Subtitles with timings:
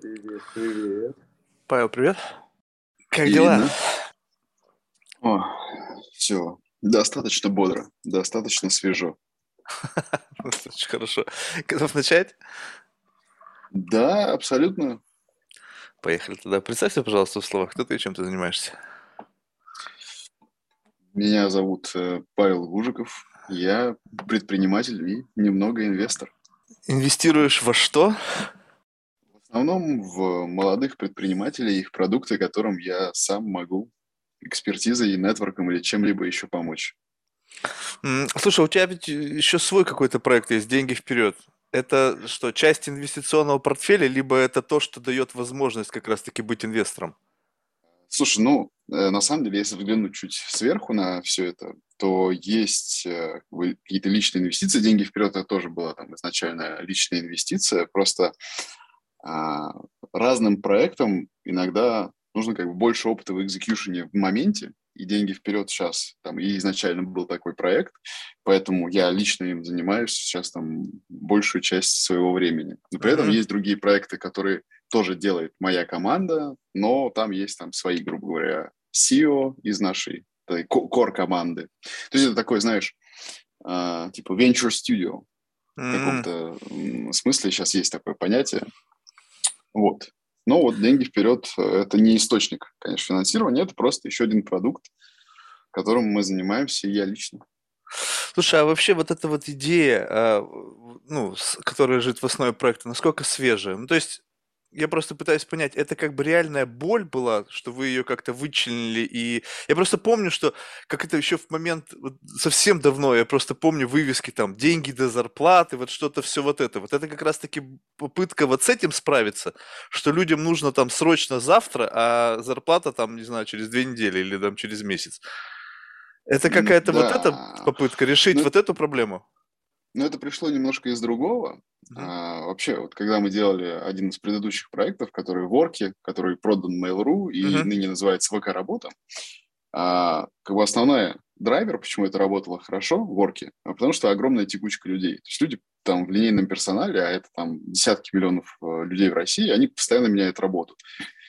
[0.00, 1.16] Привет, привет.
[1.66, 2.18] Павел, привет.
[3.08, 3.34] Как Ирина.
[3.34, 3.70] дела?
[5.22, 5.42] О,
[6.12, 9.16] все, достаточно бодро, достаточно свежо.
[10.44, 11.24] Очень хорошо.
[11.66, 12.36] Готов начать?
[13.70, 15.00] Да, абсолютно.
[16.02, 16.60] Поехали тогда.
[16.60, 18.78] Представься, пожалуйста, в словах, кто ты и чем ты занимаешься.
[21.14, 23.24] Меня зовут э, Павел Гужиков.
[23.48, 23.96] Я
[24.28, 26.30] предприниматель и немного инвестор.
[26.86, 28.14] Инвестируешь во что?
[29.56, 33.90] В основном в молодых предпринимателей их продукты, которым я сам могу
[34.42, 36.94] экспертизой и нетворком или чем-либо еще помочь.
[38.36, 41.38] Слушай, у тебя ведь еще свой какой-то проект есть, деньги вперед.
[41.72, 47.16] Это что, часть инвестиционного портфеля, либо это то, что дает возможность как раз-таки быть инвестором?
[48.08, 53.06] Слушай, ну, э, на самом деле, если взглянуть чуть сверху на все это, то есть
[53.06, 54.80] э, как бы какие-то личные инвестиции.
[54.80, 57.86] Деньги вперед это тоже была там изначально личная инвестиция.
[57.86, 58.32] Просто
[59.26, 59.72] а,
[60.12, 65.68] разным проектам иногда нужно как бы больше опыта в экзекьюшене в моменте, и деньги вперед
[65.68, 67.92] сейчас, там, и изначально был такой проект,
[68.44, 72.76] поэтому я лично им занимаюсь сейчас там большую часть своего времени.
[72.92, 77.72] Но при этом есть другие проекты, которые тоже делает моя команда, но там есть там
[77.72, 81.68] свои, грубо говоря, SEO из нашей этой ко- core команды.
[82.10, 82.94] То есть это такой, знаешь,
[83.64, 85.24] а, типа venture studio
[85.76, 88.62] в каком-то смысле сейчас есть такое понятие.
[89.76, 90.08] Вот.
[90.46, 94.86] Но вот деньги вперед– это не источник, конечно, финансирования, это просто еще один продукт,
[95.70, 97.40] которым мы занимаемся, и я лично.
[98.32, 103.22] Слушай, а вообще вот эта вот идея, в- ну, которая лежит в основе проекта, насколько
[103.22, 103.76] свежая?
[103.76, 104.22] Ну, то есть
[104.76, 109.00] я просто пытаюсь понять, это как бы реальная боль была, что вы ее как-то вычленили,
[109.00, 110.54] и я просто помню, что
[110.86, 115.08] как это еще в момент, вот совсем давно, я просто помню вывески там, деньги до
[115.08, 116.80] зарплаты, вот что-то все вот это.
[116.80, 117.62] Вот это как раз-таки
[117.96, 119.54] попытка вот с этим справиться,
[119.90, 124.36] что людям нужно там срочно завтра, а зарплата там, не знаю, через две недели или
[124.36, 125.20] там через месяц.
[126.26, 129.26] Это какая-то вот эта Да, попытка решить но, вот эту проблему?
[129.96, 131.60] Но это пришло немножко из другого.
[131.88, 131.98] Мгм.
[131.98, 136.82] А, вообще, вот когда мы делали один из предыдущих проектов, который в Орке, который продан
[136.82, 137.68] Mail.ru и Мгм.
[137.68, 138.90] ныне называется ВК-работа,
[139.72, 144.46] а, как бы основная драйвер, почему это работало хорошо в Орке, а потому что огромная
[144.46, 145.16] текучка людей.
[145.16, 149.14] То есть люди там в линейном персонале, а это там десятки миллионов э, людей в
[149.14, 150.74] России, они постоянно меняют работу.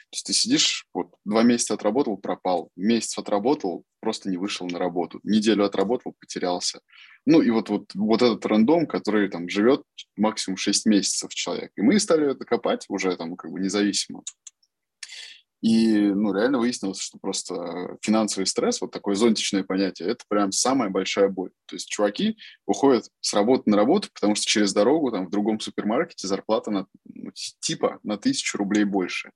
[0.10, 4.80] То есть ты сидишь, вот два месяца отработал, пропал, месяц отработал, просто не вышел на
[4.80, 6.80] работу, неделю отработал, потерялся.
[7.26, 9.82] Ну и вот, вот, вот этот рандом, который там живет
[10.16, 11.72] максимум 6 месяцев человек.
[11.76, 14.24] И мы стали это копать уже там как бы независимо.
[15.62, 20.90] И, ну, реально выяснилось, что просто финансовый стресс, вот такое зонтичное понятие, это прям самая
[20.90, 21.50] большая боль.
[21.66, 22.38] То есть чуваки
[22.68, 26.86] уходят с работы на работу, потому что через дорогу там в другом супермаркете зарплата на,
[27.06, 29.32] ну, типа на тысячу рублей больше.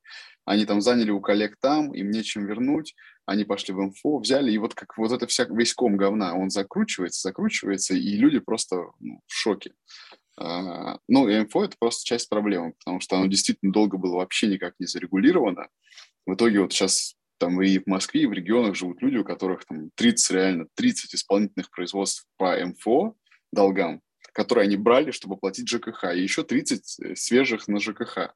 [0.46, 2.96] Они там заняли у коллег там, им нечем вернуть,
[3.26, 6.50] они пошли в инфо, взяли, и вот как вот это вся, весь ком говна, он
[6.50, 9.74] закручивается, закручивается, и люди просто ну, в шоке.
[10.38, 14.74] А, Ну, инфо– это просто часть проблемы, потому что оно действительно долго было вообще никак
[14.80, 15.68] не зарегулировано.
[16.32, 19.66] В итоге вот сейчас там и в Москве, и в регионах живут люди, у которых
[19.66, 23.16] там 30, реально 30 исполнительных производств по МФО
[23.52, 28.34] долгам, которые они брали, чтобы платить ЖКХ, и еще 30 свежих на ЖКХ.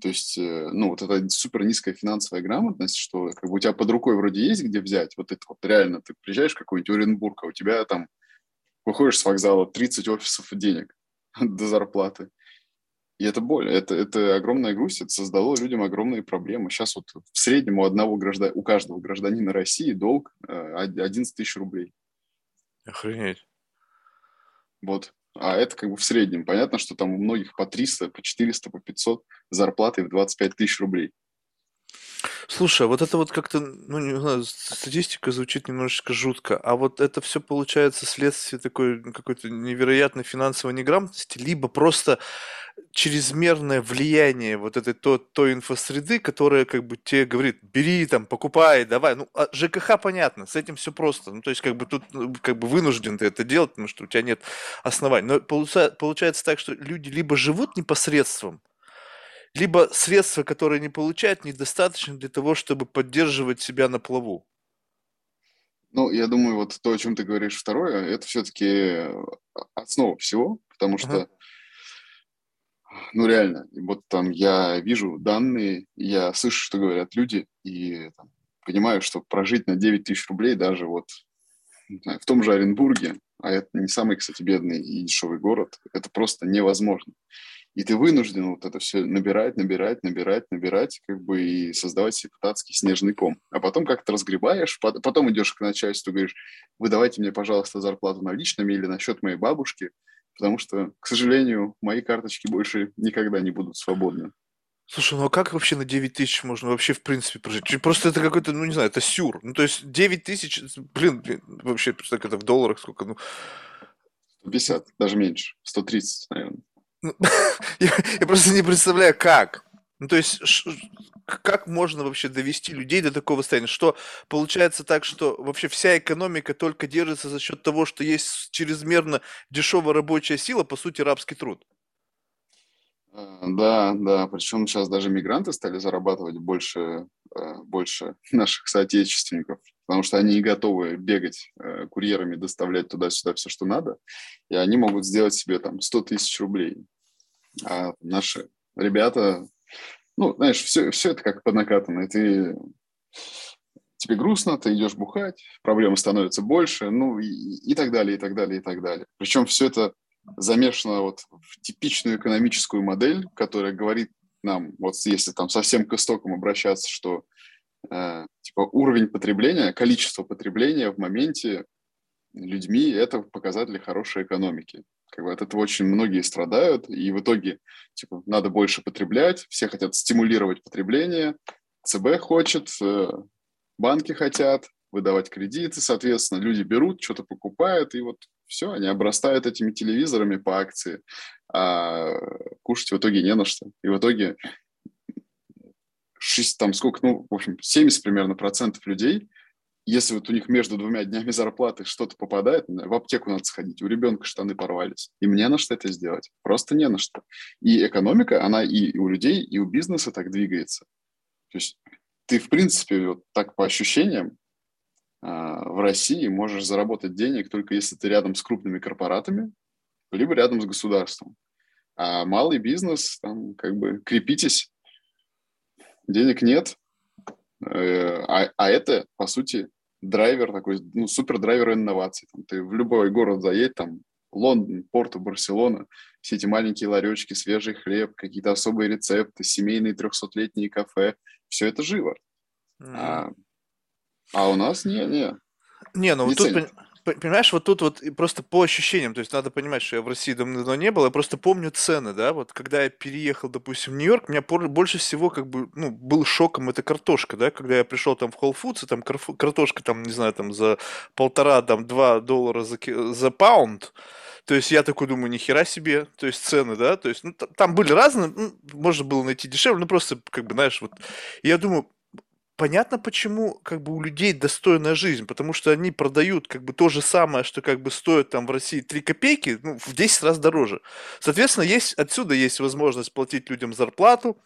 [0.00, 3.72] То есть, э, ну, вот это супер низкая финансовая грамотность, что как бы у тебя
[3.72, 7.42] под рукой вроде есть где взять, вот это вот реально, ты приезжаешь в какой-нибудь Оренбург,
[7.42, 8.06] а у тебя там
[8.84, 10.94] выходишь с вокзала 30 офисов денег
[11.40, 12.28] до зарплаты.
[13.18, 16.70] И это боль, это, это огромная грусть, это создало людям огромные проблемы.
[16.70, 21.56] Сейчас вот в среднем у, одного граждан, у каждого гражданина России долг э, 11 тысяч
[21.56, 21.92] рублей.
[22.84, 23.46] Охренеть.
[24.82, 25.14] Вот.
[25.34, 26.44] А это как бы в среднем.
[26.44, 30.80] Понятно, что там у многих по 300, по 400, по 500 зарплаты в 25 тысяч
[30.80, 31.12] рублей.
[32.48, 37.00] Слушай, а вот это вот как-то, ну, не знаю, статистика звучит немножечко жутко, а вот
[37.00, 42.18] это все получается следствие такой ну, какой-то невероятной финансовой неграмотности, либо просто
[42.92, 48.84] чрезмерное влияние вот этой то, той инфосреды, которая как бы тебе говорит, бери там, покупай,
[48.84, 49.16] давай.
[49.16, 51.32] Ну, а ЖКХ понятно, с этим все просто.
[51.32, 54.04] Ну, то есть как бы тут ну, как бы вынужден ты это делать, потому что
[54.04, 54.42] у тебя нет
[54.82, 55.26] оснований.
[55.28, 58.60] Но получа- получается так, что люди либо живут непосредством,
[59.54, 64.46] либо средства, которые они получают, недостаточно для того, чтобы поддерживать себя на плаву.
[65.92, 69.04] Ну, я думаю, вот то, о чем ты говоришь второе, это все-таки
[69.74, 70.98] основа всего, потому Ага.
[70.98, 71.28] что,
[73.12, 78.28] ну, реально, вот там я вижу данные, я слышу, что говорят люди, и там,
[78.66, 81.06] понимаю, что прожить на 9 тысяч рублей даже вот
[82.02, 86.10] знаю, в том же Оренбурге, а это не самый, кстати, бедный и дешевый город, это
[86.10, 87.12] просто невозможно.
[87.74, 92.30] И ты вынужден вот это все набирать, набирать, набирать, набирать, как бы и создавать себе
[92.30, 93.40] пятацкий снежный ком.
[93.50, 96.36] А потом как-то разгребаешь, потом идешь к начальству, говоришь,
[96.78, 99.90] вы давайте мне, пожалуйста, зарплату наличными или на счет моей бабушки,
[100.38, 104.30] потому что, к сожалению, мои карточки больше никогда не будут свободны.
[104.86, 107.64] Слушай, ну а как вообще на 9 тысяч можно вообще в принципе прожить?
[107.82, 109.40] Просто это какой-то, ну не знаю, это сюр.
[109.42, 110.62] Ну то есть 9 тысяч,
[110.94, 113.16] блин, блин вообще, представь, это в долларах сколько, ну...
[114.42, 116.60] 150, даже меньше, 130, наверное.
[117.04, 117.14] Ну,
[117.80, 119.66] я, просто не представляю, как.
[119.98, 120.40] Ну, то есть,
[121.26, 123.66] как можно вообще довести людей до такого состояния?
[123.66, 123.94] Что
[124.28, 129.20] получается так, что вообще вся экономика только держится за счет того, что есть чрезмерно
[129.50, 131.66] дешевая рабочая сила, по сути, рабский труд?
[133.12, 137.06] Э, да, да, причем сейчас даже мигранты стали зарабатывать больше,
[137.36, 143.50] э, больше наших соотечественников, потому что они не готовы бегать э, курьерами, доставлять туда-сюда все,
[143.50, 143.98] что надо,
[144.48, 146.86] и они могут сделать себе там 100 тысяч рублей.
[147.64, 149.46] А наши ребята,
[150.16, 152.08] ну, знаешь, все, все это как по накатанной.
[152.08, 152.56] Ты,
[153.96, 158.34] тебе грустно, ты идешь бухать, проблемы становятся больше, ну, и, и так далее, и так
[158.34, 159.06] далее, и так далее.
[159.18, 159.94] Причем все это
[160.36, 164.10] замешано вот в типичную экономическую модель, которая говорит
[164.42, 167.24] нам, вот если там совсем к истокам обращаться, что
[167.90, 171.64] э, типа уровень потребления, количество потребления в моменте
[172.34, 174.82] людьми– это показатели хорошей экономики.
[175.14, 177.60] Как бы от этого очень многие страдают, и в итоге
[177.94, 181.36] типа, надо больше потреблять, все хотят стимулировать потребление,
[181.84, 183.12] ЦБ хочет, э,
[183.78, 188.16] банки хотят выдавать кредиты, соответственно, люди берут, что-то покупают, и вот
[188.46, 191.00] все, они обрастают этими телевизорами по акции,
[191.52, 192.10] а
[192.62, 193.66] кушать в итоге не на что.
[193.84, 194.34] И в итоге
[196.18, 199.28] 6, там сколько, ну, в общем, 70 примерно процентов людей,
[199.86, 203.86] если вот у них между двумя днями зарплаты что-то попадает, в аптеку надо сходить, у
[203.86, 205.10] ребенка штаны порвались.
[205.20, 206.30] И мне на что это сделать.
[206.42, 207.22] Просто не на что.
[207.60, 210.86] И экономика, она и у людей, и у бизнеса так двигается.
[211.50, 211.78] То есть
[212.26, 214.38] ты, в принципе, вот так по ощущениям,
[215.20, 219.52] а, в России можешь заработать денег только если ты рядом с крупными корпоратами,
[220.12, 221.36] либо рядом с государством.
[221.96, 224.70] А малый бизнес, там, как бы, крепитесь,
[226.08, 226.76] денег нет.
[227.64, 229.68] Э, а, а это, по сути,
[230.08, 232.28] драйвер такой, ну, супер драйвер инноваций.
[232.32, 234.00] Там, ты в любой город заедь, там,
[234.32, 235.86] Лондон, Порту, Барселона,
[236.20, 241.14] все эти маленькие ларечки, свежий хлеб, какие-то особые рецепты, семейные трехсотлетние кафе,
[241.48, 242.16] все это живо.
[242.82, 242.94] Mm.
[242.96, 243.30] А
[244.32, 245.36] а у нас не, не.
[245.94, 246.52] Не, ну вот тут,
[247.04, 250.32] понимаешь, вот тут вот просто по ощущениям, то есть надо понимать, что я в России
[250.32, 254.28] давно не был, я просто помню цены, да, вот когда я переехал, допустим, в Нью-Йорк,
[254.28, 258.30] меня больше всего как бы, ну, был шоком это картошка, да, когда я пришел там
[258.30, 260.78] в Whole Foods, и там картошка там, не знаю, там за
[261.14, 262.78] полтора, там, два доллара за,
[263.12, 263.92] за паунд,
[264.46, 267.74] то есть я такой думаю, нихера себе, то есть цены, да, то есть ну, там
[267.74, 270.92] были разные, ну, можно было найти дешевле, ну просто как бы, знаешь, вот,
[271.42, 271.86] я думаю,
[272.56, 276.88] понятно, почему как бы у людей достойная жизнь, потому что они продают как бы то
[276.88, 280.38] же самое, что как бы стоит там в России 3 копейки, ну, в 10 раз
[280.38, 280.80] дороже.
[281.20, 284.38] Соответственно, есть, отсюда есть возможность платить людям зарплату,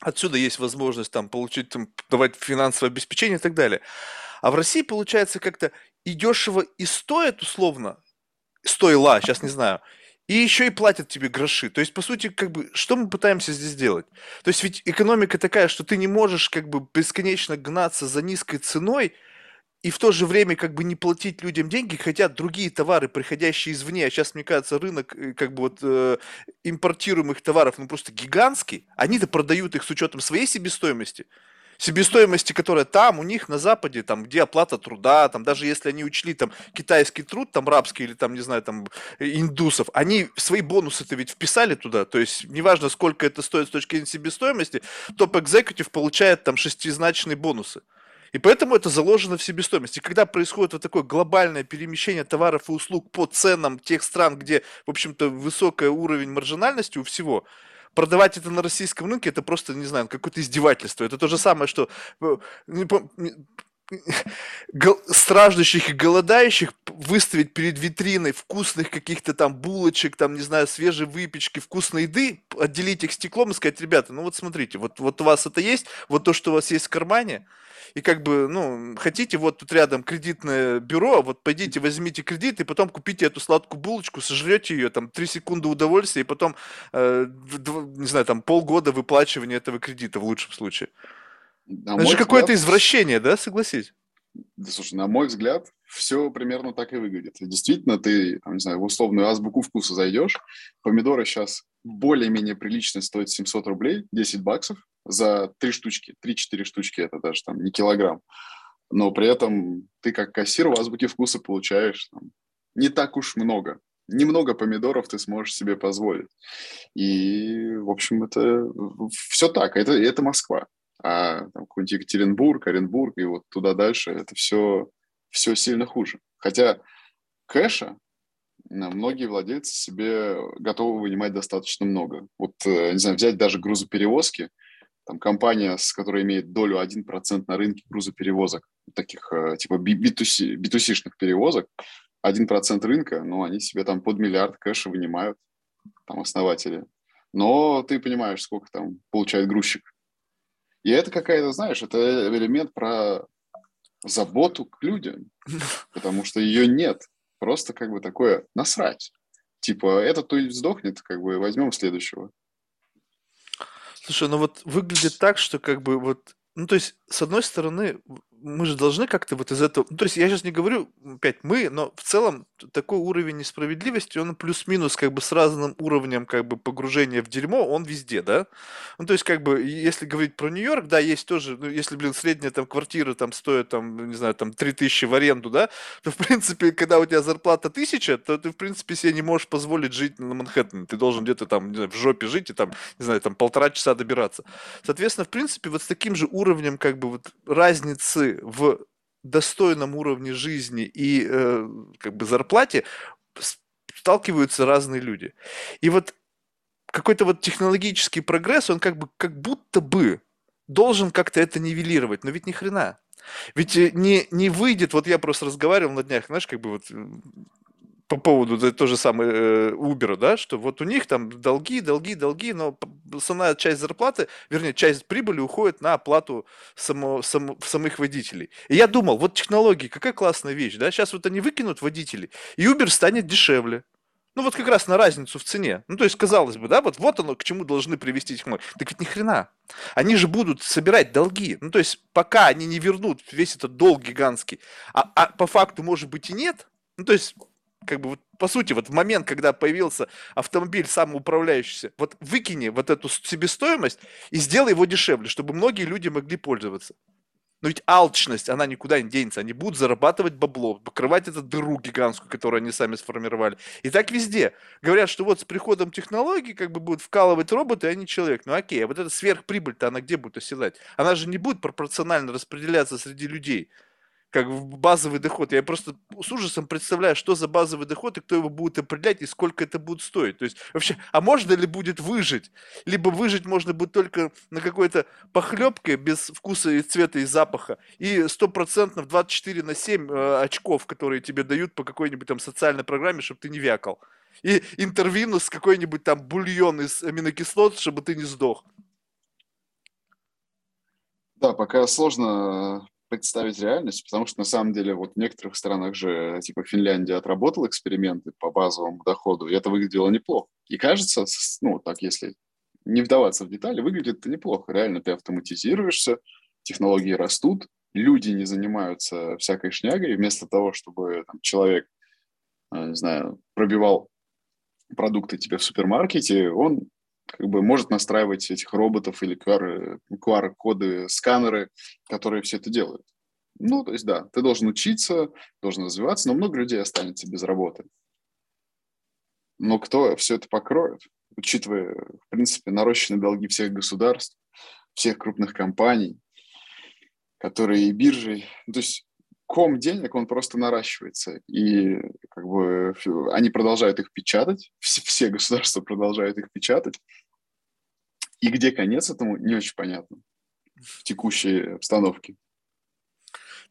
[0.00, 3.80] отсюда есть возможность там получить, там, давать финансовое обеспечение и так далее.
[4.42, 5.72] А в России получается как-то
[6.04, 7.98] и дешево, и стоит условно,
[8.62, 9.80] стоила, сейчас не знаю,
[10.28, 11.68] и еще и платят тебе гроши.
[11.70, 14.06] То есть, по сути, как бы, что мы пытаемся здесь сделать?
[14.42, 18.58] То есть, ведь экономика такая, что ты не можешь как бы бесконечно гнаться за низкой
[18.58, 19.14] ценой,
[19.82, 23.74] и в то же время как бы не платить людям деньги, хотя другие товары, приходящие
[23.74, 26.16] извне, а сейчас, мне кажется, рынок э, как бы вот э,
[26.64, 31.26] импортируемых товаров, ну просто гигантский, они-то продают их с учетом своей себестоимости
[31.84, 36.04] себестоимости, которая там у них на Западе, там, где оплата труда, там, даже если они
[36.04, 38.86] учли там китайский труд, там, рабский или там, не знаю, там,
[39.18, 43.96] индусов, они свои бонусы-то ведь вписали туда, то есть неважно, сколько это стоит с точки
[43.96, 44.82] зрения себестоимости,
[45.16, 47.82] топ-экзекутив получает там шестизначные бонусы.
[48.32, 50.00] И поэтому это заложено в себестоимости.
[50.00, 54.90] Когда происходит вот такое глобальное перемещение товаров и услуг по ценам тех стран, где, в
[54.90, 57.44] общем-то, высокий уровень маржинальности у всего,
[57.94, 61.04] продавать это на российском рынке, это просто, не знаю, какое-то издевательство.
[61.04, 61.88] Это то же самое, что
[62.20, 62.36] э,
[65.06, 71.60] страждущих и голодающих выставить перед витриной вкусных каких-то там булочек, там, не знаю, свежей выпечки,
[71.60, 75.46] вкусной еды, отделить их стеклом и сказать, ребята, ну вот смотрите, вот, вот у вас
[75.46, 77.46] это есть, вот то, что у вас есть в кармане,
[77.94, 82.64] и как бы, ну, хотите, вот тут рядом кредитное бюро, вот пойдите, возьмите кредит, и
[82.64, 86.56] потом купите эту сладкую булочку, сожрете ее, там, три секунды удовольствия, и потом,
[86.92, 87.26] э,
[87.96, 90.88] не знаю, там, полгода выплачивания этого кредита в лучшем случае.
[91.66, 93.92] На Это же какое-то извращение, да, согласись?
[94.56, 97.36] Да, слушай, на мой взгляд, все примерно так и выглядит.
[97.40, 100.38] действительно, ты, не знаю, в условную азбуку вкуса зайдешь,
[100.82, 107.20] помидоры сейчас более-менее прилично стоят 700 рублей, 10 баксов за 3 штучки, 3-4 штучки, это
[107.20, 108.20] даже там не килограмм.
[108.90, 112.30] Но при этом ты как кассир в азбуке вкуса получаешь там,
[112.74, 113.78] не так уж много.
[114.08, 116.28] Немного помидоров ты сможешь себе позволить.
[116.94, 118.68] И, в общем, это
[119.10, 119.76] все так.
[119.76, 120.66] Это, это Москва
[121.04, 124.88] а там, какой-нибудь Екатеринбург, Оренбург и вот туда дальше, это все,
[125.28, 126.18] все сильно хуже.
[126.38, 126.80] Хотя
[127.46, 127.98] кэша
[128.70, 132.26] многие владельцы себе готовы вынимать достаточно много.
[132.38, 134.48] Вот, э, не знаю, взять даже грузоперевозки,
[135.04, 141.12] там компания, с которой имеет долю 1% на рынке грузоперевозок, таких э, типа B2C, B2C-шных
[141.18, 141.66] перевозок,
[142.26, 145.36] 1% рынка, ну, они себе там под миллиард кэша вынимают,
[146.06, 146.84] там, основатели.
[147.34, 149.93] Но ты понимаешь, сколько там получает грузчик.
[150.84, 153.26] И это какая-то, знаешь, это элемент про
[154.04, 155.30] заботу к людям,
[155.92, 157.08] потому что ее нет.
[157.38, 159.12] Просто как бы такое насрать.
[159.60, 162.30] Типа, этот то сдохнет, как бы возьмем следующего.
[163.94, 168.00] Слушай, ну вот выглядит так, что как бы вот, ну то есть, с одной стороны,
[168.44, 169.86] мы же должны как-то вот из этого...
[169.88, 174.18] Ну, то есть я сейчас не говорю, опять, мы, но в целом такой уровень несправедливости,
[174.18, 178.46] он плюс-минус как бы с разным уровнем как бы погружения в дерьмо, он везде, да?
[178.98, 182.12] Ну, то есть как бы, если говорить про Нью-Йорк, да, есть тоже, ну, если, блин,
[182.12, 185.70] средняя там квартира там стоит там, не знаю, там 3000 в аренду, да,
[186.02, 189.48] то, в принципе, когда у тебя зарплата 1000, то ты, в принципе, себе не можешь
[189.48, 190.84] позволить жить на Манхэттене.
[190.84, 193.70] Ты должен где-то там, не знаю, в жопе жить и там, не знаю, там полтора
[193.70, 194.44] часа добираться.
[194.82, 198.80] Соответственно, в принципе, вот с таким же уровнем как бы вот разницы в
[199.22, 202.84] достойном уровне жизни и э, как бы зарплате
[203.94, 205.34] сталкиваются разные люди.
[205.80, 206.14] И вот
[206.86, 210.20] какой-то вот технологический прогресс, он как бы как будто бы
[210.68, 212.98] должен как-то это нивелировать, но ведь ни хрена.
[213.54, 216.84] Ведь э, не, не выйдет, вот я просто разговаривал на днях, знаешь, как бы вот
[218.08, 221.80] по поводу да, то же самое э, Uber, да, что вот у них там долги,
[221.80, 222.78] долги, долги, но
[223.12, 228.50] основная часть зарплаты, вернее, часть прибыли уходит на оплату само, само, самых водителей.
[228.68, 232.66] И я думал, вот технологии, какая классная вещь, да, сейчас вот они выкинут водителей, и
[232.66, 233.84] Uber станет дешевле.
[234.36, 235.84] Ну вот как раз на разницу в цене.
[235.86, 238.64] Ну то есть, казалось бы, да, вот, вот оно к чему должны привести технологии.
[238.76, 239.48] Так ведь ни хрена.
[239.94, 241.56] Они же будут собирать долги.
[241.60, 244.58] Ну то есть, пока они не вернут весь этот долг гигантский,
[244.92, 247.36] а, а по факту, может быть, и нет, ну то есть
[247.86, 252.90] как бы вот, по сути, вот в момент, когда появился автомобиль самоуправляющийся, вот выкини вот
[252.90, 254.00] эту себестоимость
[254.30, 256.94] и сделай его дешевле, чтобы многие люди могли пользоваться.
[257.64, 259.40] Но ведь алчность, она никуда не денется.
[259.40, 263.56] Они будут зарабатывать бабло, покрывать эту дыру гигантскую, которую они сами сформировали.
[263.82, 264.52] И так везде.
[264.82, 268.42] Говорят, что вот с приходом технологий как бы будут вкалывать роботы, а не человек.
[268.44, 270.76] Ну окей, а вот эта сверхприбыль-то она где будет оседать?
[270.98, 273.70] Она же не будет пропорционально распределяться среди людей
[274.34, 275.52] как базовый доход.
[275.52, 279.26] Я просто с ужасом представляю, что за базовый доход и кто его будет определять и
[279.26, 280.38] сколько это будет стоить.
[280.38, 282.50] То есть вообще, а можно ли будет выжить?
[282.84, 288.26] Либо выжить можно будет только на какой-то похлебке без вкуса и цвета и запаха и
[288.26, 293.38] стопроцентно 24 на 7 э, очков, которые тебе дают по какой-нибудь там социальной программе, чтобы
[293.38, 294.00] ты не вякал.
[294.42, 298.64] И интервину с какой-нибудь там бульон из аминокислот, чтобы ты не сдох.
[301.36, 306.38] Да, пока сложно представить реальность, потому что на самом деле вот в некоторых странах же,
[306.42, 310.48] типа Финляндия, отработала эксперименты по базовому доходу, и это выглядело неплохо.
[310.68, 311.24] И кажется,
[311.60, 312.34] ну, так если
[312.84, 314.72] не вдаваться в детали, выглядит это неплохо.
[314.72, 316.18] Реально ты автоматизируешься,
[316.62, 321.86] технологии растут, люди не занимаются всякой шнягой, вместо того, чтобы там, человек,
[322.74, 324.08] э, не знаю, пробивал
[324.96, 326.88] продукты тебе в супермаркете, он
[327.26, 331.70] как бы может настраивать этих роботов или QR, QR-коды, сканеры,
[332.08, 333.02] которые все это делают.
[333.58, 335.28] Ну, то есть, да, ты должен учиться,
[335.62, 337.84] должен развиваться, но много людей останется без работы.
[339.58, 341.00] Но кто все это покроет,
[341.36, 344.36] учитывая, в принципе, нарощенные долги всех государств,
[344.94, 346.18] всех крупных компаний,
[347.38, 349.06] которые и биржи, то есть
[349.54, 351.40] ком денег, он просто наращивается.
[351.46, 352.92] И как бы
[353.30, 356.98] они продолжают их печатать, все, все государства продолжают их печатать.
[358.40, 360.16] И где конец этому, не очень понятно
[360.82, 362.34] в текущей обстановке.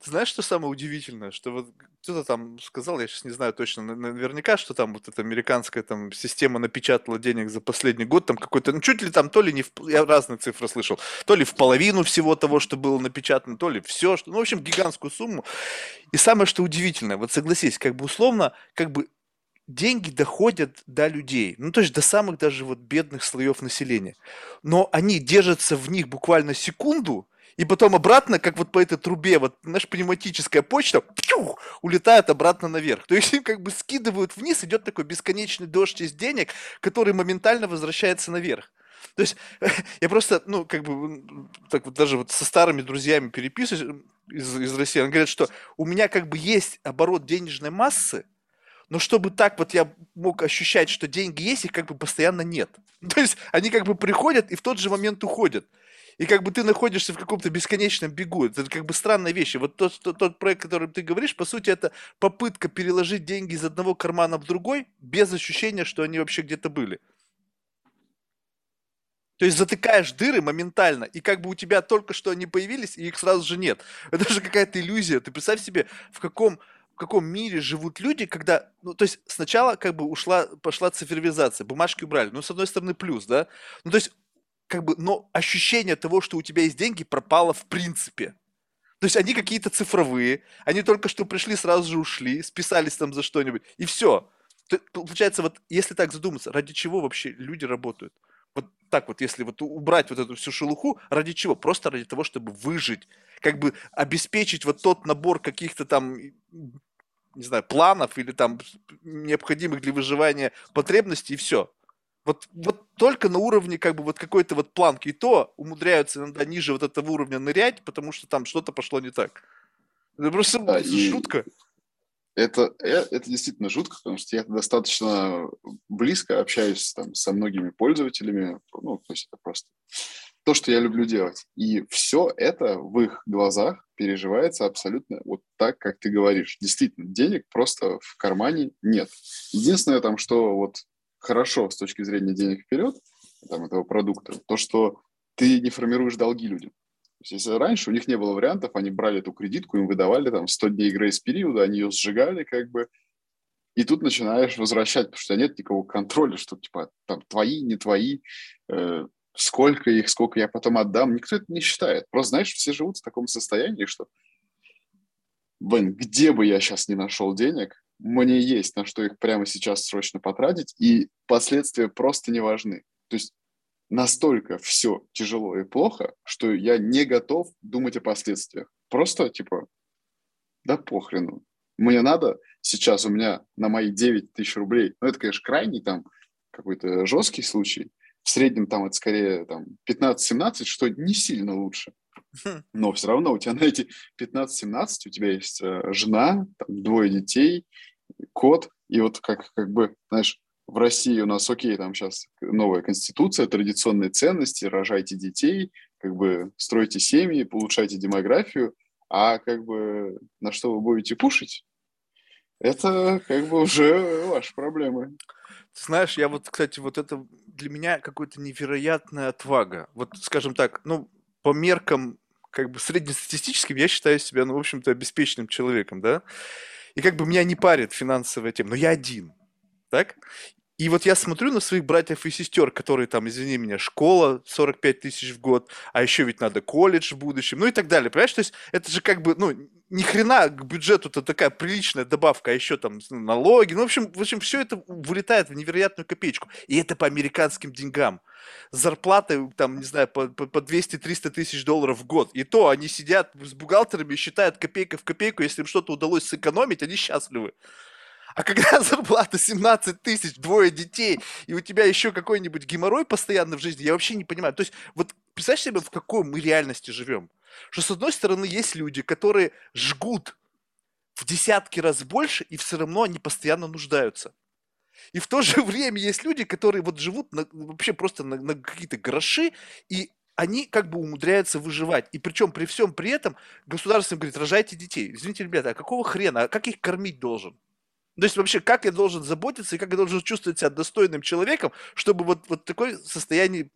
[0.06, 1.32] Знаешь, что самое удивительное?
[1.32, 1.68] Что вот
[2.02, 6.12] кто-то там сказал, я сейчас не знаю точно наверняка, что там вот эта американская там
[6.12, 9.64] система напечатала денег за последний год, там какой-то, ну чуть ли там, то ли не
[9.64, 13.70] в, я разные цифры слышал, то ли в половину всего того, что было напечатано, то
[13.70, 15.46] ли все, что, ну в общем гигантскую сумму.
[16.12, 19.08] И самое, что удивительное, вот согласись, как бы условно, как бы
[19.68, 24.18] деньги доходят до людей, ну то есть до самых даже вот бедных слоев населения,
[24.64, 27.26] но они держатся в них буквально секунду,
[27.58, 32.68] И потом обратно, как вот по этой трубе, вот, знаешь, пневматическая почта, пью, улетает обратно
[32.68, 33.06] наверх.
[33.06, 37.68] То есть им как бы скидывают вниз, идет такой бесконечный дождь из денег, который моментально
[37.68, 38.72] возвращается наверх.
[39.16, 39.36] То есть
[40.02, 44.76] я просто, ну, как бы, так вот даже вот со старыми друзьями переписываюсь из, из
[44.76, 48.26] России, они говорят, что у меня как бы есть оборот денежной массы,
[48.90, 52.70] но чтобы так вот я мог ощущать, что деньги есть, их как бы постоянно нет.
[53.10, 55.66] То есть они как бы приходят и в тот же момент уходят.
[56.18, 58.46] И как бы ты находишься в каком-то бесконечном бегу.
[58.46, 59.56] Это как бы странная вещь.
[59.56, 63.54] вот тот, тот, тот проект, о котором ты говоришь, по сути, это попытка переложить деньги
[63.54, 67.00] из одного кармана в другой без ощущения, что они вообще где-то были.
[69.38, 73.08] То есть затыкаешь дыры моментально, и как бы у тебя только что они появились, и
[73.08, 73.82] их сразу же нет.
[74.12, 75.20] Это же какая-то иллюзия.
[75.20, 76.60] Ты представь себе, в каком
[76.94, 81.66] в каком мире живут люди, когда, ну, то есть сначала как бы ушла, пошла цифровизация,
[81.66, 83.48] бумажки убрали, ну, с одной стороны, плюс, да,
[83.84, 84.12] ну, то есть,
[84.74, 88.34] как бы, но ощущение того, что у тебя есть деньги, пропало в принципе.
[88.98, 93.22] То есть они какие-то цифровые, они только что пришли, сразу же ушли, списались там за
[93.22, 94.28] что-нибудь, и все.
[94.92, 98.16] Получается, вот если так задуматься, ради чего вообще люди работают?
[98.56, 101.56] Вот так вот, если вот убрать вот эту всю шелуху, ради чего?
[101.56, 103.08] Просто ради того, чтобы выжить,
[103.42, 106.18] как бы обеспечить вот тот набор каких-то там,
[107.36, 108.58] не знаю, планов или там
[109.04, 111.72] необходимых для выживания потребностей и все.
[112.26, 116.46] Вот, вот только на уровне как бы вот какой-то вот планки и то умудряются иногда
[116.46, 119.44] ниже вот этого уровня нырять, потому что там что-то пошло не так.
[120.18, 121.44] Это просто да, жутко.
[122.36, 125.50] Это, э, это действительно жутко, потому что я достаточно
[125.90, 128.60] близко общаюсь там, со многими пользователями.
[128.82, 129.68] Ну, то есть это просто
[130.44, 131.46] то, что я люблю делать.
[131.56, 136.58] И все это в их глазах переживается абсолютно вот так, как ты говоришь.
[136.60, 139.10] Действительно, денег просто в кармане нет.
[139.52, 140.78] Единственное там, что вот
[141.24, 142.96] хорошо с точки зрения денег вперед,
[143.50, 145.02] там, этого продукта, то, что
[145.36, 146.72] ты не формируешь долги людям
[147.24, 150.48] есть, если раньше у них не было вариантов, они брали эту кредитку, им выдавали там
[150.48, 152.88] 100 дней грейс-периода, они ее сжигали как бы,
[153.76, 158.20] и тут начинаешь возвращать, потому что нет никакого контроля, что типа там твои, не твои,
[158.70, 161.16] э, сколько их, сколько я потом отдам.
[161.16, 162.06] Никто это не считает.
[162.12, 164.06] Просто, знаешь, все живут в таком состоянии, что,
[165.60, 169.86] блин, где бы я сейчас не нашел денег, мне есть на что их прямо сейчас
[169.86, 172.84] срочно потратить, и последствия просто не важны.
[173.08, 173.34] То есть
[173.90, 178.70] настолько все тяжело и плохо, что я не готов думать о последствиях.
[178.90, 179.68] Просто, типа,
[180.66, 181.44] да похрену.
[181.78, 186.06] Мне надо сейчас у меня на мои 9 тысяч рублей, ну, это, конечно, крайний там
[186.52, 187.90] какой-то жесткий случай,
[188.24, 191.94] в среднем там это скорее там 15-17, что не сильно лучше.
[192.44, 192.64] Хм.
[192.74, 193.88] Но все равно у тебя на эти
[194.20, 197.66] 15-17 у тебя есть э, жена, там, двое детей,
[198.34, 202.82] кот, и вот как, как бы, знаешь, в России у нас, окей, там сейчас новая
[202.82, 208.74] конституция, традиционные ценности, рожайте детей, как бы стройте семьи, улучшайте демографию,
[209.10, 211.66] а как бы на что вы будете кушать,
[212.60, 215.18] это как бы уже ваши проблемы.
[215.74, 219.90] Ты знаешь, я вот, кстати, вот это для меня какая-то невероятная отвага.
[219.96, 221.10] Вот, скажем так, ну,
[221.42, 222.18] по меркам
[222.52, 226.22] как бы среднестатистическим я считаю себя, ну, в общем-то, обеспеченным человеком, да,
[226.96, 229.34] и как бы меня не парит финансовая тема, но я один,
[229.90, 230.16] так?
[230.78, 235.00] И вот я смотрю на своих братьев и сестер, которые там, извини меня, школа 45
[235.02, 238.10] тысяч в год, а еще ведь надо колледж в будущем, ну и так далее.
[238.10, 239.54] Понимаешь, то есть это же как бы, ну,
[239.94, 243.76] ни хрена к бюджету-то такая приличная добавка, а еще там налоги.
[243.76, 246.50] Ну, в общем, в общем, все это вылетает в невероятную копеечку.
[246.68, 248.20] И это по американским деньгам.
[248.72, 252.32] Зарплаты, там, не знаю, по, по 200-300 тысяч долларов в год.
[252.34, 255.44] И то они сидят с бухгалтерами считают копейка в копейку.
[255.44, 257.54] Если им что-то удалось сэкономить, они счастливы.
[258.34, 263.62] А когда зарплата 17 тысяч, двое детей, и у тебя еще какой-нибудь геморрой постоянно в
[263.62, 264.56] жизни, я вообще не понимаю.
[264.56, 267.30] То есть, вот представь себе, в какой мы реальности живем.
[267.70, 270.38] Что, с одной стороны, есть люди, которые жгут
[271.16, 274.34] в десятки раз больше, и все равно они постоянно нуждаются.
[275.12, 278.56] И в то же время есть люди, которые вот живут на, вообще просто на, на
[278.56, 279.52] какие-то гроши,
[279.90, 282.08] и они как бы умудряются выживать.
[282.12, 283.36] И причем при всем при этом
[283.68, 285.14] государство им говорит, рожайте детей.
[285.14, 286.44] Извините, ребята, а какого хрена?
[286.44, 287.58] А как их кормить должен?
[288.16, 291.72] То есть вообще, как я должен заботиться и как я должен чувствовать себя достойным человеком,
[291.96, 293.70] чтобы вот, вот такое состояние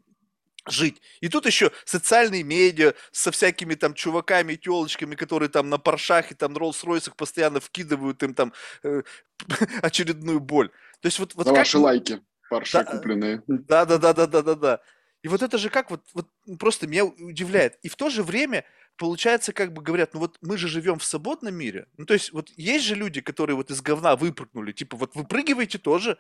[0.72, 1.02] жить.
[1.22, 6.32] И тут еще социальные медиа со всякими там чуваками и телочками, которые там на паршах
[6.32, 8.54] и там на Роллс-Ройсах постоянно вкидывают им там
[8.84, 9.04] э,
[9.82, 10.70] очередную боль.
[11.02, 11.60] То есть вот, вот За как...
[11.60, 13.44] ваши лайки, парши да, купленные.
[13.48, 14.80] Да, да, да, да, да, да, да.
[15.24, 16.28] И вот это же как вот, вот
[16.60, 17.78] просто меня удивляет.
[17.82, 18.66] И в то же время
[18.98, 21.88] получается, как бы говорят, ну вот мы же живем в свободном мире.
[21.98, 25.78] Ну то есть вот есть же люди, которые вот из говна выпрыгнули, типа вот выпрыгивайте
[25.78, 26.18] тоже.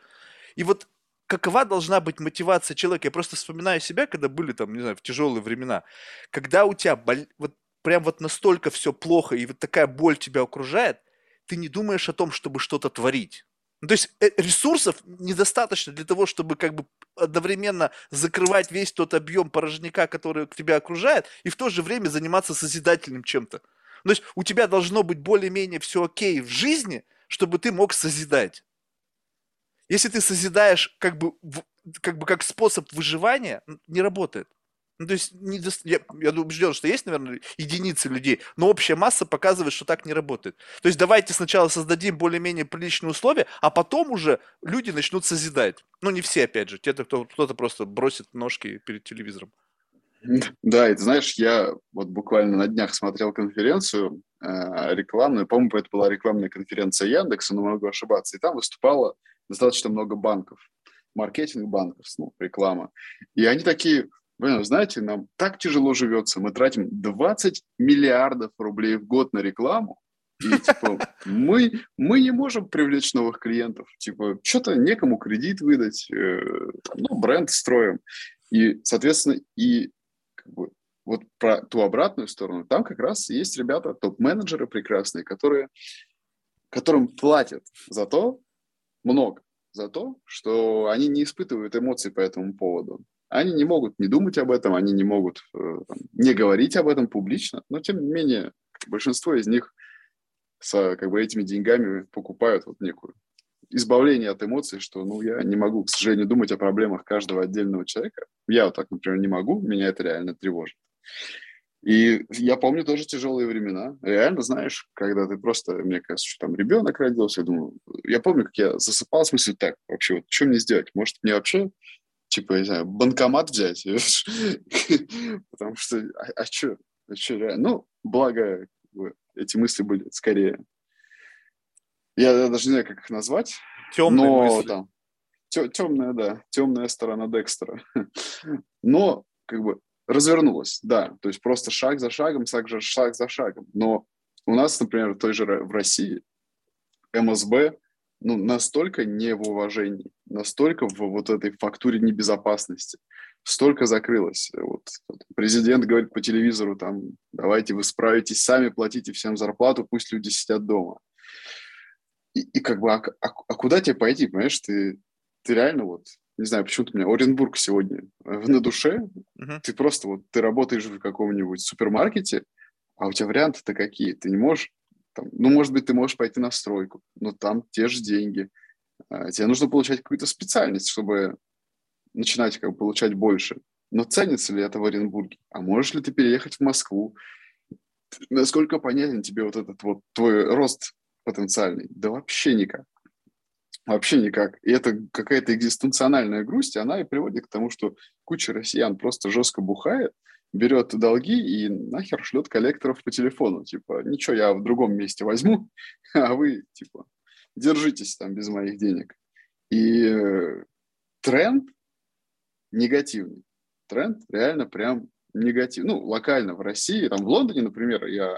[0.55, 0.87] И вот
[1.27, 3.07] какова должна быть мотивация человека?
[3.07, 5.83] Я просто вспоминаю себя, когда были там, не знаю, в тяжелые времена.
[6.31, 7.15] Когда у тебя бол...
[7.37, 10.99] вот прям вот настолько все плохо, и вот такая боль тебя окружает,
[11.45, 13.45] ты не думаешь о том, чтобы что-то творить.
[13.81, 16.85] Ну, то есть э, ресурсов недостаточно для того, чтобы как бы
[17.15, 22.53] одновременно закрывать весь тот объем порожняка, который тебя окружает, и в то же время заниматься
[22.53, 23.59] созидательным чем-то.
[23.59, 28.63] То есть у тебя должно быть более-менее все окей в жизни, чтобы ты мог созидать.
[29.89, 31.33] Если ты созидаешь как бы,
[32.01, 34.47] как бы как способ выживания, не работает.
[34.99, 39.27] Ну, то есть, не, я, я убежден, что есть, наверное, единицы людей, но общая масса
[39.27, 40.57] показывает, что так не работает.
[40.81, 45.85] То есть давайте сначала создадим более-менее приличные условия, а потом уже люди начнут созидать.
[46.01, 49.51] Ну, не все, опять же, те-то, кто, кто-то просто бросит ножки перед телевизором.
[50.63, 55.89] Да, и ты знаешь, я вот буквально на днях смотрел конференцию э, рекламную, по-моему, это
[55.91, 59.15] была рекламная конференция Яндекса, но могу ошибаться, и там выступало
[59.49, 60.59] достаточно много банков,
[61.15, 62.91] маркетинг банков, ну, реклама.
[63.35, 64.07] И они такие,
[64.39, 69.99] вы знаете, нам так тяжело живется, мы тратим 20 миллиардов рублей в год на рекламу,
[70.43, 73.87] и, типа, мы, мы не можем привлечь новых клиентов.
[73.97, 76.39] Типа, что-то некому кредит выдать, э,
[76.95, 77.99] ну, бренд строим.
[78.51, 79.91] И, соответственно, и
[80.35, 80.69] как бы,
[81.05, 85.69] вот про ту обратную сторону, там как раз есть ребята, топ-менеджеры прекрасные, которые,
[86.69, 88.39] которым платят за то
[89.07, 89.41] много,
[89.71, 93.03] за то, что они не испытывают эмоций по этому поводу.
[93.29, 96.87] Они не могут не думать об этом, они не могут э, там, не говорить об
[96.87, 98.53] этом публично, но тем не менее
[98.87, 99.73] большинство из них
[100.59, 103.13] с как бы этими деньгами покупают вот некую
[103.69, 107.85] избавление от эмоций, что ну я не могу, к сожалению, думать о проблемах каждого отдельного
[107.85, 108.25] человека.
[108.47, 110.77] Я вот так, например, не могу, меня это реально тревожит.
[111.83, 113.97] И я помню тоже тяжелые времена.
[114.01, 118.45] Реально, знаешь, когда ты просто, мне кажется, что там ребенок родился, я думаю, я помню,
[118.45, 120.89] как я засыпал, в смысле, так, вообще, вот что мне сделать?
[120.93, 121.69] Может, мне вообще
[122.29, 123.83] типа, не знаю, банкомат взять,
[125.51, 126.77] потому что, а, а что,
[127.09, 128.67] а что, ну, благо,
[129.35, 130.59] эти мысли были скорее,
[132.15, 133.55] я даже не знаю, как их назвать,
[133.93, 134.67] темные мысли.
[134.67, 134.89] Там,
[135.49, 137.81] темная, да, темная сторона Декстера,
[138.83, 143.27] но, как бы, развернулась, да, то есть просто шаг за шагом, шаг за, шаг за
[143.27, 144.05] шагом, но
[144.45, 146.21] у нас, например, в той же в России
[147.13, 147.77] МСБ
[148.19, 152.97] ну, настолько не в уважении, настолько в вот этой фактуре небезопасности,
[153.43, 154.51] столько закрылось.
[154.55, 154.89] Вот,
[155.35, 160.65] президент говорит по телевизору, там, давайте вы справитесь сами, платите всем зарплату, пусть люди сидят
[160.65, 160.99] дома.
[162.33, 164.99] И, и как бы, а, а, а куда тебе пойти, понимаешь, ты,
[165.43, 166.07] ты реально вот,
[166.37, 169.01] не знаю, почему-то у меня Оренбург сегодня на душе,
[169.39, 169.59] uh-huh.
[169.63, 172.43] ты просто вот, ты работаешь в каком-нибудь супермаркете,
[172.95, 174.13] а у тебя варианты-то какие?
[174.13, 174.71] Ты не можешь
[175.17, 178.49] там, ну, может быть, ты можешь пойти на стройку, но там те же деньги.
[179.09, 181.37] А, тебе нужно получать какую-то специальность, чтобы
[182.13, 183.57] начинать как бы, получать больше.
[183.89, 185.37] Но ценится ли это в Оренбурге?
[185.49, 187.15] А можешь ли ты переехать в Москву?
[188.29, 191.87] Насколько понятен тебе вот этот вот твой рост потенциальный?
[191.89, 192.85] Да вообще никак.
[193.87, 194.59] Вообще никак.
[194.63, 197.95] И это какая-то экзистенциональная грусть, она и приводит к тому, что
[198.25, 200.11] куча россиян просто жестко бухает,
[200.51, 203.63] берет долги и нахер шлет коллекторов по телефону.
[203.63, 205.69] Типа, ничего, я в другом месте возьму,
[206.13, 207.05] а вы, типа,
[207.55, 209.15] держитесь там без моих денег.
[209.71, 210.65] И э,
[211.21, 211.69] тренд
[212.73, 213.43] негативный.
[213.87, 215.93] Тренд реально прям негативный.
[215.93, 218.37] Ну, локально в России, там в Лондоне, например, я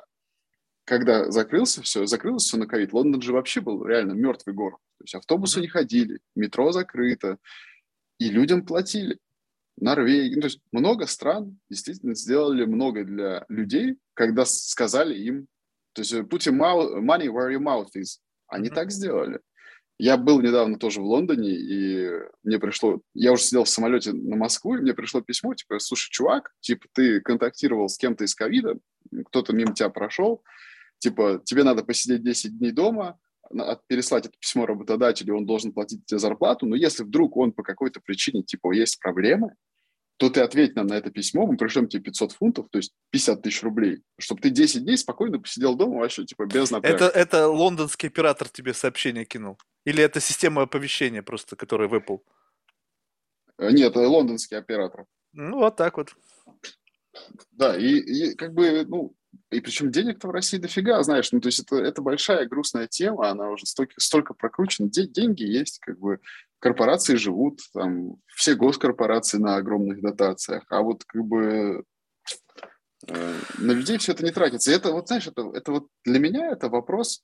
[0.89, 4.79] когда закрылся все, закрылось все на ковид, Лондон же вообще был реально мертвый город.
[4.97, 7.37] То есть автобусы не ходили, метро закрыто,
[8.17, 9.19] и людям платили.
[9.77, 15.45] Норвегия, ну, то есть много стран действительно сделали много для людей, когда сказали им,
[15.93, 18.17] то есть put your money where your mouth is.
[18.47, 18.73] Они mm-hmm.
[18.73, 19.39] так сделали.
[19.99, 22.09] Я был недавно тоже в Лондоне, и
[22.43, 26.09] мне пришло, я уже сидел в самолете на Москву, и мне пришло письмо, типа, слушай,
[26.09, 28.79] чувак, типа, ты контактировал с кем-то из ковида,
[29.27, 30.41] кто-то мимо тебя прошел,
[30.99, 33.19] типа, тебе надо посидеть 10 дней дома,
[33.87, 37.99] переслать это письмо работодателю, он должен платить тебе зарплату, но если вдруг он по какой-то
[37.99, 39.55] причине, типа, есть проблемы,
[40.17, 43.41] то ты ответь нам на это письмо, мы пришлем тебе 500 фунтов, то есть 50
[43.41, 47.05] тысяч рублей, чтобы ты 10 дней спокойно посидел дома вообще, типа, без напряга.
[47.05, 49.57] Это, это лондонский оператор тебе сообщение кинул?
[49.85, 52.19] Или это система оповещения просто, которая в Apple?
[53.57, 55.05] Э, нет, это лондонский оператор.
[55.31, 56.13] Ну, вот так вот.
[57.51, 59.15] Да, и, и как бы, ну,
[59.51, 63.29] и причем денег-то в России дофига, знаешь, ну, то есть это, это большая грустная тема,
[63.29, 66.19] она уже столько, столько прокручена, Де, деньги есть, как бы,
[66.59, 71.83] корпорации живут, там, все госкорпорации на огромных дотациях, а вот как бы
[73.07, 74.71] э, на людей все это не тратится.
[74.71, 77.23] И это вот, знаешь, это, это вот для меня это вопрос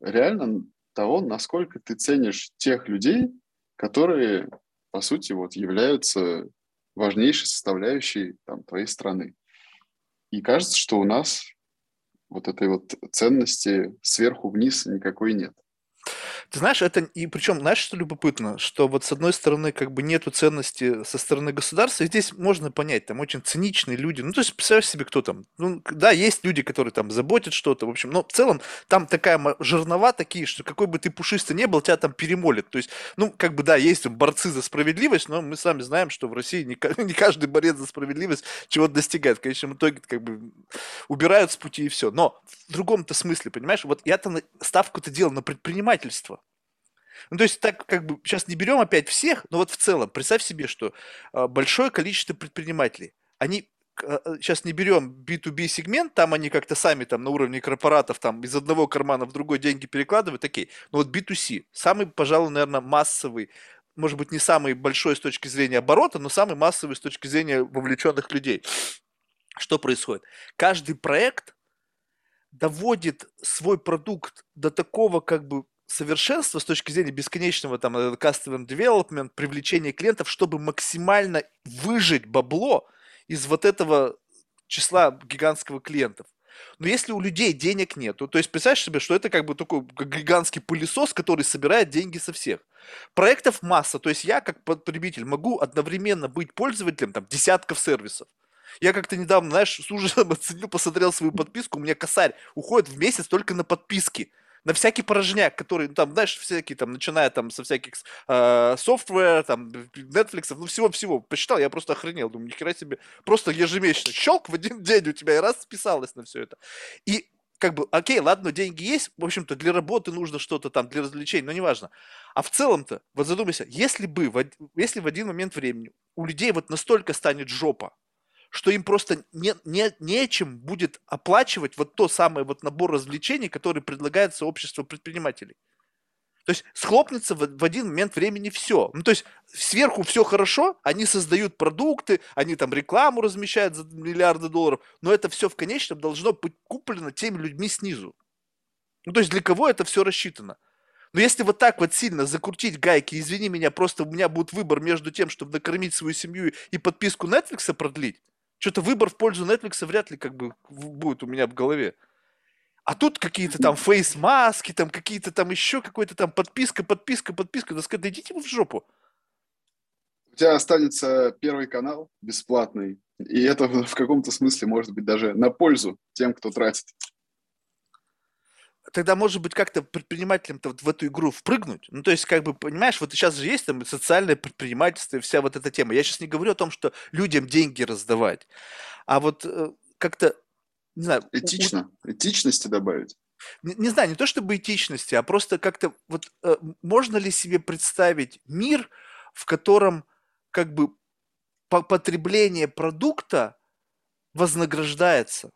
[0.00, 3.30] реально того, насколько ты ценишь тех людей,
[3.76, 4.48] которые
[4.96, 6.48] по сути, вот являются
[6.94, 9.34] важнейшей составляющей там, твоей страны.
[10.36, 11.46] И кажется, что у нас
[12.28, 15.54] вот этой вот ценности сверху вниз никакой нет.
[16.50, 20.02] Ты знаешь, это и причем, знаешь, что любопытно, что вот с одной стороны как бы
[20.02, 24.40] нету ценности со стороны государства, и здесь можно понять, там очень циничные люди, ну то
[24.40, 28.10] есть представляешь себе, кто там, ну да, есть люди, которые там заботят что-то, в общем,
[28.10, 31.96] но в целом там такая жернова такие, что какой бы ты пушистый не был, тебя
[31.96, 35.82] там перемолят, то есть, ну как бы да, есть борцы за справедливость, но мы сами
[35.82, 40.00] знаем, что в России не, не каждый борец за справедливость чего-то достигает, в конечном итоге
[40.06, 40.52] как бы
[41.08, 45.42] убирают с пути и все, но в другом-то смысле, понимаешь, вот я-то ставку-то делал на
[45.42, 46.40] предпринимательство,
[47.30, 50.08] ну, то есть так как бы сейчас не берем опять всех, но вот в целом
[50.10, 50.92] представь себе, что
[51.32, 57.04] э, большое количество предпринимателей, они сейчас а, не берем B2B сегмент, там они как-то сами
[57.04, 60.70] там на уровне корпоратов там из одного кармана в другой деньги перекладывают, окей.
[60.92, 63.50] Но вот B2C, самый, пожалуй, наверное, массовый,
[63.96, 67.62] может быть, не самый большой с точки зрения оборота, но самый массовый с точки зрения
[67.62, 68.62] вовлеченных людей.
[69.58, 70.22] Что происходит?
[70.56, 71.56] Каждый проект
[72.52, 78.66] доводит свой продукт до такого как бы совершенства с точки зрения бесконечного там э, customer
[78.66, 82.88] development, привлечения клиентов, чтобы максимально выжить бабло
[83.28, 84.16] из вот этого
[84.66, 86.26] числа гигантского клиентов.
[86.78, 89.82] Но если у людей денег нет, то есть представь себе, что это как бы такой
[89.82, 92.60] гигантский пылесос, который собирает деньги со всех.
[93.14, 98.28] Проектов масса, то есть я как потребитель могу одновременно быть пользователем там десятков сервисов.
[98.80, 102.98] Я как-то недавно, знаешь, с ужасом оценил, посмотрел свою подписку, у меня косарь уходит в
[102.98, 104.32] месяц только на подписки
[104.66, 107.94] на всякий порожняк, который, ну, там, знаешь, всякие, там, начиная там со всяких
[108.26, 111.20] э, софтвера, там, Netflix, ну, всего-всего.
[111.20, 112.28] Посчитал, я просто охренел.
[112.28, 112.98] Думаю, нихера себе.
[113.24, 116.56] Просто ежемесячно щелк в один день у тебя и раз списалось на все это.
[117.04, 121.02] И как бы, окей, ладно, деньги есть, в общем-то, для работы нужно что-то там, для
[121.02, 121.90] развлечений, но неважно.
[122.34, 126.70] А в целом-то, вот задумайся, если бы, если в один момент времени у людей вот
[126.70, 127.94] настолько станет жопа,
[128.56, 133.82] что им просто не, не, нечем будет оплачивать вот то самое вот набор развлечений, который
[133.82, 135.56] предлагает сообщество предпринимателей.
[136.46, 138.90] То есть схлопнется в, в один момент времени все.
[138.94, 144.48] Ну, то есть сверху все хорошо, они создают продукты, они там рекламу размещают за миллиарды
[144.48, 148.14] долларов, но это все в конечном должно быть куплено теми людьми снизу.
[149.04, 150.56] Ну, то есть для кого это все рассчитано?
[151.12, 154.80] Но если вот так вот сильно закрутить гайки, извини меня, просто у меня будет выбор
[154.80, 158.22] между тем, чтобы накормить свою семью и подписку Netflix продлить,
[158.58, 161.94] что-то выбор в пользу Netflix вряд ли как бы будет у меня в голове.
[162.84, 167.74] А тут какие-то там фейс-маски, там какие-то там еще какой-то там подписка, подписка, подписка.
[167.74, 168.86] Да сказать, да идите вы в жопу.
[170.32, 175.50] У тебя останется первый канал бесплатный, и это в каком-то смысле может быть даже на
[175.50, 176.84] пользу тем, кто тратит
[178.92, 181.86] тогда, может быть, как-то предпринимателям-то вот в эту игру впрыгнуть.
[181.90, 185.40] Ну, то есть, как бы, понимаешь, вот сейчас же есть там социальное предпринимательство и вся
[185.40, 185.94] вот эта тема.
[185.94, 188.46] Я сейчас не говорю о том, что людям деньги раздавать,
[189.06, 190.34] а вот э, как-то,
[190.94, 191.22] не знаю...
[191.32, 192.10] Этично, у...
[192.10, 193.16] этичности добавить.
[193.62, 197.58] Не, не знаю, не то чтобы этичности, а просто как-то вот э, можно ли себе
[197.58, 198.88] представить мир,
[199.34, 200.04] в котором
[200.50, 200.88] как бы
[201.68, 203.56] потребление продукта
[204.32, 205.50] вознаграждается?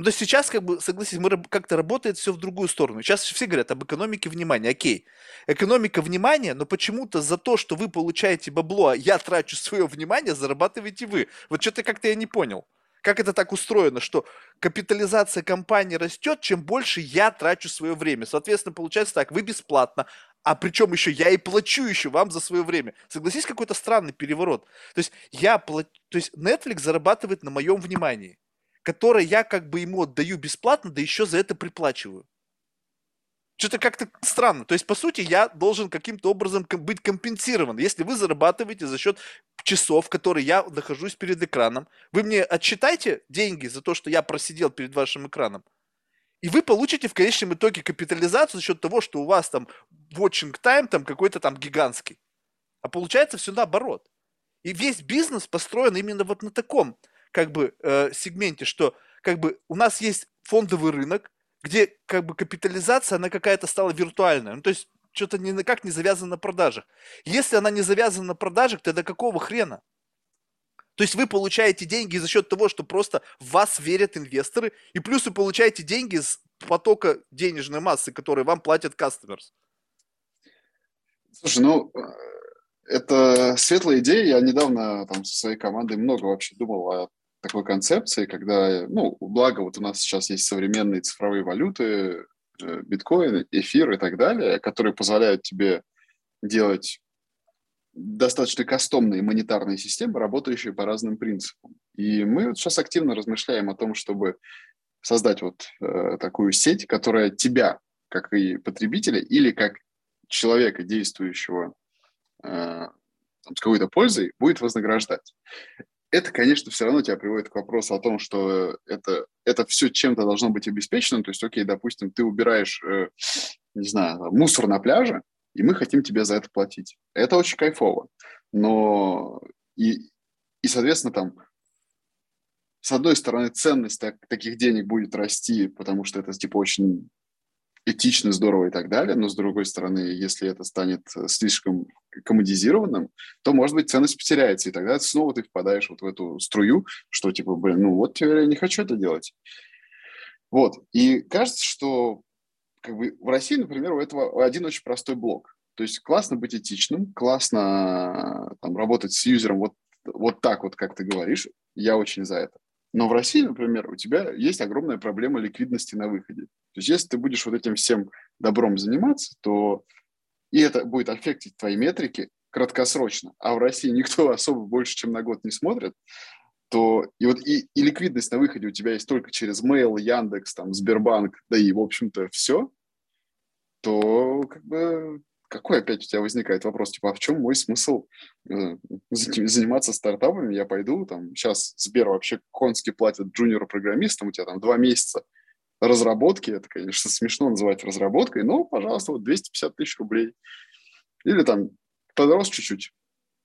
[0.00, 3.02] Ну, то есть сейчас, как бы, согласитесь, мы как-то работает все в другую сторону.
[3.02, 4.70] Сейчас все говорят об экономике внимания.
[4.70, 5.04] Окей,
[5.46, 10.34] экономика внимания, но почему-то за то, что вы получаете бабло, а я трачу свое внимание,
[10.34, 11.28] зарабатываете вы.
[11.50, 12.66] Вот что-то как-то я не понял.
[13.02, 14.24] Как это так устроено, что
[14.58, 18.24] капитализация компании растет, чем больше я трачу свое время.
[18.24, 20.06] Соответственно, получается так, вы бесплатно,
[20.42, 22.94] а причем еще я и плачу еще вам за свое время.
[23.08, 24.64] Согласись, какой-то странный переворот.
[24.94, 28.38] То есть я плачу, то есть Netflix зарабатывает на моем внимании
[28.82, 32.26] которое я как бы ему отдаю бесплатно, да еще за это приплачиваю.
[33.56, 34.64] Что-то как-то странно.
[34.64, 37.76] То есть, по сути, я должен каким-то образом быть компенсирован.
[37.76, 39.18] Если вы зарабатываете за счет
[39.64, 44.70] часов, которые я нахожусь перед экраном, вы мне отчитайте деньги за то, что я просидел
[44.70, 45.62] перед вашим экраном.
[46.40, 49.68] И вы получите в конечном итоге капитализацию за счет того, что у вас там
[50.14, 52.18] watching time там какой-то там гигантский.
[52.80, 54.10] А получается все наоборот.
[54.62, 56.96] И весь бизнес построен именно вот на таком
[57.32, 61.30] как бы э, сегменте, что как бы у нас есть фондовый рынок,
[61.62, 64.54] где как бы капитализация, она какая-то стала виртуальная.
[64.54, 66.86] Ну, то есть что-то ни на как не завязано на продажах.
[67.24, 69.82] Если она не завязана на продажах, тогда какого хрена?
[70.94, 75.00] То есть вы получаете деньги за счет того, что просто в вас верят инвесторы, и
[75.00, 79.52] плюс вы получаете деньги с потока денежной массы, которые вам платят customers.
[81.32, 82.00] Слушай, ну, э,
[82.86, 84.24] это светлая идея.
[84.24, 87.08] Я недавно там со своей командой много вообще думал о
[87.40, 92.26] такой концепции, когда, ну, благо вот у нас сейчас есть современные цифровые валюты,
[92.62, 95.82] э, биткоин, эфир и так далее, которые позволяют тебе
[96.42, 97.00] делать
[97.92, 101.74] достаточно кастомные монетарные системы, работающие по разным принципам.
[101.96, 104.36] И мы вот сейчас активно размышляем о том, чтобы
[105.02, 109.78] создать вот э, такую сеть, которая тебя, как и потребителя, или как
[110.28, 111.74] человека, действующего
[112.42, 112.86] э,
[113.54, 115.34] с какой-то пользой, будет вознаграждать.
[116.10, 120.22] Это, конечно, все равно тебя приводит к вопросу о том, что это, это все чем-то
[120.22, 121.22] должно быть обеспечено.
[121.22, 123.08] То есть, окей, допустим, ты убираешь, э,
[123.74, 125.22] не знаю, мусор на пляже,
[125.54, 126.96] и мы хотим тебе за это платить.
[127.14, 128.08] Это очень кайфово.
[128.52, 129.40] Но
[129.76, 130.10] и,
[130.62, 131.34] и соответственно, там,
[132.80, 137.08] с одной стороны, ценность так, таких денег будет расти, потому что это, типа, очень
[137.90, 141.86] этично, здорово и так далее, но с другой стороны, если это станет слишком
[142.24, 143.08] коммодизированным,
[143.42, 147.32] то, может быть, ценность потеряется, и тогда снова ты впадаешь вот в эту струю, что
[147.32, 149.34] типа, блин, ну вот теперь я не хочу это делать.
[150.50, 152.22] Вот, и кажется, что
[152.80, 155.54] как бы в России, например, у этого один очень простой блок.
[155.74, 159.74] То есть классно быть этичным, классно там, работать с юзером вот,
[160.04, 161.48] вот так вот, как ты говоришь.
[161.74, 162.58] Я очень за это.
[162.92, 166.46] Но в России, например, у тебя есть огромная проблема ликвидности на выходе.
[166.72, 169.84] То есть если ты будешь вот этим всем добром заниматься, то
[170.50, 175.22] и это будет аффектить твои метрики краткосрочно, а в России никто особо больше, чем на
[175.22, 175.94] год не смотрит,
[176.68, 180.54] то и вот и, и ликвидность на выходе у тебя есть только через Mail, Яндекс,
[180.54, 182.70] там, Сбербанк, да и, в общем-то, все,
[183.80, 188.06] то как бы какой опять у тебя возникает вопрос, типа, а в чем мой смысл
[188.48, 188.76] э,
[189.10, 190.54] заниматься стартапами?
[190.54, 195.24] Я пойду, там, сейчас Сбер вообще конски платит джуниор-программистам, у тебя там два месяца
[195.80, 200.34] разработки, это, конечно, смешно называть разработкой, но, пожалуйста, вот 250 тысяч рублей.
[201.24, 201.70] Или там
[202.14, 202.92] подрос чуть-чуть,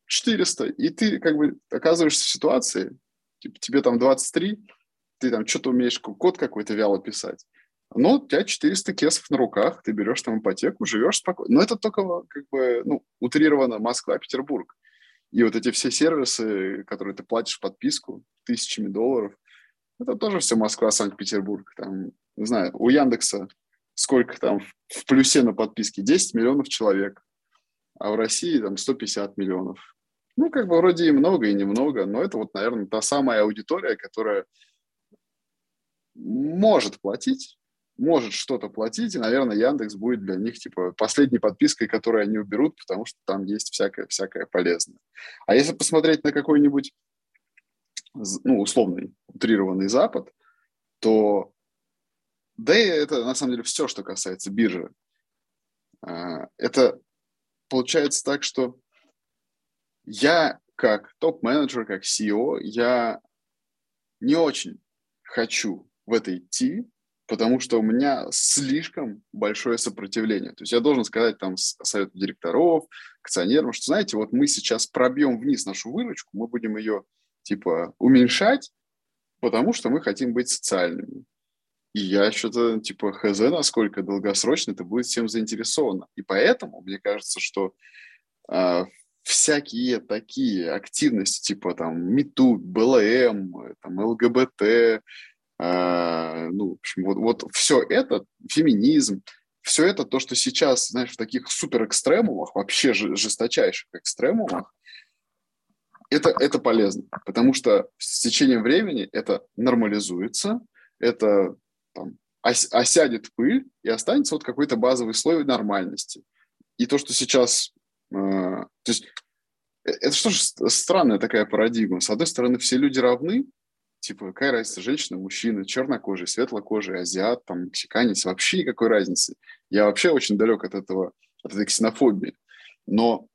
[0.08, 2.98] 400, и ты как бы оказываешься в ситуации,
[3.39, 4.60] типа, тебе там 23,
[5.19, 7.45] ты там что-то умеешь код какой-то вяло писать,
[7.93, 11.56] но у тебя 400 кесов на руках, ты берешь там ипотеку, живешь спокойно.
[11.56, 14.76] Но это только как бы, ну, утрированно Москва, Петербург.
[15.32, 19.34] И вот эти все сервисы, которые ты платишь подписку тысячами долларов,
[19.99, 21.71] это тоже все Москва, Санкт-Петербург.
[21.75, 23.47] Там, не знаю, у Яндекса
[23.95, 26.01] сколько там в плюсе на подписке?
[26.01, 27.25] 10 миллионов человек.
[27.97, 29.79] А в России там 150 миллионов.
[30.38, 33.95] Ну, как бы вроде и много, и немного, но это вот, наверное, та самая аудитория,
[33.95, 34.45] которая
[36.13, 37.58] может платить,
[37.97, 42.75] может что-то платить, и, наверное, Яндекс будет для них, типа, последней подпиской, которую они уберут,
[42.75, 44.97] потому что там есть всякое-всякое полезное.
[45.47, 46.93] А если посмотреть на какой-нибудь,
[48.43, 50.34] ну, условный, утрированный Запад,
[50.99, 51.54] то
[52.58, 54.89] да и это, на самом деле, все, что касается биржи.
[56.01, 56.99] А, это
[57.69, 58.78] получается так, что
[60.06, 63.19] я как топ-менеджер, как CEO, я
[64.19, 64.80] не очень
[65.23, 66.86] хочу в это идти,
[67.28, 70.51] потому что у меня слишком большое сопротивление.
[70.51, 72.86] То есть я должен сказать там совету директоров,
[73.21, 77.04] акционерам, что, знаете, вот мы сейчас пробьем вниз нашу выручку, мы будем ее,
[77.45, 78.71] типа, уменьшать,
[79.39, 81.23] потому что мы хотим быть социальными.
[81.93, 86.08] И я что-то, типа, хз, насколько долгосрочно это будет всем заинтересовано.
[86.17, 87.73] И поэтому, мне кажется, что
[88.51, 88.84] э,
[89.23, 95.01] всякие такие активности, типа, там, МИТУ, БЛМ, там, ЛГБТ,
[95.58, 99.21] а, ну, в общем, вот, вот все это, феминизм,
[99.62, 104.73] все это то, что сейчас, знаешь, в таких супер экстремумах, вообще жесточайших экстремумах,
[106.10, 110.60] это, это полезно, потому что с течением времени это нормализуется,
[111.00, 111.56] это
[111.94, 116.24] там, ос, осядет пыль и останется вот какой-то базовый слой нормальности.
[116.78, 117.74] И то, что сейчас...
[118.12, 119.06] Э, то есть
[119.86, 122.00] э, это что же странная такая парадигма.
[122.02, 123.46] С одной стороны, все люди равны,
[124.06, 129.34] Типа, какая разница, женщина, мужчина, чернокожий, светлокожий, азиат, там, мексиканец, вообще никакой разницы.
[129.72, 132.38] Я вообще очень далек от этого, от этой ксенофобии.
[132.86, 133.26] Но,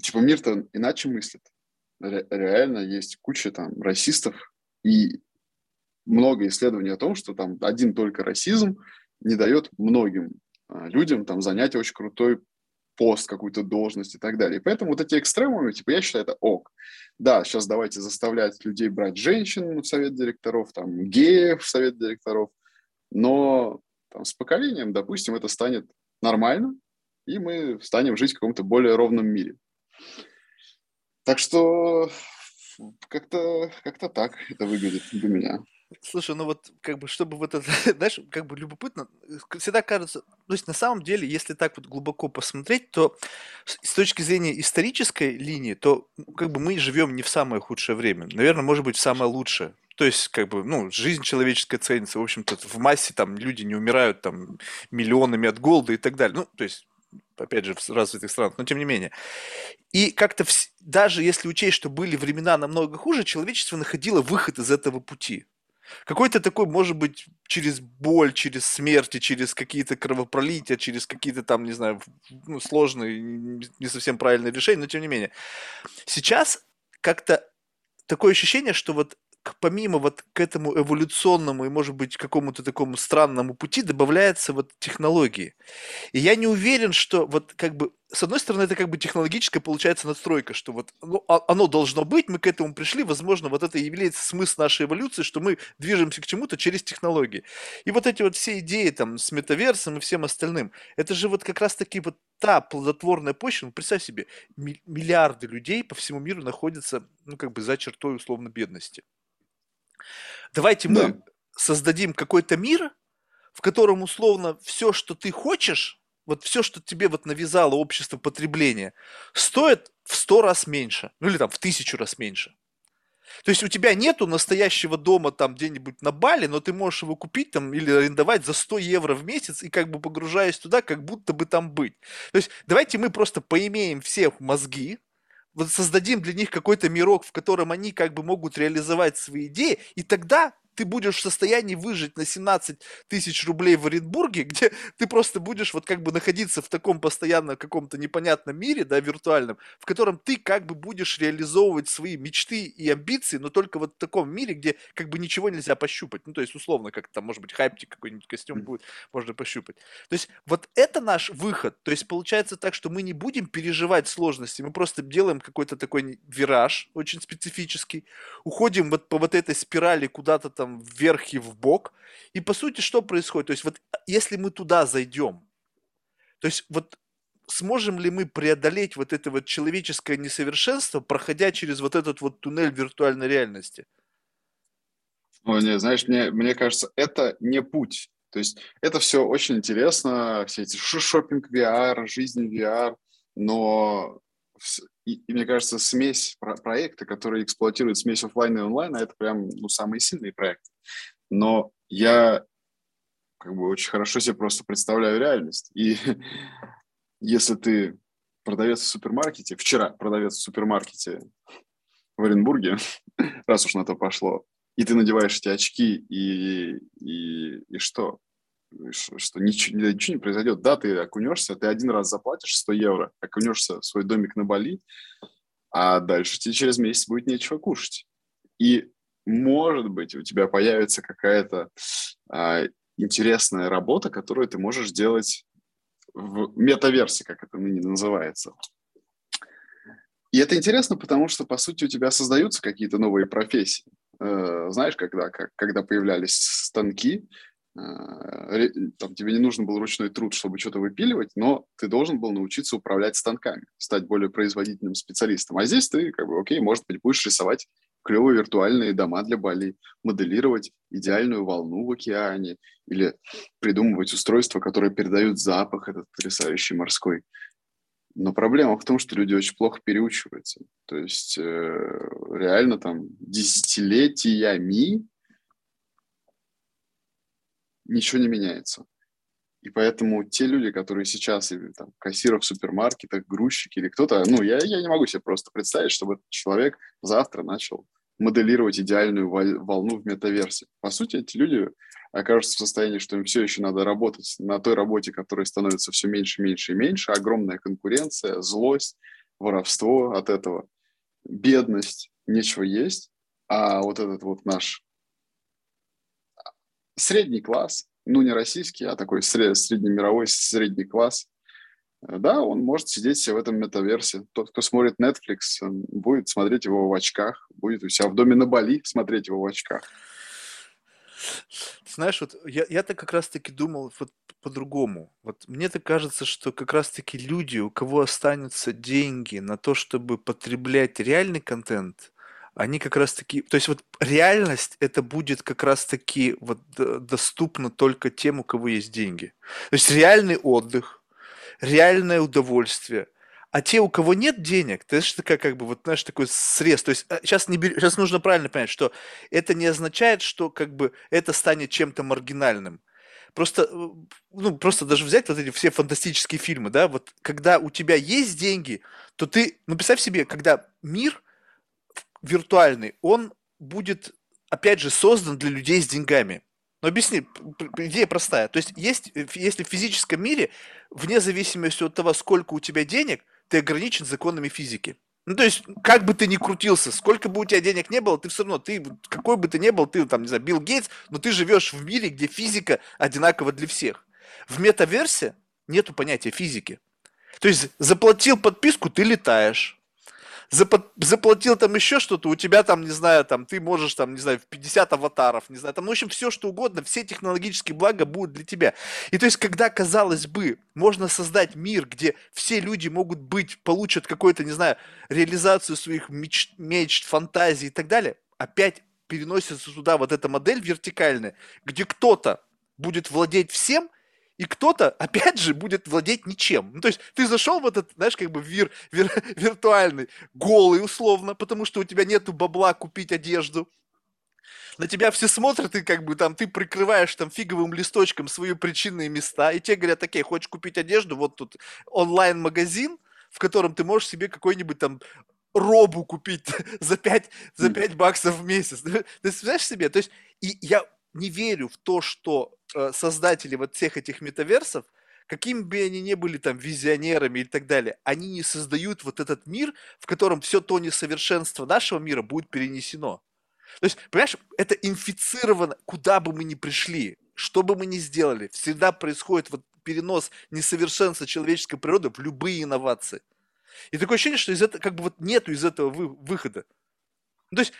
[0.00, 1.42] типа, мир-то иначе мыслит.
[2.00, 4.52] Ре- реально есть куча там расистов
[4.84, 5.20] и
[6.06, 8.78] много исследований о том, что там один только расизм
[9.20, 10.32] не дает многим
[10.68, 12.40] а, людям там занять очень крутой
[12.96, 14.58] пост, какую-то должность и так далее.
[14.58, 16.70] И поэтому вот эти экстремумы, типа, я считаю, это ок.
[17.18, 22.50] Да, сейчас давайте заставлять людей брать женщин в совет директоров, там, геев в совет директоров,
[23.10, 23.80] но
[24.10, 25.88] там, с поколением, допустим, это станет
[26.22, 26.74] нормально,
[27.26, 29.56] и мы станем жить в каком-то более ровном мире.
[31.28, 32.10] Так что
[33.10, 35.58] как-то как так это выглядит для меня.
[36.00, 39.08] Слушай, ну вот, как бы, чтобы вот это, знаешь, как бы любопытно,
[39.58, 43.14] всегда кажется, то есть на самом деле, если так вот глубоко посмотреть, то
[43.66, 48.26] с точки зрения исторической линии, то как бы мы живем не в самое худшее время,
[48.32, 49.74] наверное, может быть, в самое лучшее.
[49.96, 53.74] То есть, как бы, ну, жизнь человеческая ценится, в общем-то, в массе там люди не
[53.74, 54.58] умирают там
[54.90, 56.38] миллионами от голода и так далее.
[56.38, 56.87] Ну, то есть,
[57.36, 59.12] опять же, в развитых странах, но тем не менее.
[59.92, 60.72] И как-то вс...
[60.80, 65.46] даже если учесть, что были времена намного хуже, человечество находило выход из этого пути.
[66.04, 71.72] Какой-то такой, может быть, через боль, через смерти, через какие-то кровопролития, через какие-то там, не
[71.72, 72.02] знаю,
[72.46, 73.20] ну, сложные,
[73.78, 75.30] не совсем правильные решения, но тем не менее.
[76.04, 76.62] Сейчас
[77.00, 77.48] как-то
[78.06, 79.16] такое ощущение, что вот
[79.60, 85.54] помимо вот к этому эволюционному и, может быть, какому-то такому странному пути добавляются вот технологии.
[86.12, 89.60] И я не уверен, что вот как бы, с одной стороны, это как бы технологическая
[89.60, 93.62] получается надстройка, что вот ну, а, оно должно быть, мы к этому пришли, возможно, вот
[93.62, 97.44] это и является смысл нашей эволюции, что мы движемся к чему-то через технологии.
[97.84, 101.44] И вот эти вот все идеи там с метаверсом и всем остальным, это же вот
[101.44, 107.06] как раз-таки вот та плодотворная почва, ну, представь себе, миллиарды людей по всему миру находятся,
[107.26, 109.02] ну, как бы за чертой условно бедности.
[110.54, 111.22] Давайте мы да.
[111.56, 112.90] создадим какой-то мир,
[113.52, 118.92] в котором условно все, что ты хочешь, вот все, что тебе вот навязало общество потребления,
[119.32, 122.54] стоит в сто раз меньше, ну или там в тысячу раз меньше.
[123.44, 127.16] То есть у тебя нету настоящего дома там где-нибудь на Бали, но ты можешь его
[127.16, 131.02] купить там или арендовать за 100 евро в месяц и как бы погружаясь туда, как
[131.02, 131.94] будто бы там быть.
[132.32, 134.98] То есть давайте мы просто поимеем всех мозги,
[135.54, 139.78] вот создадим для них какой-то мирок, в котором они как бы могут реализовать свои идеи,
[139.94, 145.08] и тогда ты будешь в состоянии выжить на 17 тысяч рублей в Оренбурге, где ты
[145.08, 149.86] просто будешь вот как бы находиться в таком постоянно каком-то непонятном мире, да, виртуальном, в
[149.86, 154.30] котором ты как бы будешь реализовывать свои мечты и амбиции, но только вот в таком
[154.30, 156.22] мире, где как бы ничего нельзя пощупать.
[156.26, 159.76] Ну, то есть, условно, как там, может быть, хайптик какой-нибудь костюм будет, можно пощупать.
[160.08, 161.82] То есть, вот это наш выход.
[161.82, 166.20] То есть, получается так, что мы не будем переживать сложности, мы просто делаем какой-то такой
[166.28, 168.04] вираж очень специфический,
[168.44, 171.92] уходим вот по вот этой спирали куда-то там там вверх и в бок.
[172.34, 173.46] И по сути, что происходит?
[173.46, 175.46] То есть вот если мы туда зайдем,
[176.40, 176.98] то есть вот
[177.46, 182.70] сможем ли мы преодолеть вот это вот человеческое несовершенство, проходя через вот этот вот туннель
[182.70, 183.86] виртуальной реальности?
[185.44, 188.10] Ой, не, знаешь, мне, мне кажется, это не путь.
[188.30, 192.96] То есть это все очень интересно, все эти шопинг VR, жизнь VR,
[193.34, 194.20] но
[195.08, 199.48] и, и мне кажется, смесь про проекта, которые эксплуатируют смесь офлайна и онлайна, это прям
[199.48, 200.70] ну, самые сильные проекты.
[201.30, 202.44] Но я
[203.38, 205.70] как бы очень хорошо себе просто представляю реальность.
[205.74, 205.96] И
[207.20, 207.98] если ты
[208.44, 211.22] продавец в супермаркете, вчера продавец в супермаркете
[212.18, 212.76] в Оренбурге,
[213.46, 214.44] раз уж на то пошло,
[214.76, 218.18] и ты надеваешь эти очки, и, и, и что?
[218.90, 220.60] Что ничего, ничего не произойдет.
[220.60, 224.80] Да, ты окунешься, ты один раз заплатишь 100 евро, окунешься в свой домик на Бали,
[225.70, 228.06] а дальше тебе через месяц будет нечего кушать.
[228.58, 228.90] И,
[229.26, 231.68] может быть, у тебя появится какая-то
[232.30, 232.64] а,
[232.96, 235.44] интересная работа, которую ты можешь делать
[236.14, 238.52] в метаверсии, как это ныне называется.
[240.30, 243.84] И это интересно, потому что, по сути, у тебя создаются какие-то новые профессии.
[244.20, 247.47] Э, знаешь, когда, как, когда появлялись станки, Э,
[248.98, 252.76] там, тебе не нужен был ручной труд, чтобы что-то выпиливать, но ты должен был научиться
[252.76, 255.58] управлять станками, стать более производительным специалистом.
[255.58, 257.68] А здесь ты, как бы, окей, может быть, будешь рисовать
[258.02, 262.56] клевые виртуальные дома для Бали, моделировать идеальную волну в океане
[262.86, 263.14] или
[263.60, 267.22] придумывать устройства, которые передают запах этот потрясающий морской.
[268.14, 270.62] Но проблема в том, что люди очень плохо переучиваются.
[270.86, 271.42] То есть э,
[272.32, 275.06] реально там десятилетиями
[277.88, 278.84] ничего не меняется.
[279.62, 284.42] И поэтому те люди, которые сейчас или там кассиры в супермаркетах, грузчики или кто-то, ну,
[284.42, 287.86] я, я не могу себе просто представить, чтобы этот человек завтра начал
[288.18, 290.66] моделировать идеальную волну в метаверсе.
[290.80, 291.68] По сути, эти люди
[292.12, 296.08] окажутся в состоянии, что им все еще надо работать на той работе, которая становится все
[296.08, 298.96] меньше, меньше и меньше, огромная конкуренция, злость,
[299.38, 300.68] воровство от этого,
[301.24, 303.10] бедность, нечего есть,
[303.48, 304.82] а вот этот вот наш
[306.98, 311.28] средний класс, ну не российский, а такой среднемировой средний класс,
[312.06, 314.24] э, да, он может сидеть себе в этом метаверсе.
[314.32, 318.46] Тот, кто смотрит Netflix, будет смотреть его в очках, будет у себя в доме на
[318.46, 319.82] Бали смотреть его в очках.
[321.86, 325.12] Знаешь, вот я, я-то как раз-таки думал вот по-другому.
[325.22, 330.16] Вот мне так кажется, что как раз-таки люди, у кого останутся деньги на то, чтобы
[330.16, 332.12] потреблять реальный контент,
[332.58, 337.70] они как раз таки, то есть вот реальность это будет как раз таки вот доступно
[337.70, 339.32] только тем, у кого есть деньги.
[339.70, 341.00] То есть реальный отдых,
[341.60, 343.06] реальное удовольствие.
[343.52, 346.82] А те, у кого нет денег, это же такая, как бы, вот, знаешь, такой срез.
[346.82, 347.74] То есть сейчас, не бер...
[347.74, 348.90] сейчас нужно правильно понять, что
[349.30, 352.80] это не означает, что как бы это станет чем-то маргинальным.
[353.34, 353.88] просто, э,
[354.32, 358.36] ну, просто даже взять вот эти все фантастические фильмы, да, вот когда у тебя есть
[358.36, 358.80] деньги,
[359.14, 361.22] то ты, ну, представь себе, когда мир
[362.22, 364.14] виртуальный, он будет,
[364.50, 366.42] опять же, создан для людей с деньгами.
[366.80, 367.26] Ну, объясни,
[367.78, 368.48] идея простая.
[368.48, 370.50] То есть, есть, если в физическом мире,
[370.90, 374.96] вне зависимости от того, сколько у тебя денег, ты ограничен законами физики.
[375.26, 378.16] Ну, то есть, как бы ты ни крутился, сколько бы у тебя денег не было,
[378.16, 380.88] ты все равно, ты, какой бы ты ни был, ты там, не знаю, Билл Гейтс,
[381.10, 384.06] но ты живешь в мире, где физика одинакова для всех.
[384.46, 385.34] В метаверсе
[385.66, 386.78] нету понятия физики.
[387.40, 389.77] То есть, заплатил подписку, ты летаешь
[390.50, 394.38] заплатил там еще что-то, у тебя там, не знаю, там, ты можешь там, не знаю,
[394.38, 398.06] в 50 аватаров, не знаю, там, ну, в общем, все что угодно, все технологические блага
[398.06, 398.74] будут для тебя.
[399.10, 404.06] И то есть, когда, казалось бы, можно создать мир, где все люди могут быть, получат
[404.06, 404.76] какую-то, не знаю,
[405.10, 411.34] реализацию своих мечт, мечт фантазий и так далее, опять переносится туда вот эта модель вертикальная,
[411.64, 412.40] где кто-то
[412.78, 413.90] будет владеть всем,
[414.38, 416.70] и кто-то, опять же, будет владеть ничем.
[416.72, 421.34] Ну, то есть ты зашел в этот, знаешь, как бы вир, вир, виртуальный, голый условно,
[421.34, 423.68] потому что у тебя нету бабла купить одежду.
[424.78, 429.08] На тебя все смотрят, и как бы там ты прикрываешь там фиговым листочком свои причинные
[429.08, 432.96] места, и те говорят, окей, хочешь купить одежду, вот тут онлайн-магазин,
[433.28, 435.00] в котором ты можешь себе какой-нибудь там
[435.52, 436.46] робу купить
[436.80, 438.82] за 5, за 5 баксов в месяц.
[438.82, 439.88] Ты представляешь себе?
[439.88, 440.10] То есть,
[440.40, 442.57] и я не верю в то, что
[442.92, 444.84] создатели вот всех этих метаверсов,
[445.26, 449.46] какими бы они ни были там визионерами и так далее, они не создают вот этот
[449.46, 453.22] мир, в котором все то несовершенство нашего мира будет перенесено.
[453.80, 458.48] То есть, понимаешь, это инфицировано, куда бы мы ни пришли, что бы мы ни сделали,
[458.48, 463.22] всегда происходит вот перенос несовершенства человеческой природы в любые инновации.
[463.90, 466.64] И такое ощущение, что из этого как бы вот нету из этого вы, выхода.
[467.54, 467.72] То есть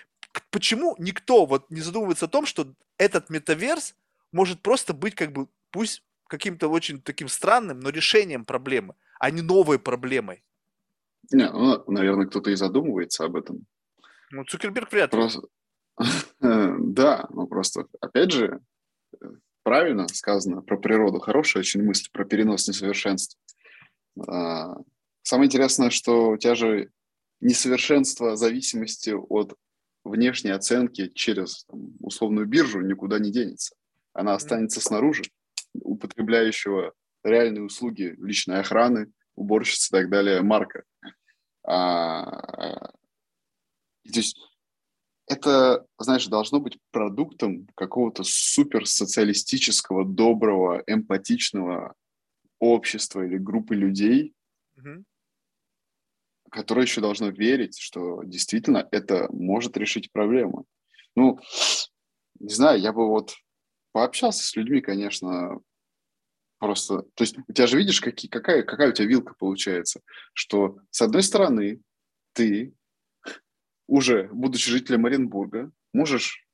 [0.51, 3.95] почему никто вот не задумывается о том, что этот метаверс
[4.33, 9.43] может просто быть как бы, пусть каким-то очень таким странным, но решением проблемы, а не
[9.43, 10.45] новой проблемой.
[11.31, 13.67] Не, ну, наверное, кто-то и задумывается об этом.
[14.31, 15.21] Ну, Цукерберг вряд ли.
[15.21, 15.43] Просто...
[16.41, 18.61] да, ну просто, опять же,
[19.63, 23.37] правильно сказано про природу, хорошая очень мысль про перенос несовершенств.
[24.27, 24.77] А,
[25.23, 26.91] самое интересное, что у тебя же
[27.41, 29.55] несовершенство зависимости от
[30.05, 33.75] внешней оценки через там, условную биржу никуда не денется.
[34.13, 35.25] Она останется снаружи,
[35.75, 36.93] употребляющего
[37.25, 40.85] реальные услуги личной охраны, уборщицы и так далее, марка.
[41.65, 42.93] А,
[44.05, 44.39] то есть
[45.27, 51.95] это, знаешь, должно быть продуктом какого-то супер социалистического, доброго, эмпатичного
[52.59, 54.35] общества или группы людей,
[54.79, 55.05] mm-hmm
[56.51, 60.67] которое еще должно верить, что действительно это может решить проблему.
[61.15, 61.39] Ну,
[62.39, 63.35] не знаю, я бы вот
[63.93, 65.61] пообщался с людьми, конечно,
[66.59, 67.03] просто...
[67.15, 70.01] То есть у тебя же видишь, какие, какая, какая у тебя вилка получается,
[70.33, 71.81] что с одной стороны
[72.33, 72.75] ты
[73.87, 76.47] уже, будучи жителем Оренбурга, можешь,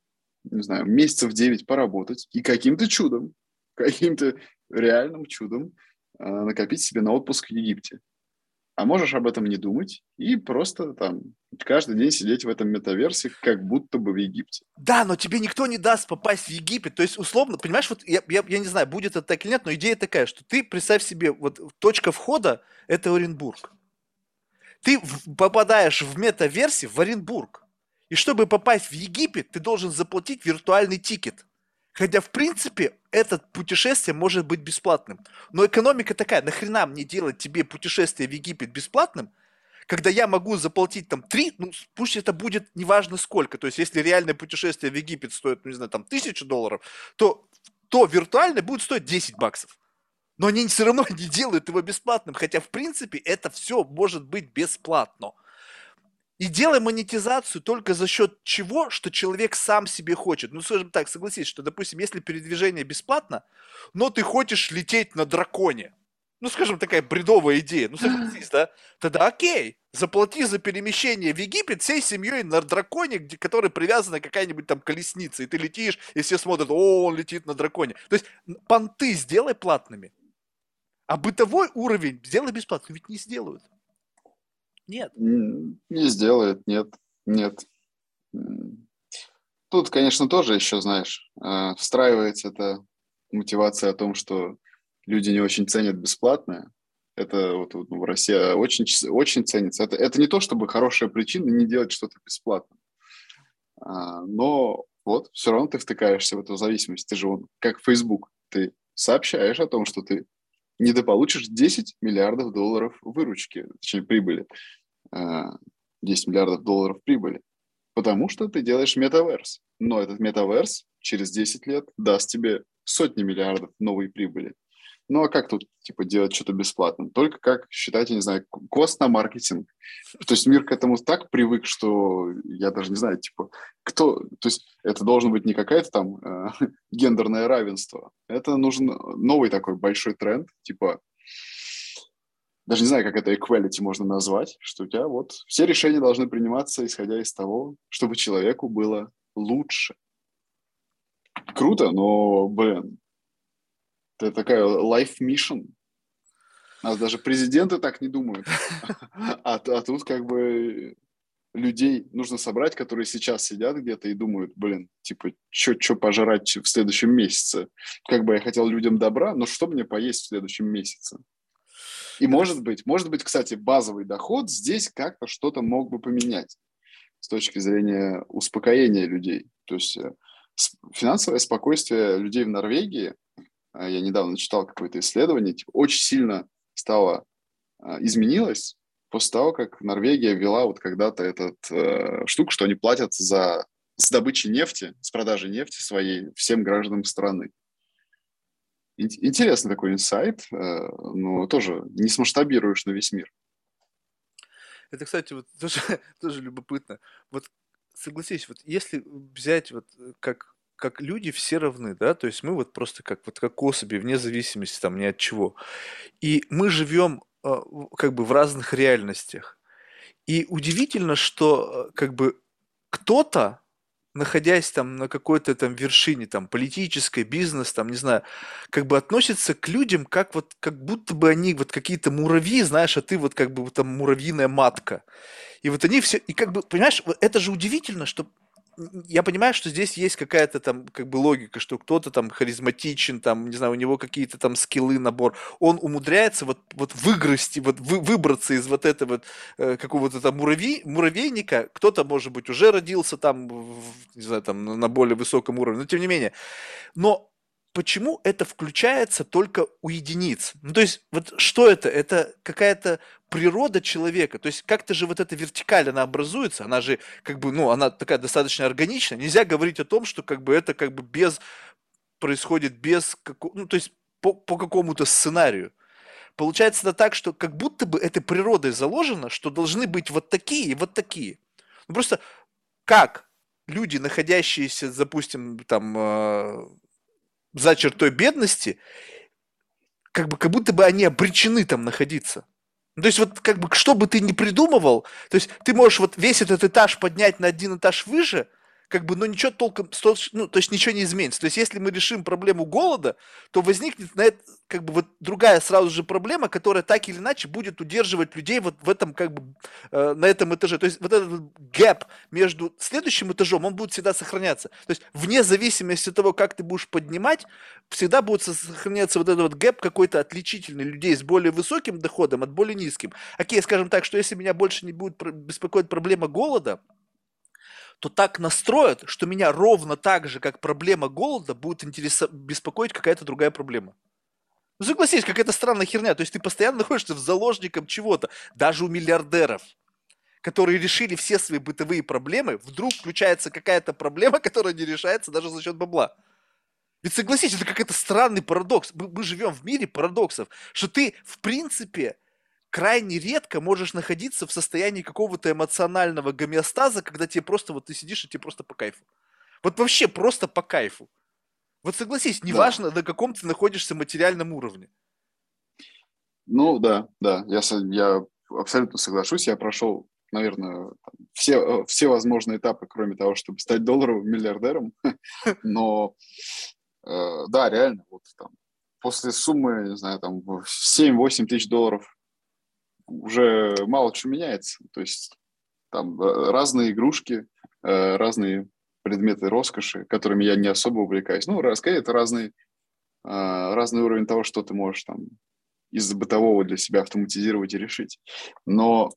[0.43, 3.33] не знаю, месяцев 9 поработать и каким-то чудом,
[3.75, 4.35] каким-то
[4.69, 5.73] реальным чудом
[6.19, 7.99] э, накопить себе на отпуск в Египте
[8.75, 11.21] а можешь об этом не думать и просто там
[11.59, 14.65] каждый день сидеть в этом метаверсе, как будто бы в Египте.
[14.77, 16.95] Да, но тебе никто не даст попасть в Египет.
[16.95, 19.65] То есть, условно, понимаешь, вот я, я, я не знаю, будет это так или нет,
[19.65, 23.71] но идея такая, что ты, представь себе, вот точка входа– это Оренбург.
[24.81, 27.63] Ты в, попадаешь в метаверсе в Оренбург.
[28.09, 31.45] И чтобы попасть в Египет, ты должен заплатить виртуальный тикет–
[31.95, 35.21] Хотя, в принципе, это путешествие может быть бесплатным.
[35.53, 39.31] Но экономика такая, нахрена мне делать тебе путешествие в Египет бесплатным,
[39.87, 43.57] когда я могу заплатить там 3, ну пусть это будет неважно сколько.
[43.57, 46.81] То есть, если реальное путешествие в Египет стоит, ну не знаю, там тысячу долларов,
[47.15, 47.47] то,
[47.87, 49.77] то виртуальное будет стоить 10 баксов.
[50.37, 54.51] Но они все равно не делают его бесплатным, хотя в принципе это все может быть
[54.51, 55.31] бесплатно.
[56.37, 60.51] И делай монетизацию только за счет чего, что человек сам себе хочет.
[60.51, 63.43] Ну, скажем так, согласись, что, допустим, если передвижение бесплатно,
[63.93, 65.93] но ты хочешь лететь на драконе,
[66.41, 68.69] ну, скажем, такая бредовая идея, ну, согласись, да,
[68.99, 74.67] тогда окей, заплати за перемещение в Египет всей семьей на драконе, где, который привязана какая-нибудь
[74.67, 77.95] там колесница, и ты летишь, и все смотрят, о, он летит на драконе.
[78.09, 78.25] То есть
[78.67, 80.11] понты сделай платными,
[81.07, 83.63] а бытовой уровень сделай бесплатно, ведь не сделают.
[84.87, 85.11] Нет.
[85.15, 86.87] Не сделает, нет,
[87.25, 87.59] нет.
[89.69, 92.85] Тут, конечно, тоже еще, знаешь, э, встраивается эта
[93.31, 94.57] мотивация о том, что
[95.05, 96.71] люди не очень ценят бесплатное.
[97.15, 99.83] Это вот, вот в России очень, очень ценится.
[99.83, 102.75] Это, это не то, чтобы хорошая причина не делать что-то бесплатно.
[103.81, 107.07] А, но вот, все равно ты втыкаешься в эту зависимость.
[107.07, 110.25] Ты же вот, как Facebook, ты сообщаешь о том, что ты
[110.79, 114.45] недополучишь 10 миллиардов долларов выручки, точнее прибыли,
[115.11, 115.57] 10 а,
[116.01, 117.41] миллиардов долларов прибыли,
[117.93, 119.61] потому что ты делаешь метаверс.
[119.79, 124.53] Но этот метаверс через 10 лет даст тебе сотни миллиардов новой прибыли.
[125.07, 127.11] Ну а как тут, типа, делать что-то бесплатным?
[127.11, 129.69] Только как считать, я не знаю, кост на маркетинг.
[130.25, 133.49] То есть мир к этому так привык, что я даже не знаю, типа,
[133.83, 134.19] кто...
[134.39, 136.49] То есть это должно быть не какая-то там э,
[136.91, 138.11] гендерное равенство.
[138.27, 140.99] Это нужен новый такой большой тренд, типа,
[142.65, 146.27] даже не знаю, как это equality можно назвать, что у тебя вот все решения должны
[146.27, 149.93] приниматься, исходя из того, чтобы человеку было лучше.
[151.53, 152.97] Круто, но, блин,
[154.19, 155.65] это такая life mission.
[156.83, 158.47] У нас даже президенты так не думают.
[159.43, 160.95] А, а тут как бы
[161.53, 167.11] людей нужно собрать, которые сейчас сидят где-то и думают, блин, типа, что пожрать в следующем
[167.11, 167.67] месяце?
[168.07, 171.17] Как бы я хотел людям добра, но что мне поесть в следующем месяце?
[172.19, 176.57] И может быть, может быть, кстати, базовый доход здесь как-то что-то мог бы поменять
[177.19, 179.47] с точки зрения успокоения людей.
[179.65, 180.13] То есть э,
[180.93, 183.15] финансовое спокойствие людей в Норвегии а,
[183.79, 187.25] я недавно читал какое-то исследование, типа, очень сильно стало
[187.79, 188.77] а, изменилось
[189.09, 193.65] после того, как Норвегия ввела вот когда-то этот э, штуку, что они платят за
[193.97, 197.51] с добычей нефти, с продажей нефти своей всем гражданам страны.
[198.97, 203.31] Интересный такой инсайт, э, но тоже не смасштабируешь на весь мир.
[204.91, 205.79] Это, кстати, вот тоже,
[206.19, 206.99] тоже любопытно.
[207.31, 207.45] Вот
[207.93, 212.53] согласись, вот если взять вот э, как как люди все равны, да, то есть мы
[212.53, 215.55] вот просто как вот как особи, вне зависимости там ни от чего.
[216.21, 217.53] И мы живем э,
[217.97, 219.57] как бы в разных реальностях.
[220.27, 222.39] И удивительно, что э, как бы
[222.89, 223.61] кто-то,
[224.13, 228.23] находясь там на какой-то там вершине, там, политической, бизнес, там, не знаю,
[228.69, 232.97] как бы относится к людям, как вот, как будто бы они вот какие-то муравьи, знаешь,
[232.97, 235.03] а ты вот как бы вот там муравьиная матка.
[235.61, 238.27] И вот они все, и как бы, понимаешь, это же удивительно, что
[239.07, 243.49] я понимаю, что здесь есть какая-то там как бы логика, что кто-то там харизматичен, там,
[243.49, 245.35] не знаю, у него какие-то там скиллы, набор.
[245.59, 249.21] Он умудряется вот, вот выгрызти, вот вы, выбраться из вот этого
[249.57, 251.69] э, какого-то там муравей, муравейника.
[251.73, 253.83] Кто-то, может быть, уже родился там, в,
[254.15, 256.33] не знаю, там на более высоком уровне, но тем не менее.
[256.95, 257.29] Но
[257.75, 260.53] почему это включается только у единиц?
[260.61, 261.89] Ну, то есть, вот что это?
[261.89, 264.39] Это какая-то природа человека.
[264.39, 267.89] То есть, как-то же вот эта вертикаль, она образуется, она же, как бы, ну, она
[267.89, 269.19] такая достаточно органичная.
[269.19, 271.41] Нельзя говорить о том, что, как бы, это, как бы, без,
[272.19, 273.17] происходит без,
[273.53, 275.73] ну, то есть, по, по какому-то сценарию.
[276.37, 280.67] Получается это так, что как будто бы это природой заложено, что должны быть вот такие
[280.67, 281.39] и вот такие.
[281.89, 282.21] Ну, просто
[282.85, 283.27] как
[283.67, 286.67] люди, находящиеся, допустим, там, э,
[287.55, 288.77] за чертой бедности,
[290.11, 292.45] как бы как будто бы они обречены там находиться.
[292.95, 295.99] Ну, то есть вот как бы что бы ты ни придумывал, то есть ты можешь
[295.99, 298.47] вот весь этот этаж поднять на один этаж выше–
[298.95, 299.89] как бы, ну, ничего толком,
[300.31, 301.41] ну, то есть ничего не изменится.
[301.41, 303.17] То есть если мы решим проблему голода,
[303.51, 307.49] то возникнет на это, как бы, вот другая сразу же проблема, которая так или иначе
[307.49, 309.53] будет удерживать людей вот в этом, как бы,
[309.91, 310.77] э, на этом этаже.
[310.77, 311.41] То есть вот этот
[311.73, 314.69] gap между следующим этажом, он будет всегда сохраняться.
[314.69, 317.45] То есть вне зависимости от того, как ты будешь поднимать,
[317.89, 322.51] всегда будет сохраняться вот этот вот gap какой-то отличительный людей с более высоким доходом от
[322.51, 323.11] более низким.
[323.37, 326.79] Окей, скажем так, что если меня больше не будет беспокоить проблема голода,
[327.99, 333.25] то так настроят, что меня ровно так же, как проблема голода, будет интересо- беспокоить какая-то
[333.25, 333.95] другая проблема.
[334.79, 336.15] Ну, согласись, какая-то странная херня.
[336.15, 338.29] То есть ты постоянно находишься в заложником чего-то.
[338.55, 339.61] Даже у миллиардеров,
[340.41, 345.61] которые решили все свои бытовые проблемы, вдруг включается какая-то проблема, которая не решается даже за
[345.61, 346.15] счет бабла.
[347.03, 348.91] Ведь согласись, это какой-то странный парадокс.
[348.93, 352.17] Мы, мы живем в мире парадоксов, что ты, в принципе,
[352.75, 358.25] крайне редко можешь находиться в состоянии какого-то эмоционального гомеостаза, когда тебе просто, вот ты сидишь
[358.25, 359.01] и тебе просто по кайфу.
[359.63, 361.09] Вот вообще просто по кайфу.
[361.83, 362.97] Вот согласись, неважно, да.
[362.97, 364.89] на каком ты находишься материальном уровне.
[366.47, 367.61] Ну да, да, я,
[367.91, 369.47] я абсолютно соглашусь.
[369.47, 370.91] Я прошел, наверное,
[371.31, 374.91] все, э, все возможные этапы, кроме того, чтобы стать долларовым миллиардером.
[375.63, 376.13] Но
[377.07, 378.49] э, да, реально, вот там
[378.99, 382.14] после суммы, не знаю, там 7-8 тысяч долларов
[383.07, 384.83] уже мало что меняется.
[384.93, 385.35] То есть
[385.91, 387.45] там э, разные игрушки,
[387.83, 388.67] э, разные
[389.03, 391.47] предметы роскоши, которыми я не особо увлекаюсь.
[391.47, 392.51] Ну, скорее, это разный, э,
[393.23, 395.27] разный уровень того, что ты можешь там
[395.91, 398.19] из бытового для себя автоматизировать и решить.
[398.65, 399.11] Но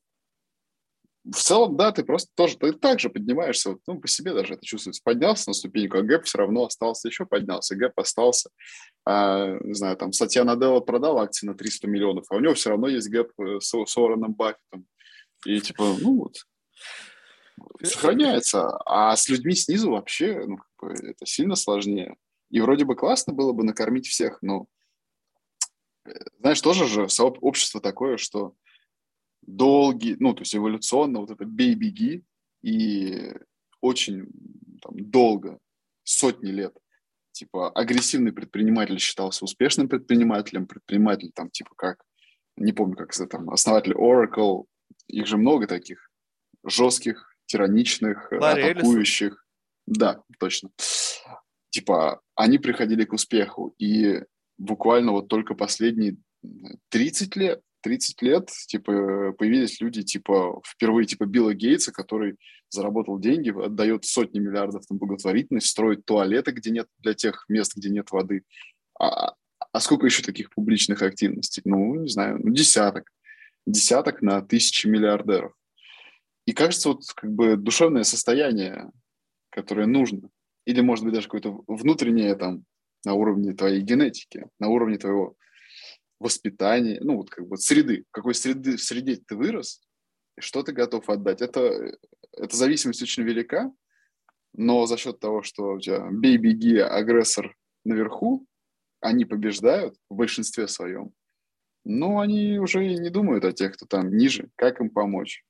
[1.30, 4.54] в целом, да, ты просто тоже ты так же поднимаешься, вот, ну, по себе даже
[4.54, 5.02] это чувствуется.
[5.04, 8.50] Поднялся на ступеньку, а gap все равно остался, еще поднялся, gap остался.
[9.04, 12.70] А, не знаю, там, Сатья Наделла продал акции на 300 миллионов, а у него все
[12.70, 14.86] равно есть gap э, с, с Уорреном Баффетом.
[15.44, 16.36] И типа, ну вот,
[17.82, 18.78] сохраняется.
[18.86, 22.16] А с людьми снизу вообще, ну, как бы, это сильно сложнее.
[22.50, 24.66] И вроде бы классно было бы накормить всех, но,
[26.06, 28.54] э, знаешь, тоже же общество такое, что
[29.48, 32.22] долгий, ну, то есть эволюционно вот это бей-беги,
[32.62, 33.32] и
[33.80, 34.26] очень
[34.82, 35.58] там, долго,
[36.04, 36.76] сотни лет,
[37.32, 42.02] типа, агрессивный предприниматель считался успешным предпринимателем, предприниматель там, типа, как,
[42.56, 44.64] не помню, как это там, основатель Oracle,
[45.06, 46.10] их же много таких,
[46.64, 49.32] жестких, тираничных, Ларри атакующих.
[49.32, 49.44] Эллисон.
[49.86, 50.70] Да, точно.
[51.70, 54.22] Типа, они приходили к успеху, и
[54.58, 56.16] буквально вот только последние
[56.90, 62.36] 30 лет 30 лет, типа, появились люди, типа, впервые, типа, Билла Гейтса, который
[62.70, 67.88] заработал деньги, отдает сотни миллиардов на благотворительность, строит туалеты, где нет, для тех мест, где
[67.88, 68.42] нет воды.
[69.00, 69.34] А,
[69.72, 71.62] а сколько еще таких публичных активностей?
[71.64, 73.10] Ну, не знаю, ну, десяток.
[73.66, 75.52] Десяток на тысячи миллиардеров.
[76.46, 78.90] И кажется, вот как бы душевное состояние,
[79.50, 80.30] которое нужно,
[80.64, 82.64] или, может быть, даже какое-то внутреннее там
[83.04, 85.36] на уровне твоей генетики, на уровне твоего
[86.18, 89.80] воспитания, ну вот как бы среды, какой среды, в среде ты вырос,
[90.38, 91.42] что ты готов отдать.
[91.42, 91.96] Это,
[92.32, 93.72] эта зависимость очень велика,
[94.52, 98.46] но за счет того, что у тебя бей, беги, агрессор наверху,
[99.00, 101.12] они побеждают в большинстве своем,
[101.84, 105.44] но они уже не думают о тех, кто там ниже, как им помочь.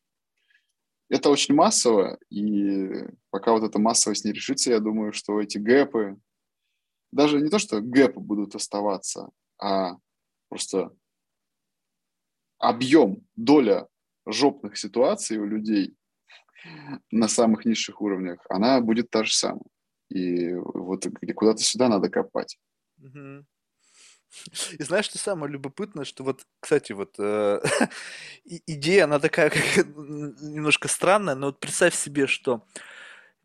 [1.09, 6.19] Это очень массово, и пока вот эта массовость не решится, я думаю, что эти гэпы,
[7.11, 9.97] даже не то, что гэпы будут оставаться, а
[10.49, 10.90] просто
[12.59, 13.88] объем, доля
[14.26, 15.96] жопных ситуаций у людей
[17.11, 19.64] на самых низших уровнях, она будет та же самая.
[20.09, 22.59] И вот куда-то сюда надо копать.
[24.78, 27.61] И знаешь, что самое любопытное, что вот, кстати, вот э,
[28.44, 32.66] идея, она такая как, немножко странная, но вот представь себе, что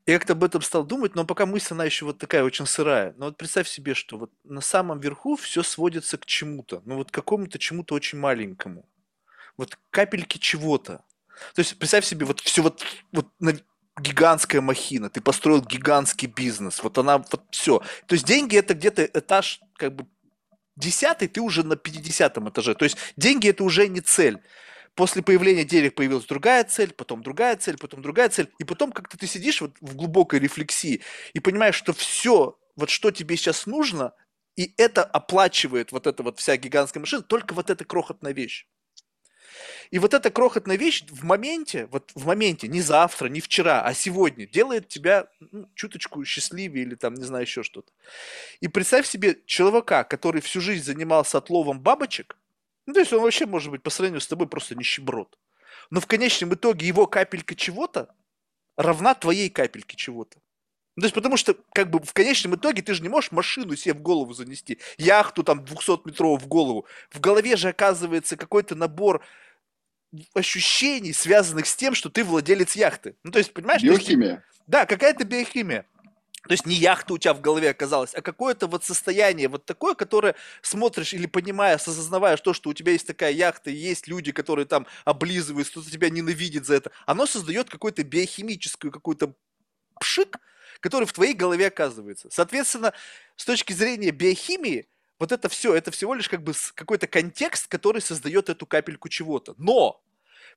[0.05, 3.13] я как-то об этом стал думать, но пока мысль, она еще вот такая очень сырая.
[3.17, 6.81] Но вот представь себе, что вот на самом верху все сводится к чему-то.
[6.85, 8.85] Ну вот к какому-то чему-то очень маленькому.
[9.55, 11.03] Вот капельки чего-то.
[11.55, 13.53] То есть представь себе, вот все вот, вот на,
[13.99, 17.79] гигантская махина, ты построил гигантский бизнес, вот она, вот все.
[18.07, 20.05] То есть деньги это где-то этаж, как бы,
[20.75, 22.73] десятый, ты уже на 50 этаже.
[22.75, 24.41] То есть деньги это уже не цель
[24.95, 29.17] после появления денег появилась другая цель, потом другая цель, потом другая цель, и потом как-то
[29.17, 31.01] ты сидишь вот в глубокой рефлексии
[31.33, 34.13] и понимаешь, что все, вот что тебе сейчас нужно,
[34.55, 38.67] и это оплачивает вот эта вот вся гигантская машина, только вот эта крохотная вещь.
[39.91, 43.93] И вот эта крохотная вещь в моменте, вот в моменте, не завтра, не вчера, а
[43.93, 47.91] сегодня, делает тебя ну, чуточку счастливее или там, не знаю, еще что-то.
[48.59, 52.37] И представь себе человека, который всю жизнь занимался отловом бабочек,
[52.85, 55.37] ну, то есть он вообще может быть по сравнению с тобой просто нищеброд.
[55.89, 58.13] Но в конечном итоге его капелька чего-то
[58.75, 60.39] равна твоей капельке чего-то.
[60.95, 63.75] Ну, то есть потому что как бы в конечном итоге ты же не можешь машину
[63.75, 66.85] себе в голову занести, яхту там 200-метровую в голову.
[67.09, 69.23] В голове же оказывается какой-то набор
[70.35, 73.15] ощущений, связанных с тем, что ты владелец яхты.
[73.23, 73.81] Ну, то есть, понимаешь?
[73.81, 74.29] Биохимия.
[74.29, 75.87] Есть, да, какая-то биохимия.
[76.47, 79.95] То есть не яхта у тебя в голове оказалась, а какое-то вот состояние вот такое,
[79.95, 84.33] которое смотришь или понимая, осознавая то, что у тебя есть такая яхта, и есть люди,
[84.33, 89.33] которые там облизывают, кто-то тебя ненавидит за это, оно создает какой-то биохимическую какой-то
[89.99, 90.37] пшик,
[90.81, 92.27] который в твоей голове оказывается.
[92.29, 92.93] Соответственно,
[93.37, 94.89] с точки зрения биохимии,
[95.19, 99.55] вот это все, это всего лишь как бы какой-то контекст, который создает эту капельку чего-то.
[99.57, 100.03] Но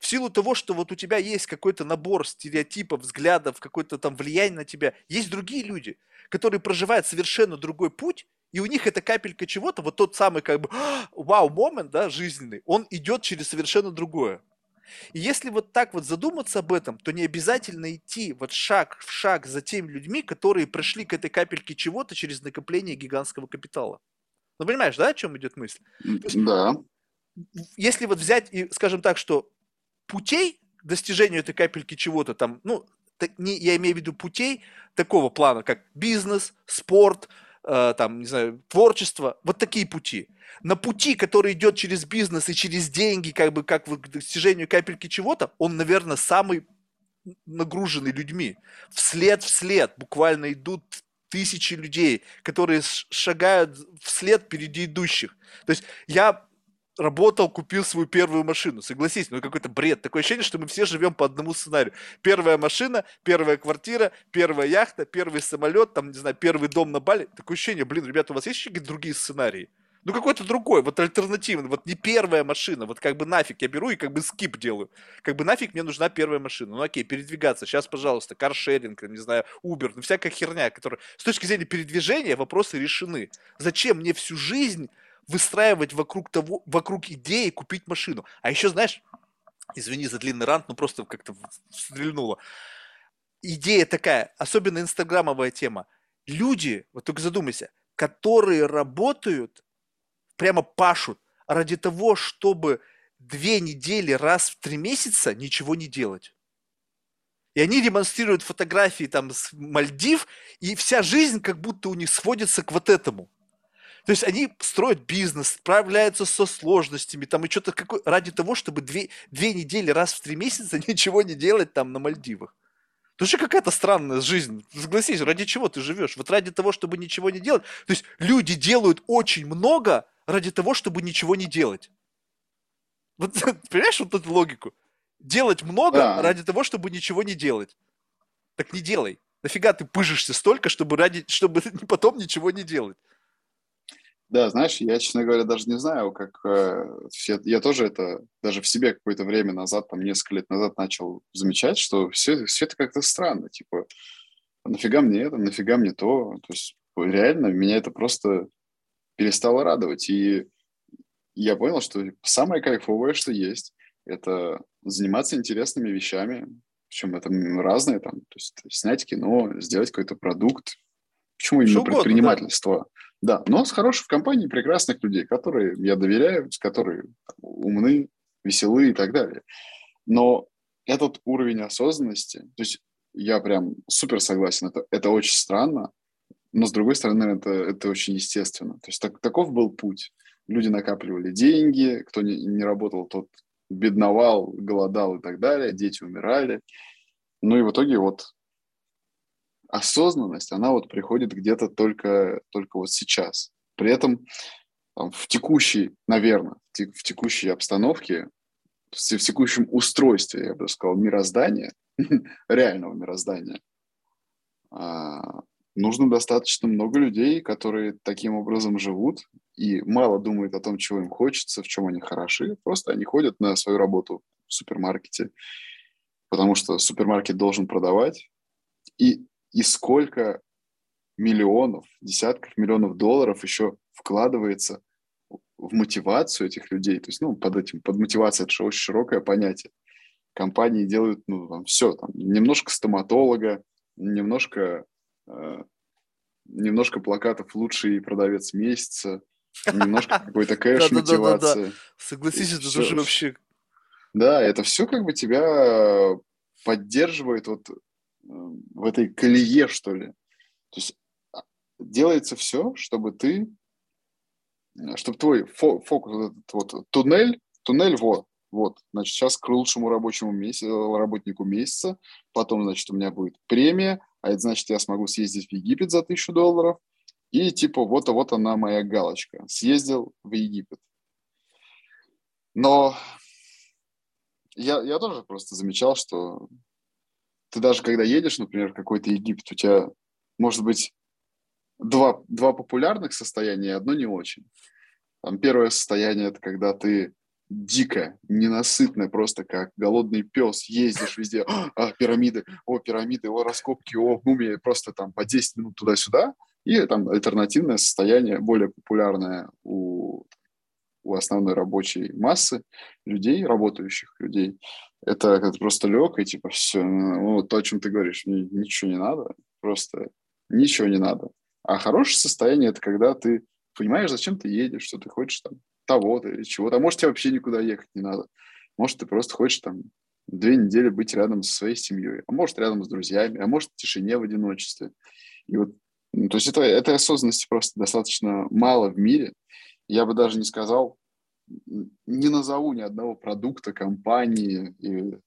[0.00, 4.58] в силу того, что вот у тебя есть какой-то набор стереотипов, взглядов, какое-то там влияние
[4.58, 9.46] на тебя, есть другие люди, которые проживают совершенно другой путь, и у них эта капелька
[9.46, 10.70] чего-то, вот тот самый как бы
[11.12, 14.40] вау-момент, да, жизненный, он идет через совершенно другое.
[15.12, 19.10] И если вот так вот задуматься об этом, то не обязательно идти вот шаг в
[19.10, 24.00] шаг за теми людьми, которые прошли к этой капельке чего-то через накопление гигантского капитала.
[24.58, 25.80] Ну, понимаешь, да, о чем идет мысль?
[26.04, 26.76] Есть, да.
[27.76, 29.50] Если вот взять и, скажем так, что
[30.06, 32.86] путей достижению этой капельки чего-то там, ну,
[33.38, 34.62] не, я имею в виду путей
[34.94, 37.28] такого плана, как бизнес, спорт,
[37.64, 40.28] э, там, не знаю, творчество, вот такие пути.
[40.62, 45.06] На пути, который идет через бизнес и через деньги, как бы как к достижению капельки
[45.06, 46.66] чего-то, он, наверное, самый
[47.44, 48.56] нагруженный людьми.
[48.90, 50.82] Вслед вслед буквально идут
[51.28, 55.36] тысячи людей, которые шагают вслед впереди идущих.
[55.66, 56.45] То есть я
[56.98, 58.82] работал, купил свою первую машину.
[58.82, 60.02] Согласись, ну какой-то бред.
[60.02, 61.92] Такое ощущение, что мы все живем по одному сценарию.
[62.22, 67.28] Первая машина, первая квартира, первая яхта, первый самолет, там, не знаю, первый дом на Бали.
[67.36, 69.68] Такое ощущение, блин, ребята, у вас есть какие-то другие сценарии?
[70.06, 73.90] Ну, какой-то другой, вот альтернативный, вот не первая машина, вот как бы нафиг я беру
[73.90, 74.88] и как бы скип делаю.
[75.22, 76.76] Как бы нафиг мне нужна первая машина.
[76.76, 77.66] Ну, окей, передвигаться.
[77.66, 81.00] Сейчас, пожалуйста, каршеринг, не знаю, Uber, ну, всякая херня, которая...
[81.16, 83.30] С точки зрения передвижения вопросы решены.
[83.58, 84.90] Зачем мне всю жизнь
[85.28, 88.24] выстраивать вокруг того, вокруг идеи купить машину?
[88.42, 89.02] А еще, знаешь,
[89.74, 91.34] извини за длинный рант, ну, просто как-то
[91.70, 92.38] стрельнуло.
[93.42, 95.86] Идея такая, особенно инстаграмовая тема.
[96.26, 99.64] Люди, вот только задумайся, которые работают
[100.36, 102.80] прямо пашут ради того, чтобы
[103.18, 106.34] две недели раз в три месяца ничего не делать.
[107.54, 110.26] И они демонстрируют фотографии там с Мальдив,
[110.60, 113.30] и вся жизнь как будто у них сводится к вот этому.
[114.06, 118.80] То есть они строят бизнес, справляются со сложностями, там и что-то какое, ради того, чтобы
[118.80, 122.54] две, две недели раз в три месяца ничего не делать там на Мальдивах.
[123.16, 124.64] Тоже какая-то странная жизнь.
[124.72, 126.16] Согласись, ради чего ты живешь?
[126.16, 127.64] Вот ради того, чтобы ничего не делать.
[127.86, 131.90] То есть люди делают очень много, ради того, чтобы ничего не делать.
[133.18, 133.34] Вот,
[133.70, 134.72] понимаешь вот эту логику?
[135.18, 136.22] Делать много да.
[136.22, 137.76] ради того, чтобы ничего не делать.
[138.54, 139.18] Так не делай.
[139.42, 142.96] Нафига ты пыжишься столько, чтобы, ради, чтобы потом ничего не делать?
[144.36, 146.44] Да, знаешь, я, честно говоря, даже не знаю, как...
[146.44, 146.84] Э,
[147.26, 151.22] я, я тоже это даже в себе какое-то время назад, там, несколько лет назад начал
[151.32, 153.48] замечать, что все, все это как-то странно.
[153.48, 153.86] Типа,
[154.66, 156.34] нафига мне это, нафига мне то?
[156.42, 158.48] То есть реально меня это просто
[159.16, 160.10] перестало радовать.
[160.10, 160.46] И
[161.34, 163.72] я понял, что самое кайфовое, что есть,
[164.04, 166.46] это заниматься интересными вещами,
[166.88, 167.30] причем это
[167.62, 170.76] разные, там, то есть снять кино, сделать какой-то продукт.
[171.38, 172.76] Почему именно угодно, предпринимательство?
[172.80, 172.84] Да.
[173.22, 177.04] Да, но с хорошей компанией прекрасных людей, которые я доверяю, с которые
[177.40, 178.08] умны,
[178.44, 179.42] веселые и так далее.
[180.06, 180.46] Но
[180.84, 182.80] этот уровень осознанности, то есть
[183.14, 185.90] я прям супер согласен, это, это очень странно,
[186.52, 188.74] но, с другой стороны, это, это очень естественно.
[188.74, 190.12] То есть так, таков был путь.
[190.48, 193.28] Люди накапливали деньги, кто не, не работал, тот
[193.68, 196.60] бедновал, голодал и так далее, дети умирали.
[197.42, 198.32] Ну и в итоге вот
[199.68, 203.50] осознанность, она вот приходит где-то только, только вот сейчас.
[203.76, 204.24] При этом
[204.96, 208.28] там, в текущей, наверное, в текущей обстановке,
[208.90, 211.72] в текущем устройстве, я бы сказал, мироздания,
[212.48, 213.60] реального мироздания,
[214.70, 215.42] а,
[215.74, 219.20] нужно достаточно много людей, которые таким образом живут
[219.56, 222.56] и мало думают о том, чего им хочется, в чем они хороши.
[222.62, 225.30] Просто они ходят на свою работу в супермаркете,
[226.28, 228.28] потому что супермаркет должен продавать.
[228.98, 229.26] И,
[229.56, 230.40] и сколько
[231.16, 234.82] миллионов, десятков миллионов долларов еще вкладывается
[235.58, 237.00] в мотивацию этих людей.
[237.00, 239.72] То есть, ну, под этим, под мотивацией, это же очень широкое понятие.
[240.34, 243.62] Компании делают, ну, там, все, там, немножко стоматолога,
[243.96, 244.84] немножко
[245.28, 245.62] Э,
[246.48, 249.22] немножко плакатов «Лучший продавец месяца»,
[249.72, 251.72] немножко какой-то кэш мотивации.
[251.96, 253.34] Согласись, это тоже вообще...
[254.14, 256.16] Да, это все как бы тебя
[256.64, 257.68] поддерживает вот
[258.26, 260.06] в этой колее, что ли.
[260.70, 260.96] То есть
[261.32, 261.42] а,
[261.78, 263.48] делается все, чтобы ты,
[264.96, 270.96] чтобы твой фокус, этот вот туннель, туннель вот, вот, значит, сейчас к лучшему рабочему месяцу,
[270.96, 271.98] работнику месяца,
[272.32, 276.02] потом, значит, у меня будет премия, а это значит, я смогу съездить в Египет за
[276.02, 276.78] тысячу долларов,
[277.32, 279.44] и типа вот, вот она моя галочка.
[279.48, 280.78] Съездил в Египет.
[282.54, 282.94] Но
[284.54, 286.48] я, я тоже просто замечал, что
[287.50, 289.88] ты даже когда едешь, например, в какой-то Египет, у тебя
[290.38, 290.92] может быть
[291.78, 294.44] два, два популярных состояния, одно не очень.
[295.22, 297.12] Там первое состояние– это когда ты
[297.48, 301.44] дико, ненасытно, просто как голодный пес, ездишь везде,
[301.76, 306.34] а, пирамиды, о, пирамиды, о, раскопки, о, мумии, просто там по 10 минут туда-сюда,
[306.64, 310.24] и там альтернативное состояние, более популярное у,
[311.04, 312.62] у основной рабочей массы
[313.04, 314.58] людей, работающих людей,
[315.04, 318.98] это как просто лег, и типа все, ну, то, о чем ты говоришь, ничего не
[318.98, 320.08] надо, просто
[320.48, 321.28] ничего не надо.
[321.62, 323.42] А хорошее состояние– это когда ты
[323.74, 326.76] понимаешь, зачем ты едешь, что ты хочешь там того-то или чего-то.
[326.76, 328.26] А может, тебе вообще никуда ехать не надо.
[328.78, 329.82] Может, ты просто хочешь там
[330.26, 333.76] две недели быть рядом со своей семьей, а может, рядом с друзьями, а может, в
[333.76, 334.90] тишине, в одиночестве.
[335.46, 335.74] И вот,
[336.12, 339.32] ну, то есть это, этой осознанности просто достаточно мало в мире.
[339.88, 340.96] Я бы даже не сказал,
[342.06, 345.18] не назову ни одного продукта, компании и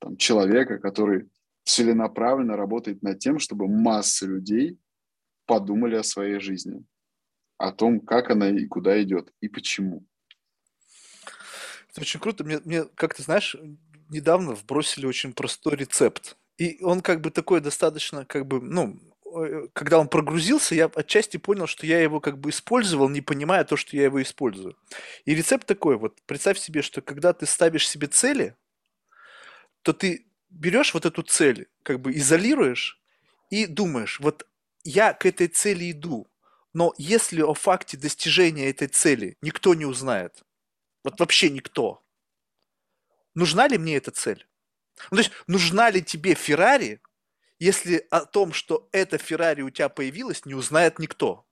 [0.00, 1.28] там, человека, который
[1.64, 4.78] целенаправленно работает над тем, чтобы массы людей
[5.46, 6.84] подумали о своей жизни
[7.58, 10.06] о том, как она и куда идет, и почему.
[11.90, 12.44] Это очень круто.
[12.44, 13.56] Мне, мне как ты знаешь,
[14.08, 16.36] недавно вбросили очень простой рецепт.
[16.56, 18.98] И он как бы такой достаточно, как бы, ну,
[19.72, 23.76] когда он прогрузился, я отчасти понял, что я его как бы использовал, не понимая то,
[23.76, 24.76] что я его использую.
[25.24, 26.20] И рецепт такой вот.
[26.26, 28.56] Представь себе, что когда ты ставишь себе цели,
[29.82, 33.00] то ты берешь вот эту цель, как бы изолируешь
[33.50, 34.46] и думаешь, вот
[34.84, 36.28] я к этой цели иду,
[36.72, 40.42] но если о факте достижения этой цели никто не узнает,
[41.04, 42.02] вот вообще никто,
[43.34, 44.46] нужна ли мне эта цель?
[45.10, 47.00] Ну, то есть, нужна ли тебе Феррари,
[47.58, 51.46] если о том, что эта Феррари у тебя появилась, не узнает никто?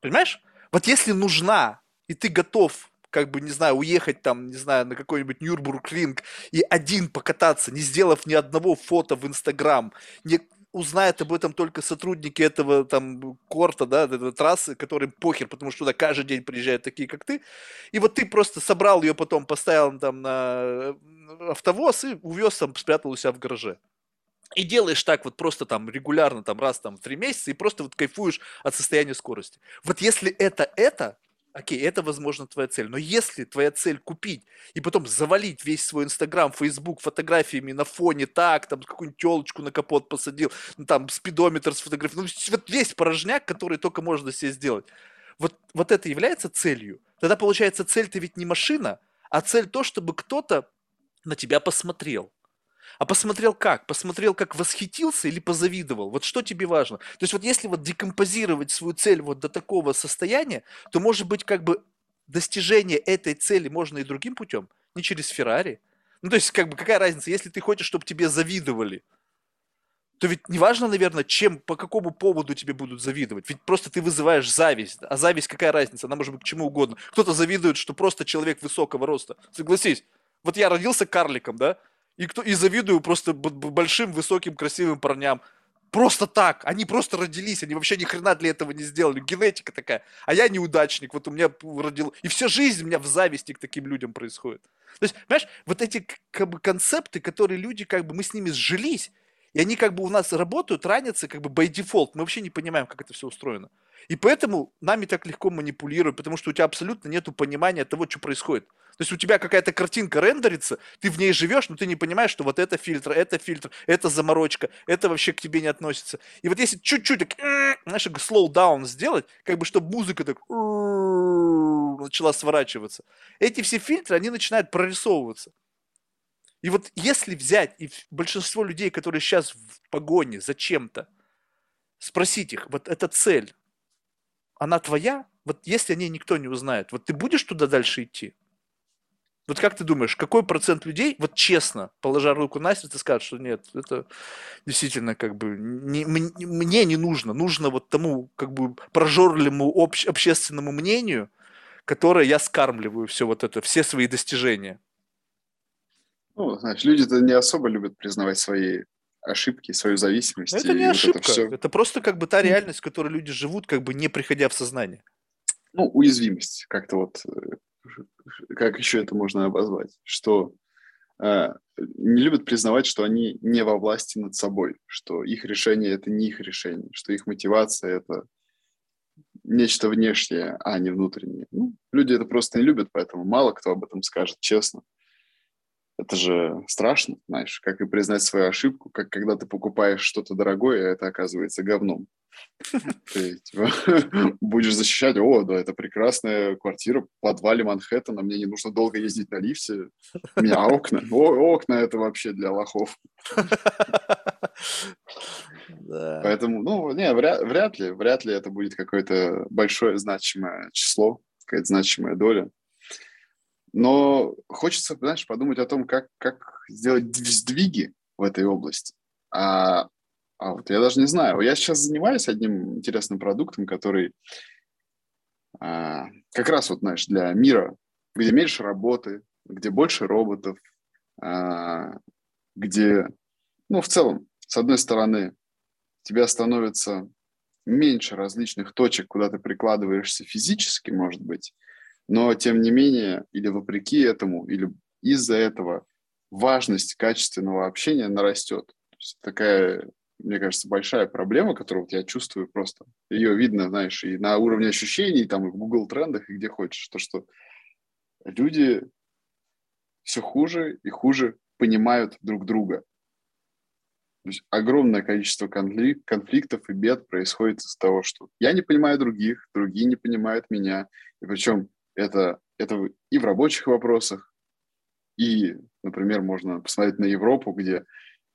[0.00, 0.40] Понимаешь?
[0.72, 4.94] Вот если нужна, и ты готов как бы, не знаю, уехать там, не знаю, на
[4.94, 9.92] какой-нибудь Нюрбург-ринг и один покататься, не сделав ни одного фото в Инстаграм,
[10.24, 10.40] не
[10.72, 15.80] узнают об этом только сотрудники этого там корта, да, этой трассы, которым похер, потому что
[15.80, 17.40] туда каждый день приезжают такие, как ты.
[17.92, 20.94] И вот ты просто собрал ее потом, поставил там на э,
[21.48, 23.78] автовоз и увез там, спрятал у себя в гараже.
[24.54, 27.82] И делаешь так вот просто там регулярно, там раз там в три месяца, и просто
[27.82, 29.58] вот кайфуешь от состояния скорости.
[29.84, 31.18] Вот если это это,
[31.52, 32.88] окей, это, возможно, твоя цель.
[32.88, 34.44] Но если твоя цель купить
[34.74, 39.72] и потом завалить весь свой Инстаграм, Фейсбук фотографиями на фоне так, там какую-нибудь телочку на
[39.72, 44.84] капот посадил, ну, там спидометр сфотографировал, ну, вот весь порожняк, который только можно себе сделать.
[45.38, 47.00] Вот, вот это является целью.
[47.20, 50.68] Тогда получается цель-то ведь не машина, а цель то, чтобы кто-то
[51.24, 52.30] на тебя посмотрел.
[52.98, 53.86] А посмотрел как?
[53.86, 56.10] Посмотрел, как восхитился или позавидовал?
[56.10, 56.98] Вот что тебе важно?
[56.98, 61.44] То есть вот если вот декомпозировать свою цель вот до такого состояния, то может быть
[61.44, 61.82] как бы
[62.26, 65.80] достижение этой цели можно и другим путем, не через Феррари.
[66.22, 69.02] Ну то есть как бы какая разница, если ты хочешь, чтобы тебе завидовали,
[70.18, 73.48] то ведь не важно, наверное, чем, по какому поводу тебе будут завидовать.
[73.48, 75.00] Ведь просто ты вызываешь зависть.
[75.02, 76.06] А зависть какая разница?
[76.06, 76.96] Она может быть к чему угодно.
[77.10, 79.36] Кто-то завидует, что просто человек высокого роста.
[79.52, 80.04] Согласись.
[80.42, 81.78] Вот я родился карликом, да?
[82.16, 85.42] И, кто, и завидую просто большим, высоким, красивым парням.
[85.90, 86.62] Просто так.
[86.64, 89.20] Они просто родились, они вообще ни хрена для этого не сделали.
[89.20, 90.02] Генетика такая.
[90.24, 91.14] А я неудачник.
[91.14, 92.14] Вот у меня родил...
[92.22, 94.62] И вся жизнь у меня в зависти к таким людям происходит.
[94.98, 98.50] То есть, понимаешь, вот эти как бы концепты, которые люди, как бы, мы с ними
[98.50, 99.12] сжились,
[99.52, 102.10] и они как бы у нас работают, ранятся как бы by default.
[102.14, 103.70] Мы вообще не понимаем, как это все устроено.
[104.08, 108.18] И поэтому нами так легко манипулируют, потому что у тебя абсолютно нет понимания того, что
[108.18, 108.68] происходит.
[108.96, 112.30] То есть у тебя какая-то картинка рендерится, ты в ней живешь, но ты не понимаешь,
[112.30, 116.18] что вот это фильтр, это фильтр, это заморочка, это вообще к тебе не относится.
[116.40, 117.36] И вот если чуть-чуть так,
[117.86, 123.04] знаешь, slow down сделать, как бы чтобы музыка так начала сворачиваться,
[123.38, 125.52] эти все фильтры, они начинают прорисовываться.
[126.62, 131.06] И вот если взять и большинство людей, которые сейчас в погоне за чем-то,
[131.98, 133.54] спросить их, вот эта цель,
[134.58, 135.26] она твоя?
[135.44, 138.34] Вот если о ней никто не узнает, вот ты будешь туда дальше идти?
[139.46, 143.38] Вот как ты думаешь, какой процент людей, вот честно, положа руку на сердце, скажет, что
[143.38, 144.06] нет, это
[144.66, 150.72] действительно как бы не, мне не нужно, нужно вот тому как бы прожорливому обще, общественному
[150.72, 151.30] мнению,
[151.84, 154.80] которое я скармливаю все вот это, все свои достижения.
[156.34, 158.82] Ну, знаешь, люди-то не особо любят признавать свои
[159.22, 160.54] ошибки, свою зависимость.
[160.54, 161.48] Это не ошибка, это, все...
[161.48, 164.54] это просто как бы та реальность, в которой люди живут, как бы не приходя в
[164.54, 165.02] сознание.
[165.72, 167.56] Ну, уязвимость, как-то вот э,
[168.54, 170.54] как еще это можно обозвать, что
[171.22, 176.10] э, не любят признавать, что они не во власти над собой, что их решение это
[176.10, 178.26] не их решение, что их мотивация это
[179.44, 181.46] нечто внешнее, а не внутреннее.
[181.50, 184.82] Ну, люди это просто не любят, поэтому мало кто об этом скажет честно.
[185.98, 190.88] Это же страшно, знаешь, как и признать свою ошибку, как когда ты покупаешь что-то дорогое,
[190.88, 192.06] а это оказывается говном.
[193.12, 193.70] Ты типа,
[194.40, 199.30] будешь защищать, о, да, это прекрасная квартира в подвале Манхэттена, мне не нужно долго ездить
[199.30, 199.88] на лифте,
[200.36, 202.96] у меня окна, о, окна это вообще для лохов.
[205.80, 206.20] Да.
[206.22, 211.66] Поэтому, ну, не, вряд, вряд ли, вряд ли это будет какое-то большое значимое число, какая-то
[211.66, 212.50] значимая доля.
[213.72, 218.94] Но хочется, знаешь, подумать о том, как, как сделать сдвиги в этой области.
[219.30, 219.88] А
[220.38, 221.40] а вот я даже не знаю.
[221.40, 224.12] Я сейчас занимаюсь одним интересным продуктом, который
[225.60, 227.74] а, как раз вот, знаешь, для мира,
[228.14, 230.58] где меньше работы, где больше роботов,
[231.20, 231.98] а,
[232.54, 233.06] где,
[233.68, 235.34] ну, в целом, с одной стороны,
[236.02, 237.08] тебя становится
[237.64, 241.52] меньше различных точек, куда ты прикладываешься физически, может быть,
[242.08, 244.70] но тем не менее, или вопреки этому, или
[245.02, 245.84] из-за этого
[246.30, 248.72] важность качественного общения нарастет.
[249.20, 252.86] Такая мне кажется, большая проблема, которую вот я чувствую просто.
[253.10, 256.88] Ее видно, знаешь, и на уровне ощущений, там, и в Google трендах, и где хочешь.
[256.88, 257.26] То, что
[258.24, 258.82] люди
[260.02, 262.82] все хуже и хуже понимают друг друга.
[264.24, 269.48] То есть огромное количество конфликтов и бед происходит из-за того, что я не понимаю других,
[269.54, 270.88] другие не понимают меня.
[271.22, 274.32] И причем это, это и в рабочих вопросах,
[275.16, 277.84] и, например, можно посмотреть на Европу, где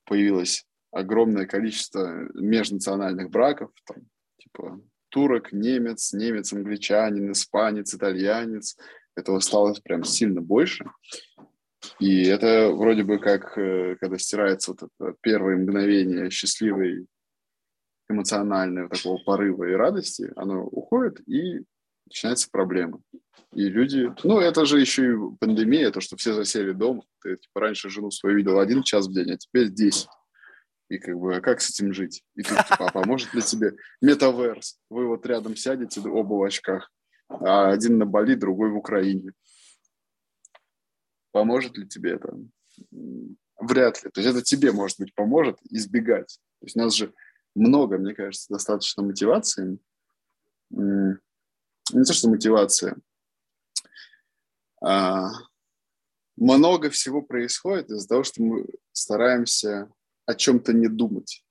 [0.05, 4.03] появилось огромное количество межнациональных браков, там,
[4.37, 8.77] типа турок, немец, немец, англичанин, испанец, итальянец.
[9.15, 10.85] Этого стало прям сильно больше.
[11.99, 17.07] И это вроде бы как, э, когда стирается вот это первое мгновение счастливой
[18.09, 21.61] эмоционального такого порыва и радости, оно уходит, и
[22.05, 22.99] начинаются проблемы.
[23.53, 24.13] И люди...
[24.23, 27.03] Ну, это же еще и пандемия, то, что все засели дома.
[27.21, 30.07] Ты типа, раньше жену свою видел один час в день, а теперь десять.
[30.91, 32.25] И как бы, а как с этим жить?
[32.35, 34.77] И тут, типа, а поможет ли тебе метаверс?
[34.89, 36.91] Вы вот рядом сядете, оба в очках,
[37.29, 39.31] а один на Бали, другой в Украине.
[41.31, 42.37] Поможет ли тебе это?
[43.57, 44.09] Вряд ли.
[44.11, 46.41] То есть это тебе, может быть, поможет избегать.
[46.59, 47.13] То есть у нас же
[47.55, 49.79] много, мне кажется, достаточно мотивации.
[50.71, 51.15] Не
[52.05, 52.97] то, что мотивация.
[54.83, 55.29] А
[56.35, 59.89] много всего происходит из-за того, что мы стараемся
[60.31, 61.45] о чем-то не думать.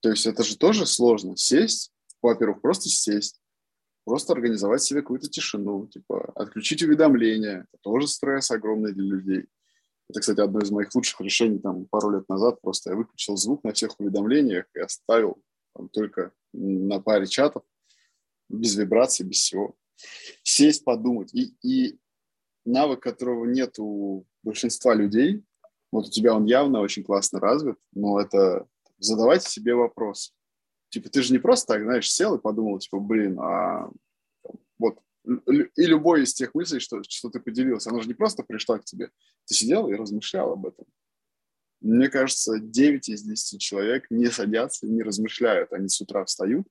[0.00, 1.36] То есть это же тоже сложно.
[1.36, 1.92] Сесть,
[2.22, 3.40] во-первых, просто сесть,
[4.04, 7.66] просто организовать себе какую-то тишину, типа отключить уведомления.
[7.72, 9.46] Это тоже стресс огромный для людей.
[10.08, 12.60] Это, кстати, одно из моих лучших решений там пару лет назад.
[12.60, 15.40] Просто я выключил звук на всех уведомлениях и оставил
[15.74, 17.62] там, только на паре чатов,
[18.48, 19.76] без вибраций, без всего.
[20.42, 21.32] Сесть, подумать.
[21.34, 21.98] И, и
[22.64, 25.44] навык, которого нет у большинства людей,
[25.92, 28.66] вот у тебя он явно очень классно развит, но это
[28.98, 30.34] задавайте себе вопрос.
[30.90, 33.90] Типа, ты же не просто так, знаешь, сел и подумал, типа, блин, а
[34.78, 38.78] вот и любой из тех мыслей, что, что ты поделился, она же не просто пришла
[38.78, 39.10] к тебе.
[39.46, 40.86] Ты сидел и размышлял об этом.
[41.80, 45.72] Мне кажется, 9 из 10 человек не садятся, не размышляют.
[45.72, 46.66] Они с утра встают,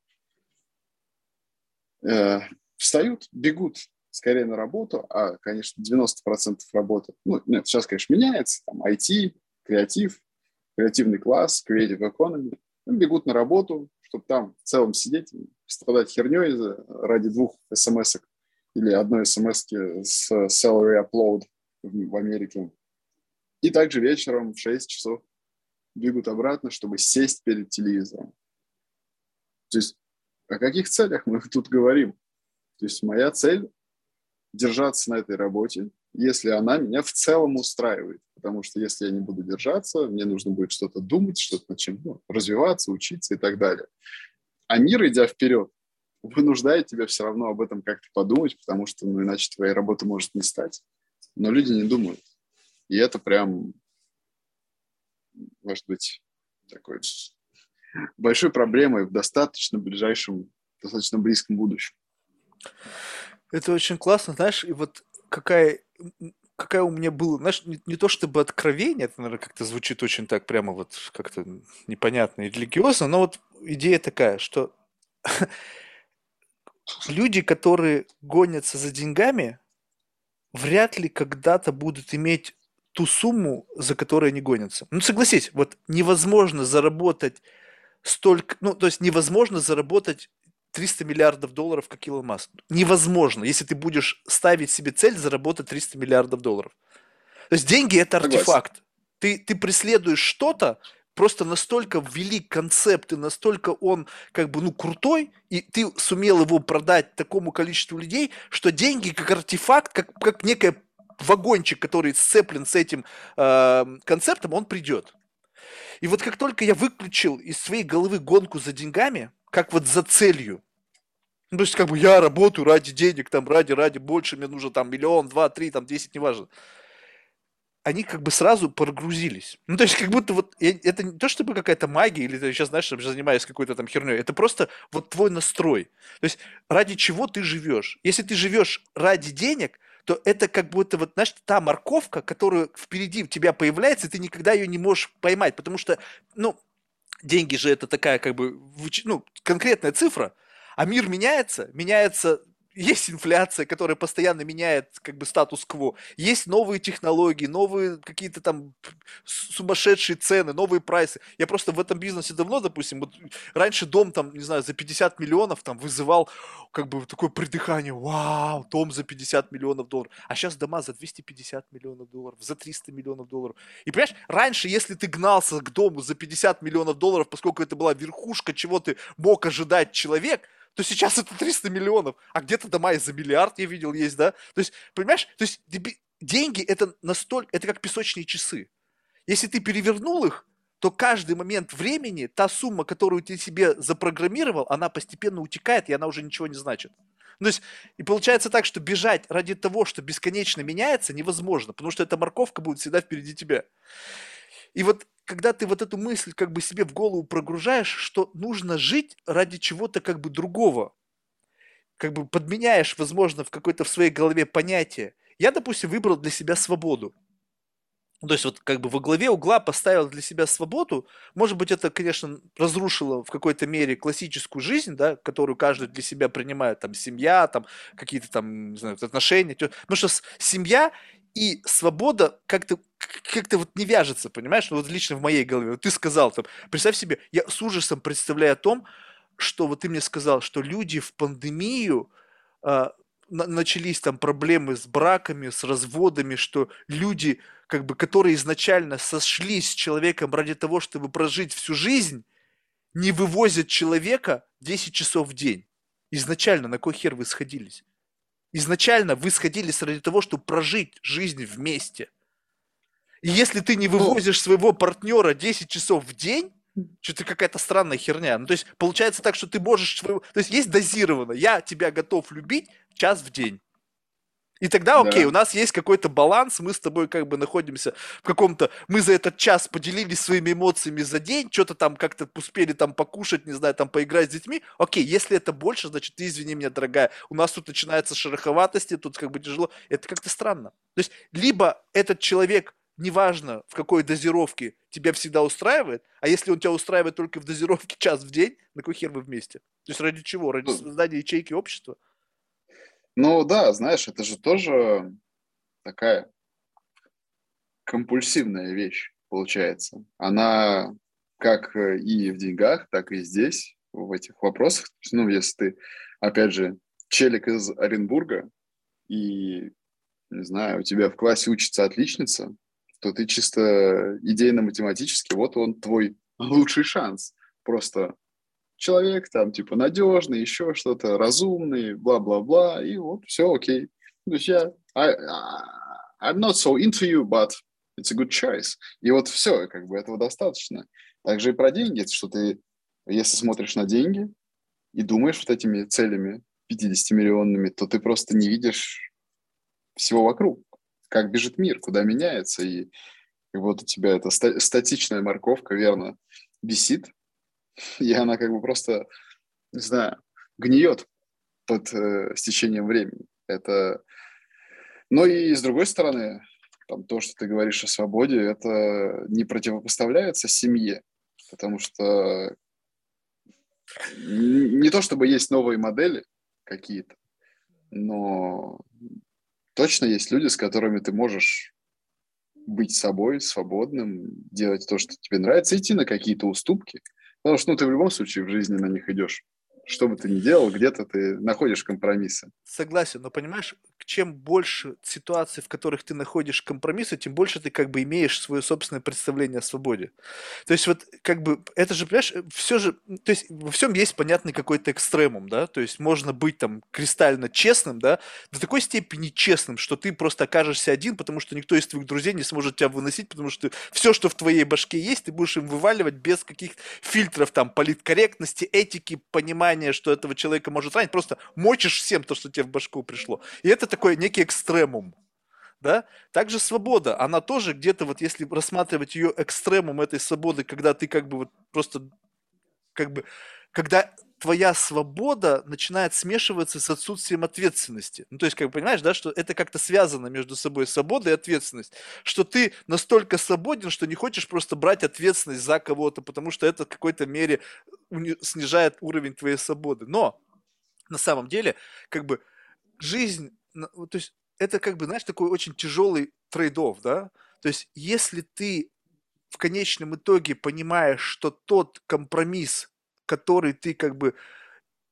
[2.03, 2.41] э,
[2.77, 3.77] встают, бегут
[4.11, 10.21] скорее на работу, а, конечно, 90% работы, ну, нет, сейчас, конечно, меняется, там, IT, креатив,
[10.77, 15.31] креативный класс, creative economy, ну, бегут на работу, чтобы там в целом сидеть,
[15.67, 16.55] страдать херней
[16.87, 18.17] ради двух смс
[18.75, 19.65] или одной смс
[20.03, 21.41] с salary upload
[21.83, 22.71] в Америке.
[23.61, 25.21] И также вечером в 6 часов
[25.95, 28.33] бегут обратно, чтобы сесть перед телевизором.
[29.69, 29.95] То есть
[30.47, 32.13] о каких целях мы тут говорим?
[32.77, 33.69] То есть моя цель
[34.53, 38.21] держаться на этой работе, если она меня в целом устраивает.
[38.35, 42.01] Потому что если я не буду держаться, мне нужно будет что-то думать, что-то над чем
[42.03, 43.87] ну, развиваться, учиться и так далее.
[44.67, 45.69] А мир, идя вперед,
[46.23, 50.33] вынуждает тебя все равно об этом как-то подумать, потому что ну, иначе твоей работы может
[50.35, 50.83] не стать.
[51.35, 52.21] Но люди не думают.
[52.87, 53.73] И это прям,
[55.61, 56.21] может быть,
[56.69, 56.99] такой
[58.17, 61.95] большой проблемой в достаточно ближайшем, достаточно близком будущем.
[63.51, 65.79] Это очень классно, знаешь, и вот какая
[66.55, 70.27] какая у меня была, знаешь, не, не то чтобы откровение, это, наверное, как-то звучит очень
[70.27, 71.45] так прямо вот как-то
[71.87, 74.75] непонятно и религиозно, но вот идея такая, что
[77.07, 79.57] люди, которые гонятся за деньгами,
[80.51, 82.55] вряд ли когда-то будут иметь
[82.91, 84.85] ту сумму, за которой они гонятся.
[84.91, 87.41] Ну, согласись, вот невозможно заработать
[88.01, 90.29] столько, ну, то есть невозможно заработать
[90.79, 92.49] 300 миллиардов долларов, как Илон Маск.
[92.69, 96.71] Невозможно, если ты будешь ставить себе цель заработать 300 миллиардов долларов.
[97.49, 98.81] То есть деньги– это артефакт.
[99.19, 100.79] Ты, ты преследуешь что-то,
[101.15, 106.59] просто настолько велик концепт, и настолько он как бы, ну, крутой, и ты сумел его
[106.59, 110.75] продать такому количеству людей, что деньги как артефакт, как, как некий
[111.19, 113.03] вагончик, который сцеплен с этим
[113.35, 115.13] э, концептом, он придет.
[115.99, 120.03] И вот как только я выключил из своей головы гонку за деньгами, как вот за
[120.03, 120.63] целью.
[121.51, 124.69] Ну, то есть, как бы я работаю ради денег, там, ради, ради, больше, мне нужно
[124.69, 126.47] там миллион, два, три, там, десять, неважно.
[127.83, 129.57] Они как бы сразу прогрузились.
[129.65, 132.69] Ну, то есть, как будто вот, это не то, чтобы какая-то магия, или ты сейчас,
[132.69, 135.85] знаешь, занимаюсь какой-то там херней, это просто вот твой настрой.
[136.19, 136.37] То есть,
[136.69, 137.97] ради чего ты живешь.
[138.03, 143.23] Если ты живешь ради денег, то это как будто вот, знаешь, та морковка, которая впереди
[143.23, 145.97] у тебя появляется, и ты никогда ее не можешь поймать, потому что,
[146.35, 146.59] ну,
[147.23, 148.59] деньги же это такая как бы
[149.03, 150.33] ну, конкретная цифра,
[150.79, 152.39] а мир меняется, меняется
[152.73, 158.73] есть инфляция, которая постоянно меняет как бы статус-кво, есть новые технологии, новые какие-то там
[159.25, 161.19] сумасшедшие цены, новые прайсы.
[161.37, 163.13] Я просто в этом бизнесе давно, допустим, вот
[163.53, 166.29] раньше дом там, не знаю, за 50 миллионов там вызывал
[166.71, 171.65] как бы такое придыхание, вау, дом за 50 миллионов долларов, а сейчас дома за 250
[171.73, 173.57] миллионов долларов, за 300 миллионов долларов.
[173.83, 177.93] И понимаешь, раньше, если ты гнался к дому за 50 миллионов долларов, поскольку это была
[177.93, 182.99] верхушка, чего ты мог ожидать человек, то сейчас это 300 миллионов, а где-то дома и
[182.99, 184.31] за миллиард, я видел, есть, да?
[184.31, 185.61] То есть, понимаешь, то есть
[186.21, 188.69] деньги это настолько, это как песочные часы.
[189.27, 190.45] Если ты перевернул их,
[190.79, 196.07] то каждый момент времени, та сумма, которую ты себе запрограммировал, она постепенно утекает, и она
[196.07, 196.91] уже ничего не значит.
[197.39, 197.61] То есть,
[197.97, 202.61] и получается так, что бежать ради того, что бесконечно меняется, невозможно, потому что эта морковка
[202.61, 203.63] будет всегда впереди тебя.
[204.73, 208.79] И вот когда ты вот эту мысль как бы себе в голову прогружаешь, что нужно
[208.79, 210.95] жить ради чего-то как бы другого,
[211.97, 215.13] как бы подменяешь, возможно, в какой-то в своей голове понятие.
[215.37, 217.13] Я, допустим, выбрал для себя свободу.
[218.27, 221.07] То есть вот как бы во главе угла поставил для себя свободу.
[221.35, 226.27] Может быть, это, конечно, разрушило в какой-то мере классическую жизнь, да, которую каждый для себя
[226.27, 229.53] принимает, там, семья, там, какие-то там, не знаю, отношения.
[229.55, 230.07] Потому что
[230.39, 230.91] семья
[231.35, 232.79] и свобода как-то
[233.23, 234.69] как-то вот не вяжется, понимаешь?
[234.69, 235.71] Ну, вот лично в моей голове.
[235.71, 238.85] Вот ты сказал там, представь себе, я с ужасом представляю о том,
[239.37, 242.09] что вот ты мне сказал, что люди в пандемию
[242.63, 242.89] э,
[243.29, 249.71] на, начались там проблемы с браками, с разводами, что люди, как бы, которые изначально сошлись
[249.71, 252.23] с человеком ради того, чтобы прожить всю жизнь,
[252.93, 255.65] не вывозят человека 10 часов в день.
[256.11, 257.83] Изначально на кой хер вы сходились?
[258.51, 262.09] Изначально вы сходились ради того, чтобы прожить жизнь вместе.
[263.21, 266.51] И если ты не ну вывозишь своего партнера 10 часов в день,
[267.01, 268.37] что-то какая-то странная херня.
[268.37, 269.99] Ну, то есть, получается так, что ты можешь...
[269.99, 270.21] Своего...
[270.33, 271.33] То есть, есть дозировано.
[271.33, 273.59] Я тебя готов любить час в день.
[274.59, 275.29] И тогда, окей, да.
[275.29, 278.69] у нас есть какой-то баланс, мы с тобой как бы находимся в каком-то...
[278.89, 283.45] Мы за этот час поделились своими эмоциями за день, что-то там как-то успели там покушать,
[283.45, 284.61] не знаю, там поиграть с детьми.
[284.77, 289.17] Окей, если это больше, значит, ты извини меня, дорогая, у нас тут начинается шероховатости, тут
[289.17, 289.71] как бы тяжело.
[289.87, 290.71] Это как-то странно.
[290.93, 296.59] То есть, либо этот человек неважно в какой дозировке тебя всегда устраивает, а если он
[296.59, 299.59] тебя устраивает только в дозировке час в день, на какой хер вы вместе?
[299.85, 300.51] То есть ради чего?
[300.51, 301.97] Ради ну, создания ячейки общества?
[303.15, 305.11] Ну да, знаешь, это же тоже
[305.83, 306.31] такая
[307.85, 310.03] компульсивная вещь получается.
[310.17, 310.95] Она
[311.37, 314.89] как и в деньгах, так и здесь, в этих вопросах.
[315.11, 315.77] Ну, если ты,
[316.19, 316.77] опять же,
[317.07, 318.49] челик из Оренбурга,
[319.07, 319.71] и,
[320.29, 322.53] не знаю, у тебя в классе учится отличница,
[322.99, 327.33] то ты чисто идейно-математически, вот он твой лучший шанс.
[327.63, 328.15] Просто
[328.77, 333.87] человек там типа надежный, еще что-то, разумный, бла-бла-бла, и вот все окей.
[334.25, 335.15] То есть я, I,
[336.21, 337.51] I'm not so into you, but
[337.99, 338.75] it's a good choice.
[339.01, 340.85] И вот все, как бы этого достаточно.
[341.23, 342.59] Также и про деньги, что ты,
[343.07, 344.27] если смотришь на деньги
[344.93, 349.11] и думаешь вот этими целями 50-миллионными, то ты просто не видишь
[349.95, 350.61] всего вокруг
[351.09, 352.89] как бежит мир, куда меняется, и,
[353.53, 356.15] и вот у тебя эта статичная морковка, верно,
[356.61, 357.07] висит,
[357.99, 359.05] и она как бы просто,
[359.73, 360.21] не знаю,
[360.57, 361.07] гниет
[361.65, 363.25] под э, стечением времени.
[363.47, 364.01] Это...
[365.09, 366.41] Но и с другой стороны,
[366.87, 371.01] там, то, что ты говоришь о свободе, это не противопоставляется семье,
[371.49, 372.55] потому что
[374.17, 376.23] не то чтобы есть новые модели
[376.63, 377.15] какие-то,
[377.89, 378.79] но
[379.79, 381.73] точно есть люди, с которыми ты можешь
[382.67, 386.99] быть собой, свободным, делать то, что тебе нравится, идти на какие-то уступки.
[387.41, 389.45] Потому что ну, ты в любом случае в жизни на них идешь
[389.89, 392.51] что бы ты ни делал, где-то ты находишь компромиссы.
[392.63, 393.75] Согласен, но понимаешь,
[394.05, 398.61] чем больше ситуаций, в которых ты находишь компромиссы, тем больше ты как бы имеешь свое
[398.61, 400.11] собственное представление о свободе.
[400.65, 402.93] То есть вот как бы это же, понимаешь, все же,
[403.23, 407.49] то есть во всем есть понятный какой-то экстремум, да, то есть можно быть там кристально
[407.49, 408.19] честным, да,
[408.51, 412.33] до такой степени честным, что ты просто окажешься один, потому что никто из твоих друзей
[412.33, 415.67] не сможет тебя выносить, потому что все, что в твоей башке есть, ты будешь им
[415.67, 421.37] вываливать без каких-то фильтров там политкорректности, этики, понимания понимание, что этого человека может ранить, просто
[421.55, 423.41] мочишь всем то, что тебе в башку пришло.
[423.63, 425.15] И это такой некий экстремум.
[425.81, 426.03] Да?
[426.31, 431.27] Также свобода, она тоже где-то, вот если рассматривать ее экстремум этой свободы, когда ты как
[431.27, 432.01] бы вот просто,
[432.93, 433.23] как бы,
[433.71, 438.25] когда твоя свобода начинает смешиваться с отсутствием ответственности.
[438.29, 441.93] Ну, то есть, как понимаешь, да, что это как-то связано между собой, свобода и ответственность.
[442.23, 446.85] Что ты настолько свободен, что не хочешь просто брать ответственность за кого-то, потому что это
[446.85, 447.59] в какой-то мере
[448.41, 450.05] снижает уровень твоей свободы.
[450.07, 450.39] Но
[451.09, 451.75] на самом деле,
[452.09, 452.39] как бы,
[452.99, 457.31] жизнь, то есть это как бы, знаешь, такой очень тяжелый трейдов, да?
[457.61, 458.89] То есть если ты
[459.49, 462.89] в конечном итоге понимаешь, что тот компромисс,
[463.29, 464.33] который ты как бы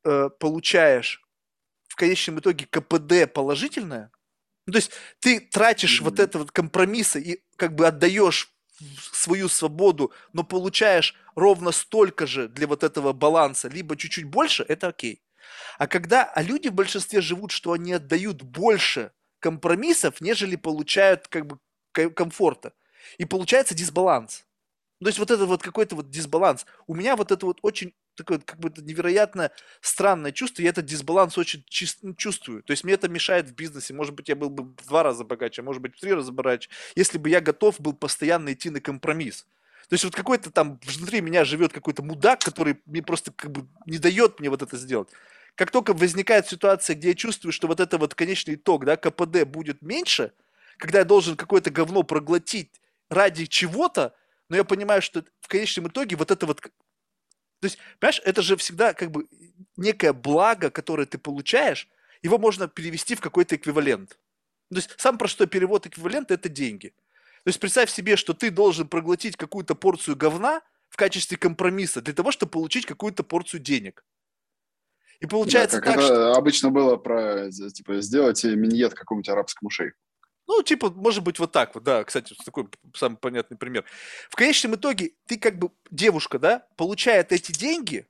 [0.04, 1.22] э, получаешь,
[1.88, 4.12] в конечном итоге КПД положительное,
[4.66, 6.04] ну, то есть ты тратишь mm-hmm.
[6.04, 8.52] вот это вот компромиссы и как бы отдаешь
[9.14, 14.88] свою свободу, но получаешь ровно столько же для вот этого баланса, либо чуть-чуть больше, это
[14.88, 15.22] окей.
[15.78, 21.46] А когда, а люди в большинстве живут, что они отдают больше компромиссов, нежели получают как
[21.46, 21.60] бы
[22.16, 22.74] комфорта.
[23.20, 24.46] И получается дисбаланс.
[25.00, 26.66] То есть вот это вот какой-то вот дисбаланс.
[26.88, 31.38] У меня вот это вот очень такое как бы невероятно странное чувство, я этот дисбаланс
[31.38, 31.64] очень
[32.02, 32.64] ну, чувствую.
[32.64, 33.94] То есть мне это мешает в бизнесе.
[33.94, 36.70] Может быть, я был бы в два раза богаче, может быть, в три раза богаче,
[36.96, 39.46] если бы я готов был постоянно идти на компромисс.
[39.88, 43.68] То есть вот какой-то там внутри меня живет какой-то мудак, который мне просто как бы
[43.86, 45.08] не дает мне вот это сделать.
[45.56, 49.46] Как только возникает ситуация, где я чувствую, что вот это вот конечный итог, да, КПД
[49.46, 50.34] будет меньше,
[50.78, 52.70] когда я должен какое-то говно проглотить
[53.10, 54.14] ради чего-то,
[54.50, 56.62] но я понимаю, что в конечном итоге вот это вот...
[57.60, 59.28] То есть, понимаешь, это же всегда как бы
[59.76, 61.88] некое благо, которое ты получаешь,
[62.22, 64.20] его можно перевести в какой-то эквивалент.
[64.70, 66.90] То есть, самый простой перевод эквивалента– это деньги.
[67.44, 72.14] То есть, представь себе, что ты должен проглотить какую-то порцию говна в качестве компромисса для
[72.14, 74.04] того, чтобы получить какую-то порцию денег.
[75.20, 76.34] И получается да, как так, это что...
[76.34, 79.98] обычно было про, типа, сделать миньет какому-нибудь арабскому шейху.
[80.48, 83.84] Ну, типа, может быть, вот так вот, да, кстати, такой самый понятный пример.
[84.30, 88.08] В конечном итоге ты как бы, девушка, да, получает эти деньги,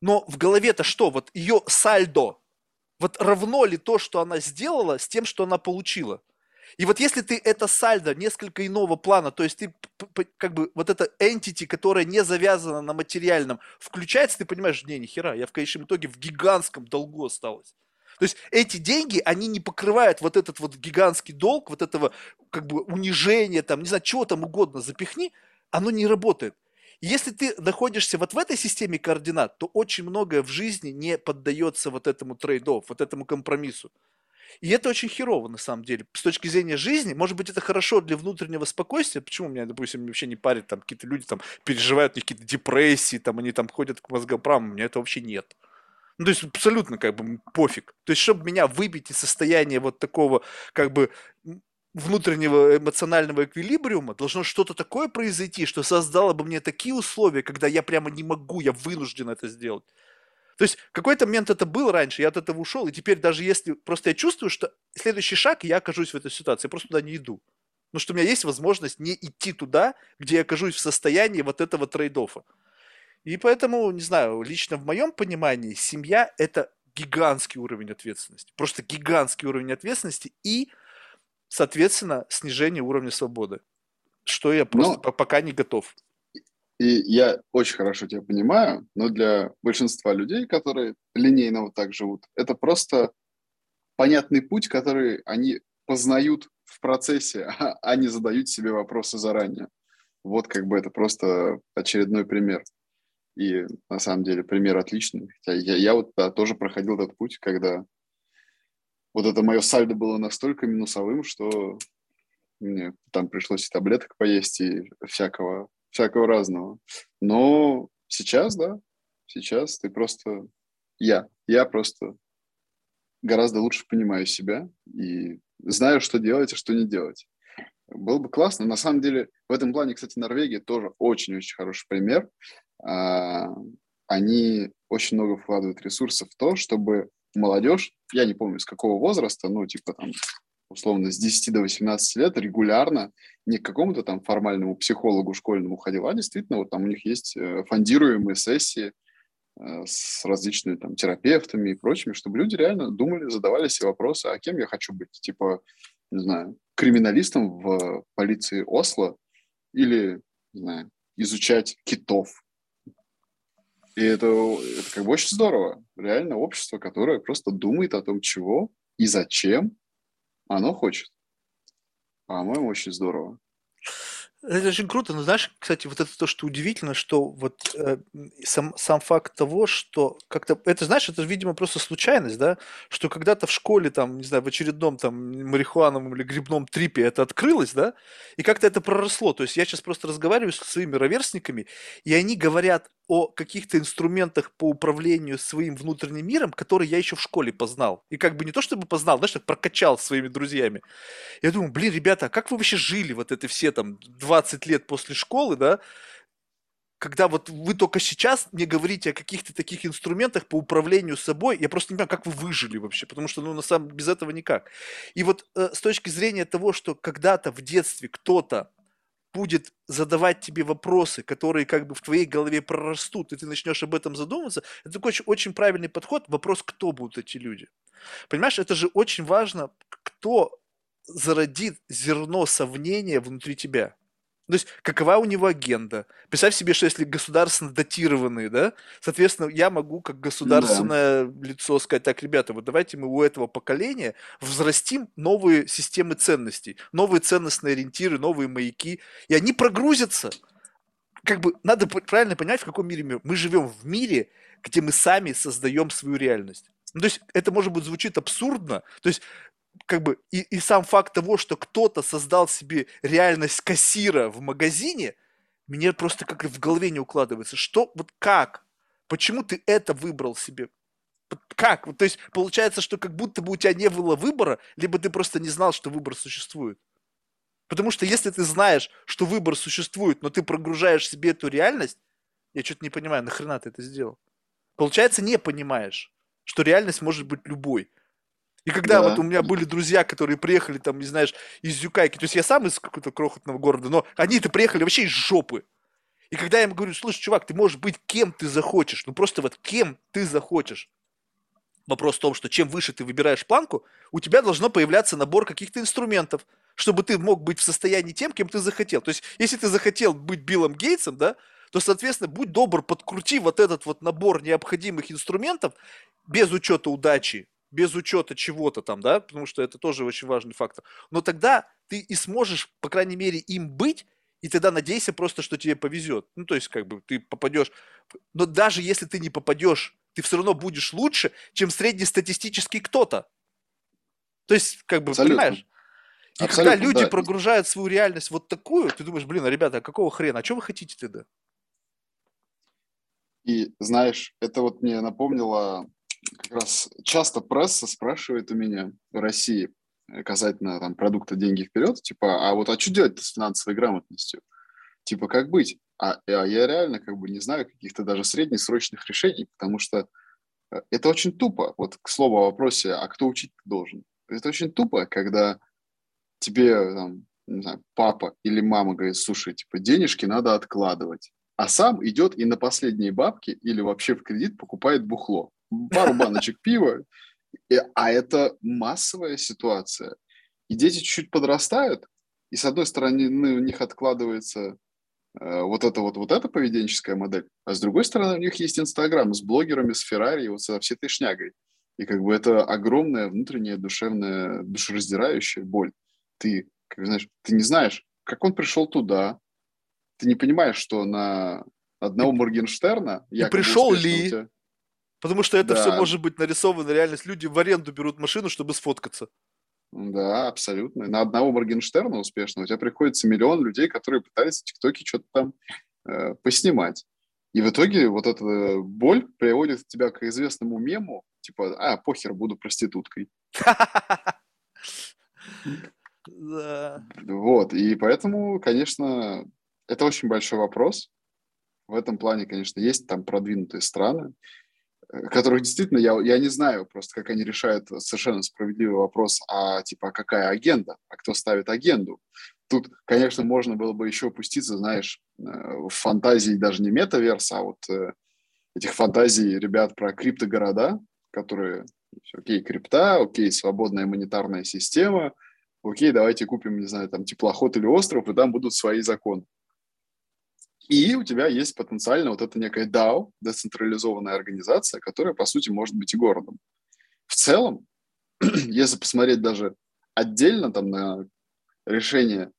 [0.00, 1.10] но в голове-то что?
[1.10, 2.38] Вот ее сальдо,
[3.00, 6.22] вот равно ли то, что она сделала, с тем, что она получила?
[6.78, 9.74] И вот если ты это сальдо несколько иного плана, то есть ты
[10.38, 15.34] как бы вот эта entity, которая не завязана на материальном, включается, ты понимаешь, не, нихера,
[15.34, 17.74] я в конечном итоге в гигантском долгу осталась.
[18.20, 22.12] То есть эти деньги, они не покрывают вот этот вот гигантский долг, вот этого
[22.50, 25.32] как бы унижения, там, не знаю, чего там угодно запихни,
[25.70, 26.54] оно не работает.
[27.00, 31.88] Если ты находишься вот в этой системе координат, то очень многое в жизни не поддается
[31.88, 33.90] вот этому трейдов, вот этому компромиссу.
[34.60, 36.04] И это очень херово, на самом деле.
[36.12, 39.22] С точки зрения жизни, может быть, это хорошо для внутреннего спокойствия.
[39.22, 43.52] Почему меня, допустим, вообще не парит, там какие-то люди там переживают какие-то депрессии, там они
[43.52, 45.56] там ходят к мозгоправам, у меня это вообще нет.
[46.20, 47.94] Ну, то есть абсолютно как бы пофиг.
[48.04, 50.42] То есть, чтобы меня выбить из состояния вот такого
[50.74, 51.10] как бы
[51.94, 57.82] внутреннего эмоционального эквилибриума, должно что-то такое произойти, что создало бы мне такие условия, когда я
[57.82, 59.84] прямо не могу, я вынужден это сделать.
[60.58, 63.72] То есть какой-то момент это был раньше, я от этого ушел, и теперь даже если
[63.72, 67.16] просто я чувствую, что следующий шаг, я окажусь в этой ситуации, я просто туда не
[67.16, 67.40] иду.
[67.90, 71.62] Потому что у меня есть возможность не идти туда, где я окажусь в состоянии вот
[71.62, 72.42] этого трейдофа.
[73.24, 78.52] И поэтому, не знаю, лично в моем понимании, семья– это гигантский уровень ответственности.
[78.56, 80.68] Просто гигантский уровень ответственности и,
[81.48, 83.60] соответственно, снижение уровня свободы.
[84.24, 85.94] Что я просто но, пока не готов.
[86.78, 92.24] И я очень хорошо тебя понимаю, но для большинства людей, которые линейно вот так живут,
[92.36, 93.12] это просто
[93.96, 99.68] понятный путь, который они познают в процессе, а, а не задают себе вопросы заранее.
[100.24, 102.64] Вот как бы это просто очередной пример.
[103.36, 105.28] И на самом деле пример отличный.
[105.28, 107.84] Хотя я, я вот да, тоже проходил этот путь, когда
[109.14, 111.78] вот это мое сальдо было настолько минусовым, что
[112.60, 116.78] мне там пришлось и таблеток поесть, и всякого, всякого разного.
[117.20, 118.78] Но сейчас, да,
[119.26, 120.46] сейчас ты просто...
[120.98, 122.16] Я, я просто
[123.22, 127.26] гораздо лучше понимаю себя и знаю, что делать и что не делать.
[127.88, 128.66] Было бы классно.
[128.66, 132.28] На самом деле, в этом плане, кстати, Норвегия тоже очень-очень хороший пример.
[132.82, 133.48] А,
[134.06, 139.48] они очень много вкладывают ресурсов в то, чтобы молодежь, я не помню, с какого возраста,
[139.48, 140.10] ну, типа там,
[140.68, 143.12] условно, с 10 до 18 лет регулярно
[143.46, 147.36] не к какому-то там формальному психологу школьному ходила, а действительно вот там у них есть
[147.36, 148.92] э, фондируемые сессии
[149.60, 154.38] э, с различными там терапевтами и прочими, чтобы люди реально думали, задавали себе вопросы, а
[154.38, 155.10] кем я хочу быть?
[155.20, 155.60] Типа,
[156.10, 159.16] не знаю, криминалистом в полиции Осло
[159.72, 160.20] или,
[160.52, 162.42] не знаю, изучать китов
[163.96, 165.82] и это, это как бы очень здорово.
[165.96, 169.76] Реально общество, которое просто думает о том, чего и зачем
[170.48, 171.10] оно хочет.
[172.26, 173.38] По-моему, очень здорово.
[174.42, 177.98] Это очень круто, но знаешь, кстати, вот это то, что удивительно, что вот э,
[178.42, 182.56] сам, сам факт того, что как-то, это знаешь, это, видимо, просто случайность, да,
[182.88, 187.20] что когда-то в школе, там, не знаю, в очередном там марихуановом или грибном трипе это
[187.20, 187.92] открылось, да,
[188.38, 191.66] и как-то это проросло, то есть я сейчас просто разговариваю со своими ровесниками,
[192.04, 197.20] и они говорят о каких-то инструментах по управлению своим внутренним миром, которые я еще в
[197.20, 198.04] школе познал.
[198.08, 200.80] И как бы не то чтобы познал, знаешь, так прокачал своими друзьями.
[201.42, 204.86] Я думаю, блин, ребята, а как вы вообще жили вот это все там 20 лет
[204.86, 205.80] после школы, да?
[206.98, 211.68] когда вот вы только сейчас мне говорите о каких-то таких инструментах по управлению собой, я
[211.68, 214.70] просто не понимаю, как вы выжили вообще, потому что, ну, на самом без этого никак.
[215.14, 218.70] И вот э, с точки зрения того, что когда-то в детстве кто-то
[219.32, 223.94] будет задавать тебе вопросы, которые как бы в твоей голове прорастут, и ты начнешь об
[223.94, 226.24] этом задумываться, это такой очень, очень правильный подход.
[226.28, 227.68] Вопрос, кто будут эти люди.
[228.28, 230.60] Понимаешь, это же очень важно, кто
[231.04, 233.96] зародит зерно сомнения внутри тебя.
[234.50, 236.06] То есть, какова у него агенда?
[236.28, 241.48] Представь себе, что если государственно датированные, да, соответственно, я могу как государственное да.
[241.48, 247.20] лицо сказать, так, ребята, вот давайте мы у этого поколения взрастим новые системы ценностей, новые
[247.20, 250.30] ценностные ориентиры, новые маяки, и они прогрузятся.
[251.24, 253.20] Как бы надо правильно понимать, в каком мире мы.
[253.22, 254.30] Мы живем в мире,
[254.62, 256.70] где мы сами создаем свою реальность.
[256.94, 258.82] Ну, то есть это, может быть, звучит абсурдно.
[259.00, 259.22] То есть
[259.90, 265.16] как бы и, и сам факт того, что кто-то создал себе реальность кассира в магазине,
[265.66, 267.56] мне просто как в голове не укладывается.
[267.56, 268.64] Что, вот как?
[269.08, 270.68] Почему ты это выбрал себе?
[271.56, 271.88] Как?
[271.96, 275.40] То есть получается, что как будто бы у тебя не было выбора, либо ты просто
[275.40, 276.78] не знал, что выбор существует.
[277.66, 281.98] Потому что если ты знаешь, что выбор существует, но ты прогружаешь себе эту реальность,
[282.54, 284.20] я что-то не понимаю, нахрена ты это сделал?
[284.76, 286.12] Получается, не понимаешь,
[286.44, 287.90] что реальность может быть любой.
[288.70, 289.08] И когда да.
[289.08, 292.44] вот у меня были друзья, которые приехали там, не знаешь, из Юкайки, то есть я
[292.44, 295.64] сам из какого-то крохотного города, но они-то приехали вообще из жопы.
[296.30, 299.42] И когда я им говорю, слушай, чувак, ты можешь быть кем ты захочешь, ну просто
[299.42, 300.88] вот кем ты захочешь.
[301.88, 305.80] Вопрос в том, что чем выше ты выбираешь планку, у тебя должно появляться набор каких-то
[305.80, 309.00] инструментов, чтобы ты мог быть в состоянии тем, кем ты захотел.
[309.00, 311.34] То есть, если ты захотел быть Биллом Гейтсом, да,
[311.72, 315.72] то, соответственно, будь добр, подкрути вот этот вот набор необходимых инструментов
[316.28, 320.84] без учета удачи, без учета чего-то там, да, потому что это тоже очень важный фактор.
[321.10, 324.06] Но тогда ты и сможешь, по крайней мере, им быть,
[324.40, 326.26] и тогда надейся просто, что тебе повезет.
[326.34, 327.70] Ну, то есть, как бы, ты попадешь.
[328.32, 333.28] Но даже если ты не попадешь, ты все равно будешь лучше, чем среднестатистический кто-то.
[334.46, 335.36] То есть, как бы, Абсолютно.
[335.36, 335.66] понимаешь?
[336.40, 337.08] И Абсолютно, когда люди да.
[337.08, 340.40] прогружают свою реальность вот такую, ты думаешь, блин, а ребята, а какого хрена?
[340.40, 341.24] А что вы хотите тогда?
[343.44, 345.90] И знаешь, это вот мне напомнило
[346.24, 349.72] как раз часто пресса спрашивает у меня в России
[350.24, 354.40] касательно там, продукта «Деньги вперед», типа, а вот а что делать с финансовой грамотностью?
[355.04, 355.78] Типа, как быть?
[355.98, 360.08] А, а я реально как бы не знаю каких-то даже среднесрочных решений, потому что
[360.72, 361.74] э, это очень тупо.
[361.76, 364.04] Вот к слову о вопросе, а кто учить должен?
[364.28, 365.58] Это очень тупо, когда
[366.38, 372.04] тебе там, не знаю, папа или мама говорит, слушай, типа, денежки надо откладывать, а сам
[372.06, 375.52] идет и на последние бабки или вообще в кредит покупает бухло
[375.90, 377.04] пару баночек пива,
[377.94, 380.16] а это массовая ситуация.
[380.68, 382.06] И дети чуть-чуть подрастают,
[382.50, 384.76] и с одной стороны ну, у них откладывается
[385.40, 388.78] э, вот эта вот, вот эта поведенческая модель, а с другой стороны у них есть
[388.78, 391.52] Инстаграм с блогерами, с Феррари, вот со всей этой шнягой.
[391.98, 395.92] И как бы это огромная внутренняя душевная, душераздирающая боль.
[396.38, 399.38] Ты, как знаешь, ты не знаешь, как он пришел туда,
[400.16, 401.64] ты не понимаешь, что на
[401.98, 403.26] одного Моргенштерна...
[403.30, 404.28] И пришел ли?
[404.28, 404.48] Тебя...
[405.20, 405.80] Потому что это да.
[405.80, 407.26] все может быть нарисовано реальность.
[407.26, 409.28] Люди в аренду берут машину, чтобы сфоткаться.
[409.92, 411.08] Да, абсолютно.
[411.08, 415.54] На одного Моргенштерна успешного у тебя приходится миллион людей, которые пытались в ТикТоке что-то там
[416.06, 417.04] э, поснимать.
[417.52, 422.56] И в итоге вот эта боль приводит тебя к известному мему, типа, а, похер, буду
[422.56, 423.28] проституткой.
[426.26, 427.02] Да.
[427.26, 429.44] Вот, и поэтому, конечно,
[429.88, 431.10] это очень большой вопрос.
[431.88, 434.34] В этом плане, конечно, есть там продвинутые страны,
[435.30, 440.08] которых действительно я, я не знаю просто, как они решают совершенно справедливый вопрос, а типа,
[440.08, 442.20] а какая агенда, а кто ставит агенду.
[442.68, 447.62] Тут, конечно, можно было бы еще опуститься, знаешь, э, в фантазии даже не метаверса, а
[447.62, 448.12] вот э,
[448.76, 451.00] этих фантазий ребят про криптогорода,
[451.32, 451.86] которые,
[452.32, 455.32] окей, крипта, окей, свободная монетарная система,
[455.82, 459.44] окей, давайте купим, не знаю, там теплоход или остров, и там будут свои законы.
[460.90, 465.94] И у тебя есть потенциально вот эта некая DAO, децентрализованная организация, которая, по сути, может
[465.94, 466.58] быть и городом.
[467.26, 467.86] В целом,
[468.40, 469.76] если посмотреть даже
[470.14, 471.28] отдельно там на
[471.86, 472.50] решение,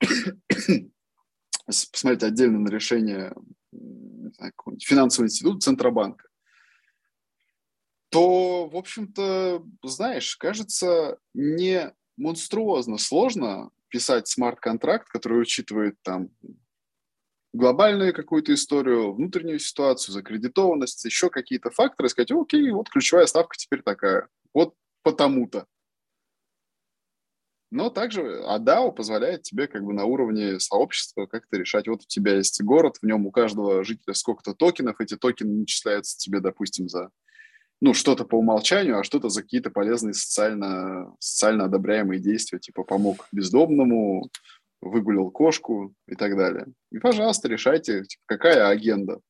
[1.66, 3.32] посмотреть отдельно на решение
[3.72, 4.52] знаю,
[4.82, 6.28] финансового института Центробанка,
[8.10, 16.28] то, в общем-то, знаешь, кажется, не монструозно сложно писать смарт-контракт, который учитывает там
[17.52, 23.82] глобальную какую-то историю, внутреннюю ситуацию, закредитованность, еще какие-то факторы, сказать, окей, вот ключевая ставка теперь
[23.82, 25.66] такая, вот потому-то.
[27.70, 31.86] Но также ADAO позволяет тебе как бы на уровне сообщества как-то решать.
[31.86, 36.16] Вот у тебя есть город, в нем у каждого жителя сколько-то токенов, эти токены начисляются
[36.16, 37.10] тебе, допустим, за
[37.80, 43.28] ну, что-то по умолчанию, а что-то за какие-то полезные социально, социально одобряемые действия, типа помог
[43.30, 44.30] бездомному,
[44.80, 46.66] выгулил кошку и так далее.
[46.90, 49.20] И, пожалуйста, решайте, типа, какая агенда.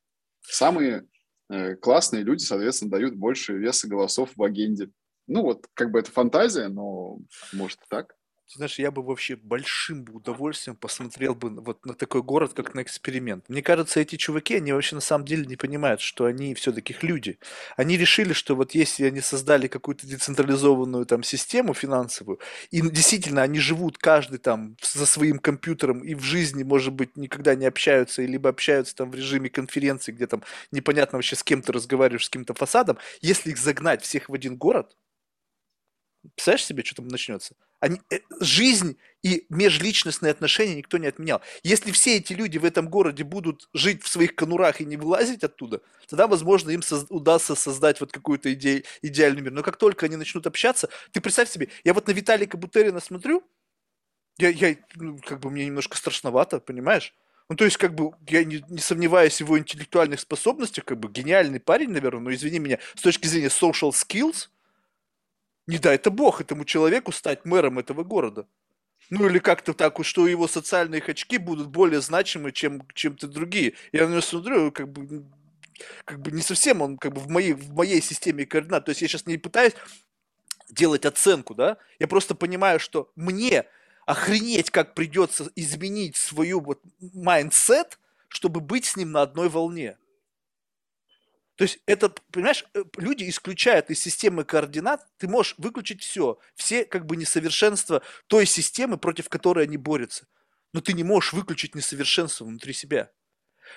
[0.42, 1.06] Самые
[1.50, 4.90] э, классные люди, соответственно, дают больше веса голосов в агенде.
[5.26, 7.18] Ну, вот, как бы это фантазия, но
[7.52, 8.14] может так.
[8.50, 12.72] Ты знаешь, я бы вообще большим бы удовольствием посмотрел бы вот на такой город, как
[12.74, 13.44] на эксперимент.
[13.50, 17.38] Мне кажется, эти чуваки, они вообще на самом деле не понимают, что они все-таки люди.
[17.76, 23.58] Они решили, что вот если они создали какую-то децентрализованную там систему финансовую, и действительно они
[23.60, 28.48] живут каждый там за своим компьютером и в жизни, может быть, никогда не общаются, либо
[28.48, 30.42] общаются там в режиме конференции, где там
[30.72, 34.56] непонятно вообще с кем ты разговариваешь, с каким-то фасадом, если их загнать всех в один
[34.56, 34.96] город,
[36.34, 37.54] представляешь себе, что там начнется?
[37.80, 41.40] Они, э, жизнь и межличностные отношения никто не отменял.
[41.62, 45.44] Если все эти люди в этом городе будут жить в своих конурах и не вылазить
[45.44, 49.52] оттуда, тогда, возможно, им соз- удастся создать вот какую-то иде- идеальный мир.
[49.52, 53.44] Но как только они начнут общаться, ты представь себе, я вот на Виталика Бутерина смотрю,
[54.38, 57.14] я, я ну, как бы мне немножко страшновато, понимаешь?
[57.48, 61.08] Ну, то есть, как бы, я не, не сомневаюсь в его интеллектуальных способностях, как бы,
[61.10, 64.48] гениальный парень, наверное, но, извини меня, с точки зрения social skills,
[65.68, 68.46] не дай это бог этому человеку стать мэром этого города.
[69.10, 73.74] Ну или как-то так, что его социальные очки будут более значимы, чем чем-то другие.
[73.92, 75.26] Я на него смотрю, как бы,
[76.06, 78.86] как бы не совсем он как бы в моей, в моей системе координат.
[78.86, 79.74] То есть я сейчас не пытаюсь
[80.70, 83.66] делать оценку, да, я просто понимаю, что мне
[84.06, 89.98] охренеть, как придется изменить свою вот mindset, чтобы быть с ним на одной волне.
[91.58, 96.84] То есть это, понимаешь, э, люди исключают из системы координат, ты можешь выключить все, все
[96.84, 100.28] как бы несовершенства той системы, против которой они борются.
[100.72, 103.10] Но ты не можешь выключить несовершенство внутри себя.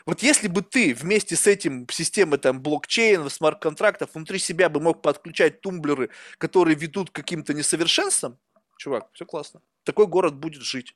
[0.05, 5.01] Вот если бы ты вместе с этим системой там блокчейн, смарт-контрактов внутри себя бы мог
[5.01, 8.37] подключать тумблеры, которые ведут к каким-то несовершенствам,
[8.77, 9.63] чувак, все классно.
[9.85, 10.95] Такой город будет жить.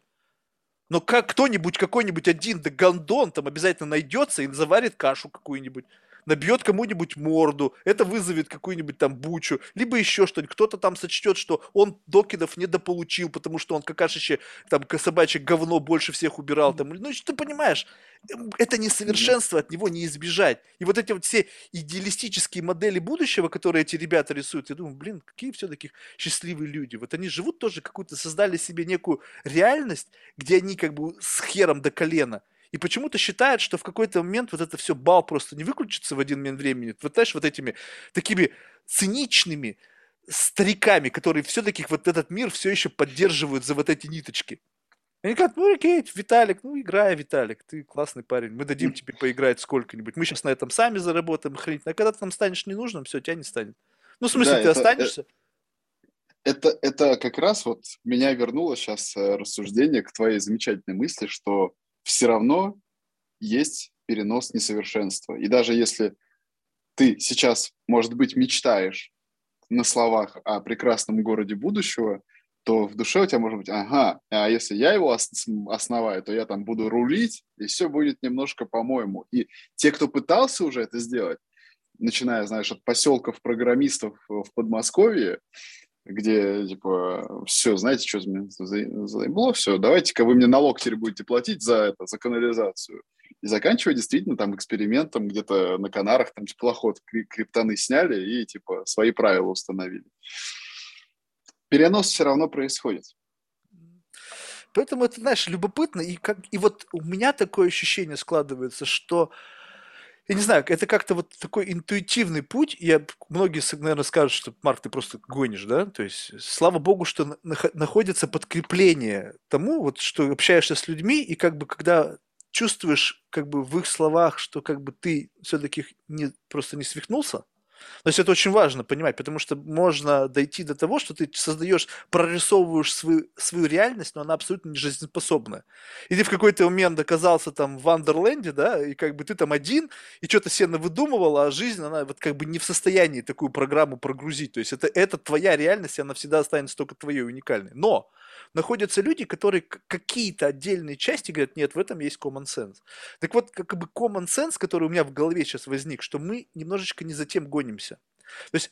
[0.90, 5.86] Но как кто-нибудь, какой-нибудь один да гондон там обязательно найдется и заварит кашу какую-нибудь
[6.26, 10.52] набьет кому-нибудь морду, это вызовет какую-нибудь там бучу, либо еще что-нибудь.
[10.52, 14.40] Кто-то там сочтет, что он докидов недополучил, потому что он какашище,
[14.70, 16.74] там, собачье говно больше всех убирал.
[16.74, 16.90] Там.
[16.90, 17.86] Ну, ты понимаешь,
[18.32, 20.62] эм, это несовершенство, от него не избежать.
[20.80, 25.22] И вот эти вот все идеалистические модели будущего, которые эти ребята рисуют, я думаю, блин,
[25.24, 26.96] какие все-таки счастливые люди.
[26.96, 31.82] Вот они живут тоже какую-то, создали себе некую реальность, где они как бы с хером
[31.82, 32.42] до колена–
[32.76, 36.20] и почему-то считает, что в какой-то момент вот это все бал просто не выключится в
[36.20, 36.94] один момент времени.
[37.02, 37.74] Вот знаешь, вот этими
[38.12, 38.52] такими
[38.86, 39.78] циничными
[40.28, 44.60] стариками, которые все-таки вот этот мир все еще поддерживают за вот эти ниточки.
[45.24, 49.62] Они говорят, ну окей, Виталик, ну играй, Виталик, ты классный парень, мы дадим тебе поиграть
[49.62, 53.22] сколько-нибудь, мы сейчас на этом сами заработаем, хрень, а когда ты нам станешь ненужным, все,
[53.22, 53.78] тебя не станет.
[54.20, 55.26] Ну, в смысле, да, ты это, останешься?
[56.44, 61.74] Это, это как раз вот меня вернуло сейчас э, рассуждение к твоей замечательной мысли, что
[62.06, 62.78] все равно
[63.40, 65.36] есть перенос несовершенства.
[65.36, 66.16] И даже если
[66.96, 69.12] ты сейчас, может быть, мечтаешь
[69.70, 72.22] на словах о прекрасном городе будущего,
[72.64, 75.16] то в душе у тебя может быть, ага, а если я его
[75.70, 79.26] основаю, то я там буду рулить, и все будет немножко по-моему.
[79.32, 81.40] И те, кто пытался уже это сделать,
[81.98, 85.40] начиная, знаешь, от поселков программистов в Подмосковье,
[86.06, 91.64] где, типа, все, знаете, что меня заебло, все, давайте-ка вы мне налог теперь будете платить
[91.64, 93.02] за это, за канализацию.
[93.42, 99.12] И заканчивая действительно там экспериментом где-то на Канарах, там теплоход криптоны сняли и, типа, свои
[99.12, 100.06] правила установили.
[101.70, 103.06] Перенос все равно происходит.
[104.74, 106.02] Поэтому это, знаешь, любопытно.
[106.02, 109.32] И, как, и вот у меня такое ощущение складывается, что
[110.28, 112.76] я не знаю, это как-то вот такой интуитивный путь.
[112.80, 115.86] Я, многие, наверное, скажут, что, Марк, ты просто гонишь, да?
[115.86, 121.58] То есть, слава богу, что находится подкрепление тому, вот, что общаешься с людьми, и как
[121.58, 122.18] бы, когда
[122.52, 127.44] чувствуешь, как бы, в их словах, что, как бы, ты все-таки не, просто не свихнулся,
[128.04, 131.88] То есть это очень важно понимать, потому что можно дойти до того, что ты создаешь,
[132.10, 135.64] прорисовываешь свою, свою реальность, но она абсолютно не жизнеспособна.
[136.10, 139.52] И ты в какой-то момент оказался там в Вандерленде, да, и как бы ты там
[139.52, 139.90] один,
[140.22, 143.98] и что-то себе выдумывал, а жизнь, она вот как бы не в состоянии такую программу
[143.98, 144.54] прогрузить.
[144.54, 147.72] То есть это, это твоя реальность, и она всегда останется только твоей уникальной.
[147.74, 148.12] Но
[148.54, 152.78] находятся люди, которые какие-то отдельные части говорят, нет, в этом есть common sense.
[153.20, 156.48] Так вот, как бы common sense, который у меня в голове сейчас возник, что мы
[156.54, 157.98] немножечко не за тем гонимся.
[158.52, 158.72] То есть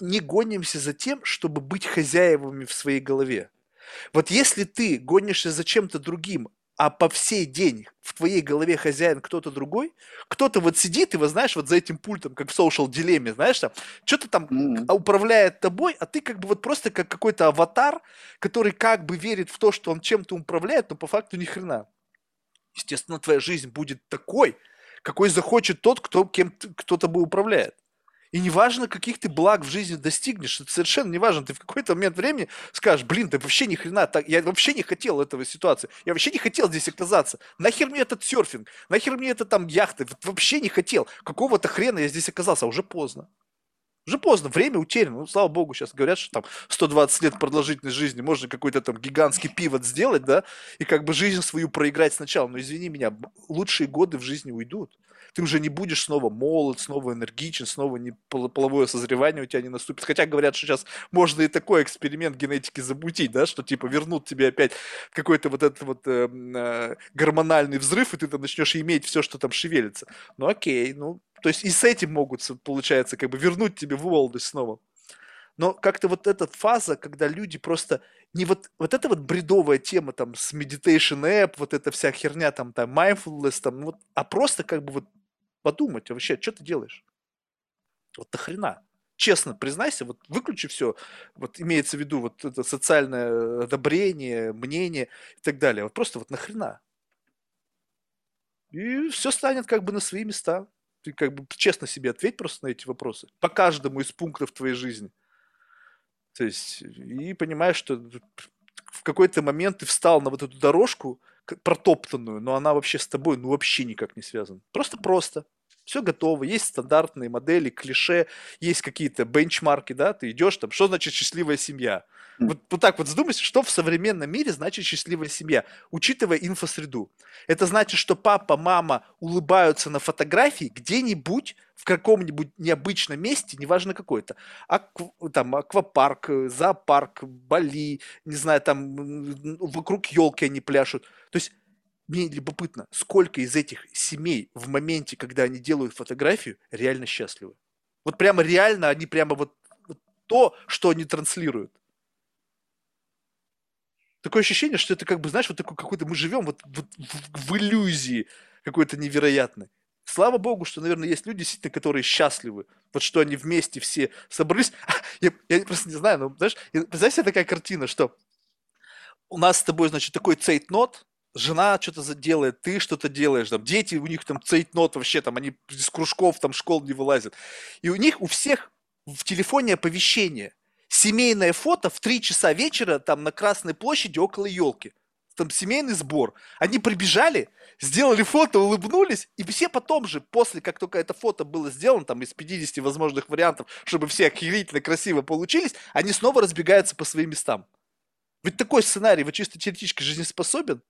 [0.00, 3.50] не гонимся за тем, чтобы быть хозяевами в своей голове.
[4.12, 9.20] Вот если ты гонишься за чем-то другим, а по всей день в твоей голове хозяин
[9.20, 9.92] кто-то другой,
[10.28, 13.60] кто-то вот сидит и, вот знаешь, вот за этим пультом, как в social дилемме, знаешь,
[13.60, 13.70] там,
[14.04, 14.92] что-то там mm-hmm.
[14.92, 18.02] управляет тобой, а ты как бы вот просто как какой-то аватар,
[18.40, 21.86] который как бы верит в то, что он чем-то управляет, но по факту ни хрена.
[22.74, 24.56] Естественно, твоя жизнь будет такой,
[25.02, 27.76] какой захочет тот, кто кем кто тобой управляет.
[28.34, 31.46] И неважно, каких ты благ в жизни достигнешь, это совершенно неважно.
[31.46, 34.82] Ты в какой-то момент времени скажешь, блин, ты вообще ни хрена, так, я вообще не
[34.82, 37.38] хотел этого ситуации, я вообще не хотел здесь оказаться.
[37.58, 41.06] Нахер мне этот серфинг, нахер мне это там яхты, вообще не хотел.
[41.22, 43.28] Какого-то хрена я здесь оказался, а уже поздно.
[44.06, 45.20] Уже поздно, время утеряно.
[45.20, 49.48] Ну, слава богу, сейчас говорят, что там 120 лет продолжительной жизни можно какой-то там гигантский
[49.48, 50.44] пивот сделать, да,
[50.78, 52.46] и как бы жизнь свою проиграть сначала.
[52.48, 53.16] Но извини меня,
[53.48, 54.90] лучшие годы в жизни уйдут
[55.34, 59.68] ты уже не будешь снова молод, снова энергичен, снова не половое созревание у тебя не
[59.68, 60.04] наступит.
[60.04, 64.48] Хотя говорят, что сейчас можно и такой эксперимент генетики замутить, да, что типа вернут тебе
[64.48, 64.72] опять
[65.10, 69.36] какой-то вот этот вот э, э, гормональный взрыв, и ты там начнешь иметь все, что
[69.36, 70.06] там шевелится.
[70.36, 74.46] Ну окей, ну, то есть и с этим могут, получается, как бы вернуть тебе молодость
[74.46, 74.78] снова.
[75.56, 78.00] Но как-то вот эта фаза, когда люди просто
[78.32, 82.50] не вот, вот эта вот бредовая тема там с meditation app, вот эта вся херня
[82.50, 85.04] там, там mindfulness, там, вот, а просто как бы вот
[85.62, 87.04] подумать, вообще, что ты делаешь?
[88.16, 88.82] Вот нахрена?
[89.16, 90.96] Честно признайся, вот выключи все,
[91.36, 95.08] вот имеется в виду вот это социальное одобрение, мнение
[95.38, 95.84] и так далее.
[95.84, 96.80] Вот просто вот нахрена?
[98.72, 100.66] И все станет как бы на свои места.
[101.04, 103.28] Ты как бы честно себе ответь просто на эти вопросы.
[103.38, 105.10] По каждому из пунктов твоей жизни.
[106.34, 107.96] То есть, и понимаешь, что
[108.86, 111.20] в какой-то момент ты встал на вот эту дорожку
[111.62, 114.60] протоптанную, но она вообще с тобой ну вообще никак не связана.
[114.72, 115.44] Просто-просто.
[115.84, 118.26] Все готово, есть стандартные модели, клише,
[118.60, 122.04] есть какие-то бенчмарки, да, ты идешь там, что значит счастливая семья?
[122.38, 127.12] Вот, вот так вот задумайся, что в современном мире значит счастливая семья, учитывая инфосреду.
[127.46, 134.36] Это значит, что папа, мама улыбаются на фотографии где-нибудь в каком-нибудь необычном месте, неважно какой-то,
[134.68, 138.96] Акв, там аквапарк, зоопарк, Бали, не знаю, там
[139.58, 141.04] вокруг елки они пляшут.
[141.30, 141.52] То есть
[142.06, 147.54] мне любопытно, сколько из этих семей в моменте, когда они делают фотографию, реально счастливы.
[148.04, 149.54] Вот прямо реально они прямо вот,
[149.86, 151.72] вот то, что они транслируют.
[154.20, 157.52] Такое ощущение, что это как бы, знаешь, вот такой какой-то мы живем вот, вот в,
[157.52, 158.26] в иллюзии
[158.62, 159.68] какой-то невероятной.
[160.04, 162.66] Слава богу, что, наверное, есть люди, действительно, которые счастливы.
[162.92, 164.72] Вот что они вместе все собрались.
[165.20, 168.16] Я, я просто не знаю, но, знаешь, представь себе такая картина, что
[169.28, 173.96] у нас с тобой, значит, такой цейтнот, жена что-то делает, ты что-то делаешь, там, дети,
[173.96, 177.34] у них там цейтнот вообще, там, они из кружков, там, школ не вылазят.
[177.82, 178.70] И у них, у всех
[179.06, 180.54] в телефоне оповещение.
[180.88, 184.92] Семейное фото в 3 часа вечера там на Красной площади около елки.
[185.34, 186.34] Там семейный сбор.
[186.60, 187.48] Они прибежали,
[187.80, 192.22] сделали фото, улыбнулись, и все потом же, после как только это фото было сделано, там
[192.22, 197.66] из 50 возможных вариантов, чтобы все охерительно красиво получились, они снова разбегаются по своим местам.
[198.44, 200.82] Ведь такой сценарий, вот чисто теоретически жизнеспособен?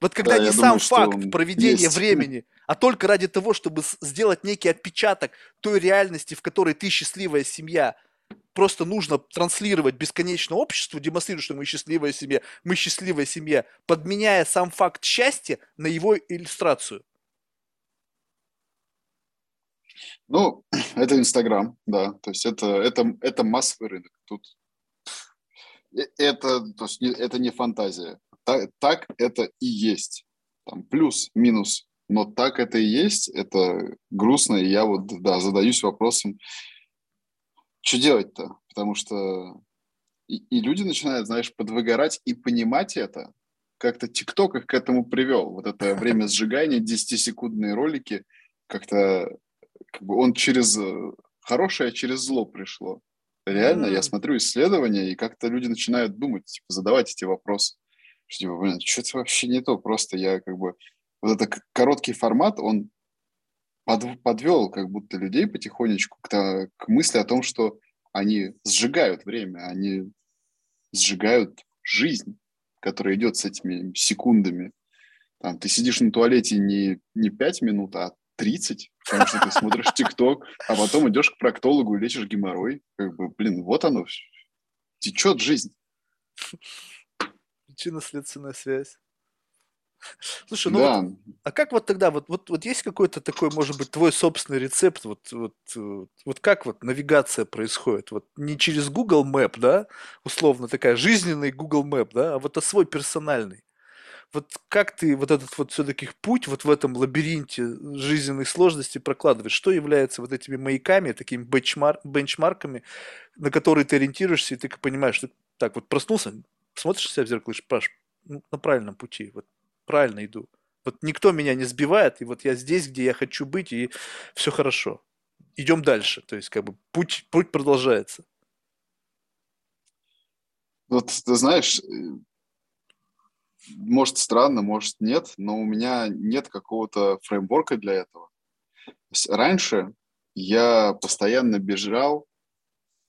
[0.00, 1.96] Вот когда да, не сам думаю, факт проведения есть.
[1.96, 7.44] времени, а только ради того, чтобы сделать некий отпечаток той реальности, в которой ты счастливая
[7.44, 7.96] семья,
[8.52, 14.70] просто нужно транслировать бесконечно обществу, демонстрируя, что мы счастливая семья, мы счастливая семья, подменяя сам
[14.70, 17.02] факт счастья на его иллюстрацию.
[20.28, 20.62] Ну,
[20.94, 24.12] это Инстаграм, да, то есть это, это, это массовый рынок.
[24.26, 24.44] Тут
[25.96, 30.24] э, это, то есть это не фантазия так, так это и есть.
[30.64, 35.82] Там плюс, минус, но так это и есть, это грустно, и я вот, да, задаюсь
[35.82, 36.38] вопросом,
[37.80, 38.56] что делать-то?
[38.68, 39.60] Потому что
[40.28, 43.32] и, и люди начинают, знаешь, подвыгорать и понимать это.
[43.78, 45.50] Как-то ТикТок их к этому привел.
[45.50, 48.24] Вот это время сжигания, 10-секундные ролики,
[48.68, 49.36] как-то
[49.92, 50.78] как бы он через
[51.40, 53.00] хорошее, через зло пришло.
[53.46, 53.92] Реально, mm-hmm.
[53.92, 57.76] я смотрю исследования, и как-то люди начинают думать, типа, задавать эти вопросы
[58.26, 60.74] что типа, блин, что-то вообще не то, просто я как бы...
[61.22, 62.90] Вот этот короткий формат, он
[63.84, 67.78] под, подвел как будто людей потихонечку к, к мысли о том, что
[68.12, 70.12] они сжигают время, они
[70.92, 72.38] сжигают жизнь,
[72.80, 74.72] которая идет с этими секундами.
[75.40, 79.92] Там, ты сидишь на туалете не, не 5 минут, а 30, потому что ты смотришь
[79.94, 82.82] ТикТок, а потом идешь к проктологу и лечишь геморрой.
[82.96, 84.04] Как бы, блин, вот оно,
[84.98, 85.74] течет жизнь.
[87.76, 88.98] Причинно-следственная связь.
[90.48, 91.00] Слушай, ну да.
[91.02, 91.12] вот,
[91.42, 95.04] а как вот тогда, вот, вот, вот есть какой-то такой, может быть, твой собственный рецепт,
[95.04, 95.54] вот, вот,
[96.24, 98.10] вот, как вот навигация происходит?
[98.12, 99.86] Вот не через Google Map, да,
[100.24, 103.62] условно такая жизненный Google Map, да, а вот а свой персональный.
[104.32, 109.52] Вот как ты вот этот вот все-таки путь вот в этом лабиринте жизненных сложностей прокладываешь?
[109.52, 112.82] Что является вот этими маяками, такими бенчмар- бенчмарками,
[113.36, 116.34] на которые ты ориентируешься, и ты понимаешь, что так вот проснулся,
[116.76, 117.90] смотришь себя в зеркало и Паш,
[118.24, 119.30] ну, на правильном пути.
[119.34, 119.46] Вот
[119.84, 120.48] правильно иду.
[120.84, 123.90] Вот никто меня не сбивает, и вот я здесь, где я хочу быть, и
[124.34, 125.02] все хорошо.
[125.56, 126.22] Идем дальше.
[126.22, 128.24] То есть, как бы путь, путь продолжается.
[130.88, 131.80] Вот ты знаешь,
[133.76, 138.30] может странно, может нет, но у меня нет какого-то фреймворка для этого.
[139.28, 139.92] Раньше
[140.34, 142.28] я постоянно бежал,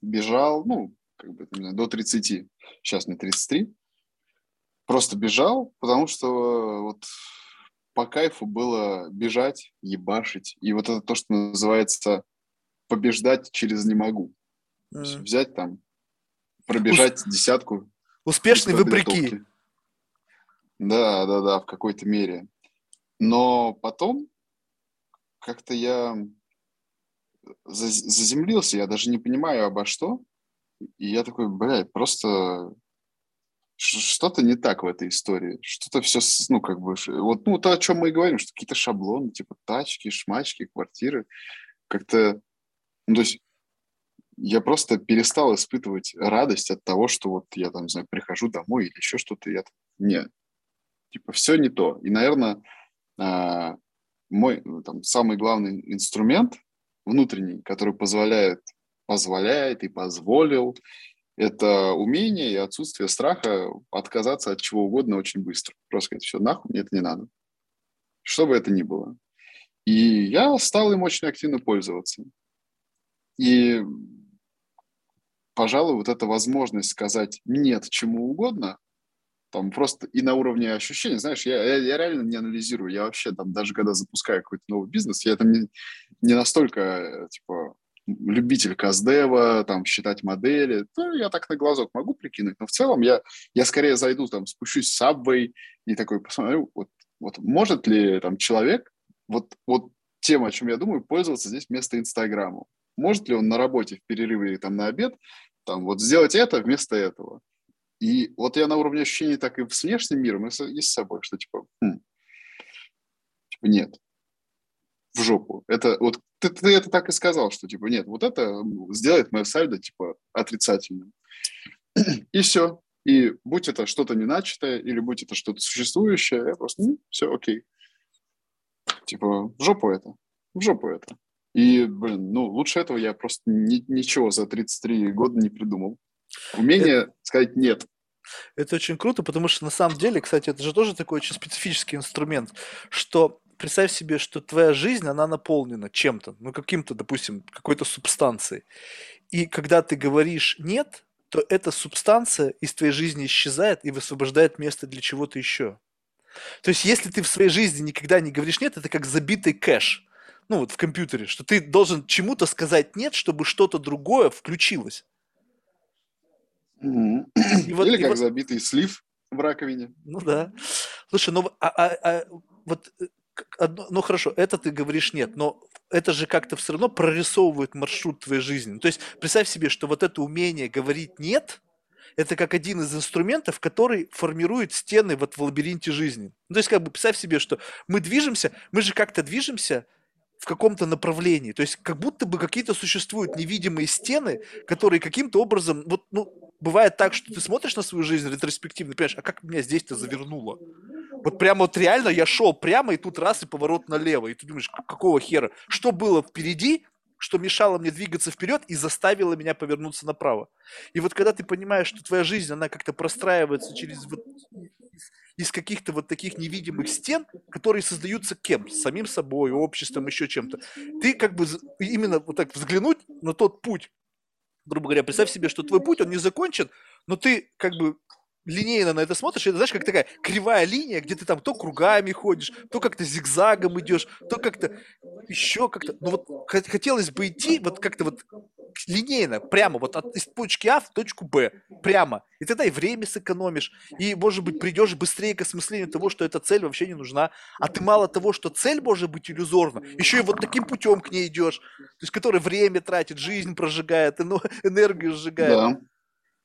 [0.02, 2.48] бежал, ну, как бы до 30,
[2.84, 3.73] сейчас мне 33,
[4.85, 7.06] просто бежал, потому что э, вот
[7.94, 10.56] по кайфу было бежать, ебашить.
[10.61, 12.23] И вот это то, что называется
[12.88, 14.34] побеждать через не могу.
[14.95, 15.19] Mm.
[15.19, 15.80] взять там,
[16.65, 17.23] пробежать Ус...
[17.26, 17.89] десятку.
[18.23, 19.41] Успешный вопреки.
[20.80, 22.48] Да, да, да, в какой-то мере.
[23.19, 24.30] Но потом
[25.39, 26.15] как-то я
[27.65, 30.22] заземлился, я даже не понимаю обо что.
[30.98, 32.74] И я такой, блядь, просто
[33.78, 35.60] что-то не так в этой истории.
[35.62, 38.76] Что-то все, ну, как бы, вот, ну, то, о чем мы и говорим, что какие-то
[38.76, 41.26] шаблоны, типа тачки, шмачки, квартиры,
[41.88, 42.41] как-то,
[43.08, 43.40] ну, то есть
[44.38, 48.86] я просто перестал испытывать радость от того, что вот я там, не знаю, прихожу домой
[48.86, 49.64] или еще что-то, я
[49.99, 50.30] нет,
[51.12, 51.99] типа, все не то.
[52.04, 52.62] И, наверное,
[53.20, 53.78] а,
[54.30, 56.56] мой ну, там, самый главный инструмент
[57.06, 58.62] внутренний, который позволяет,
[59.07, 60.77] позволяет и позволил
[61.38, 65.73] это умение и отсутствие страха отказаться от чего угодно очень быстро.
[65.89, 67.27] Просто сказать, все, нахуй, мне это не надо.
[68.23, 69.15] Что бы это ни было.
[69.85, 72.23] И я стал им очень активно пользоваться.
[73.39, 73.81] И,
[75.53, 78.79] пожалуй, вот эта возможность сказать «нет» чему угодно,
[79.51, 83.31] там просто и на уровне ощущений, знаешь, я, я, я реально не анализирую, я вообще
[83.31, 85.67] там, даже когда запускаю какой-то новый бизнес, я там не,
[86.21, 87.75] не настолько, типа,
[88.07, 93.01] любитель каздева, там, считать модели, то я так на глазок могу прикинуть, но в целом
[93.01, 93.21] я,
[93.53, 95.51] я скорее зайду, там, спущусь с Subway
[95.85, 96.89] и такой посмотрю, вот,
[97.19, 98.91] вот может ли там человек,
[99.27, 102.63] вот, вот тем, о чем я думаю, пользоваться здесь вместо Инстаграма.
[102.97, 105.13] Может ли он на работе в перерыве или там на обед
[105.65, 107.41] там вот сделать это вместо этого?
[107.99, 110.91] И вот я на уровне ощущений так и с внешним миром, и с, и с
[110.91, 111.99] собой, что типа, хм,
[113.49, 113.95] типа нет,
[115.13, 115.63] в жопу.
[115.67, 119.43] Это вот ты, ты это так и сказал, что типа нет, вот это сделает мое
[119.43, 121.14] сальдо типа отрицательным.
[122.31, 122.81] И все.
[123.05, 127.34] И будь это что-то не начатое, или будь это что-то существующее, я просто, ну, все,
[127.34, 127.64] окей.
[129.05, 130.14] Типа, в жопу это,
[130.53, 131.15] в жопу это.
[131.53, 135.97] И, блин, ну, лучше этого я просто ни, ничего за 33 года не придумал.
[136.57, 137.14] Умение это...
[137.22, 137.85] сказать «нет».
[138.57, 141.95] Это очень круто, потому что на самом деле, кстати, это же тоже такой очень специфический
[141.95, 142.53] инструмент,
[142.89, 148.63] что представь себе, что твоя жизнь, она наполнена чем-то, ну, каким-то, допустим, какой-то субстанцией.
[149.29, 154.88] И когда ты говоришь «нет», то эта субстанция из твоей жизни исчезает и высвобождает место
[154.88, 155.77] для чего-то еще.
[156.61, 160.05] То есть, если ты в своей жизни никогда не говоришь «нет», это как забитый кэш,
[160.49, 165.05] ну, вот в компьютере, что ты должен чему-то сказать «нет», чтобы что-то другое включилось.
[166.81, 167.25] Mm-hmm.
[167.67, 168.17] И вот, Или и как вот...
[168.17, 169.93] забитый слив в раковине.
[170.05, 170.53] Ну да.
[171.09, 172.25] Слушай, ну а, а, а
[172.65, 173.07] вот э,
[173.57, 178.19] одно, ну хорошо, это ты говоришь нет, но это же как-то все равно прорисовывает маршрут
[178.19, 178.73] твоей жизни.
[178.73, 181.61] Ну, то есть представь себе, что вот это умение говорить нет,
[182.15, 186.34] это как один из инструментов, который формирует стены вот в лабиринте жизни.
[186.49, 189.85] Ну, то есть как бы представь себе, что мы движемся, мы же как-то движемся
[190.39, 191.51] в каком-то направлении.
[191.51, 196.97] То есть как будто бы какие-то существуют невидимые стены, которые каким-то образом, вот, ну, бывает
[196.97, 200.59] так, что ты смотришь на свою жизнь ретроспективно, понимаешь, а как меня здесь-то завернуло?
[201.23, 204.27] Вот прямо вот реально я шел прямо, и тут раз, и поворот налево.
[204.27, 205.51] И ты думаешь, какого хера?
[205.67, 206.85] Что было впереди,
[207.17, 210.49] что мешало мне двигаться вперед и заставило меня повернуться направо.
[210.93, 214.23] И вот когда ты понимаешь, что твоя жизнь, она как-то простраивается через вот
[215.35, 218.69] из каких-то вот таких невидимых стен, которые создаются кем?
[218.69, 220.59] Самим собой, обществом, еще чем-то.
[221.01, 221.45] Ты как бы
[221.79, 223.91] именно вот так взглянуть на тот путь,
[224.68, 226.69] грубо говоря, представь себе, что твой путь, он не закончен,
[227.07, 227.98] но ты как бы
[228.48, 231.53] линейно на это смотришь, и это, знаешь, как такая кривая линия, где ты там то
[231.53, 234.78] кругами ходишь, то как-то зигзагом идешь, то как-то
[235.28, 235.95] еще как-то...
[235.99, 238.22] Ну вот хотелось бы идти вот как-то вот
[238.88, 241.52] линейно, прямо вот от, из точки А в точку Б,
[241.82, 242.24] прямо.
[242.40, 246.40] И тогда и время сэкономишь, и, может быть, придешь быстрее к осмыслению того, что эта
[246.40, 247.32] цель вообще не нужна.
[247.60, 251.11] А ты мало того, что цель может быть иллюзорна, еще и вот таким путем к
[251.11, 255.52] ней идешь, то есть который время тратит, жизнь прожигает, энергию сжигает.
[255.52, 255.80] Да.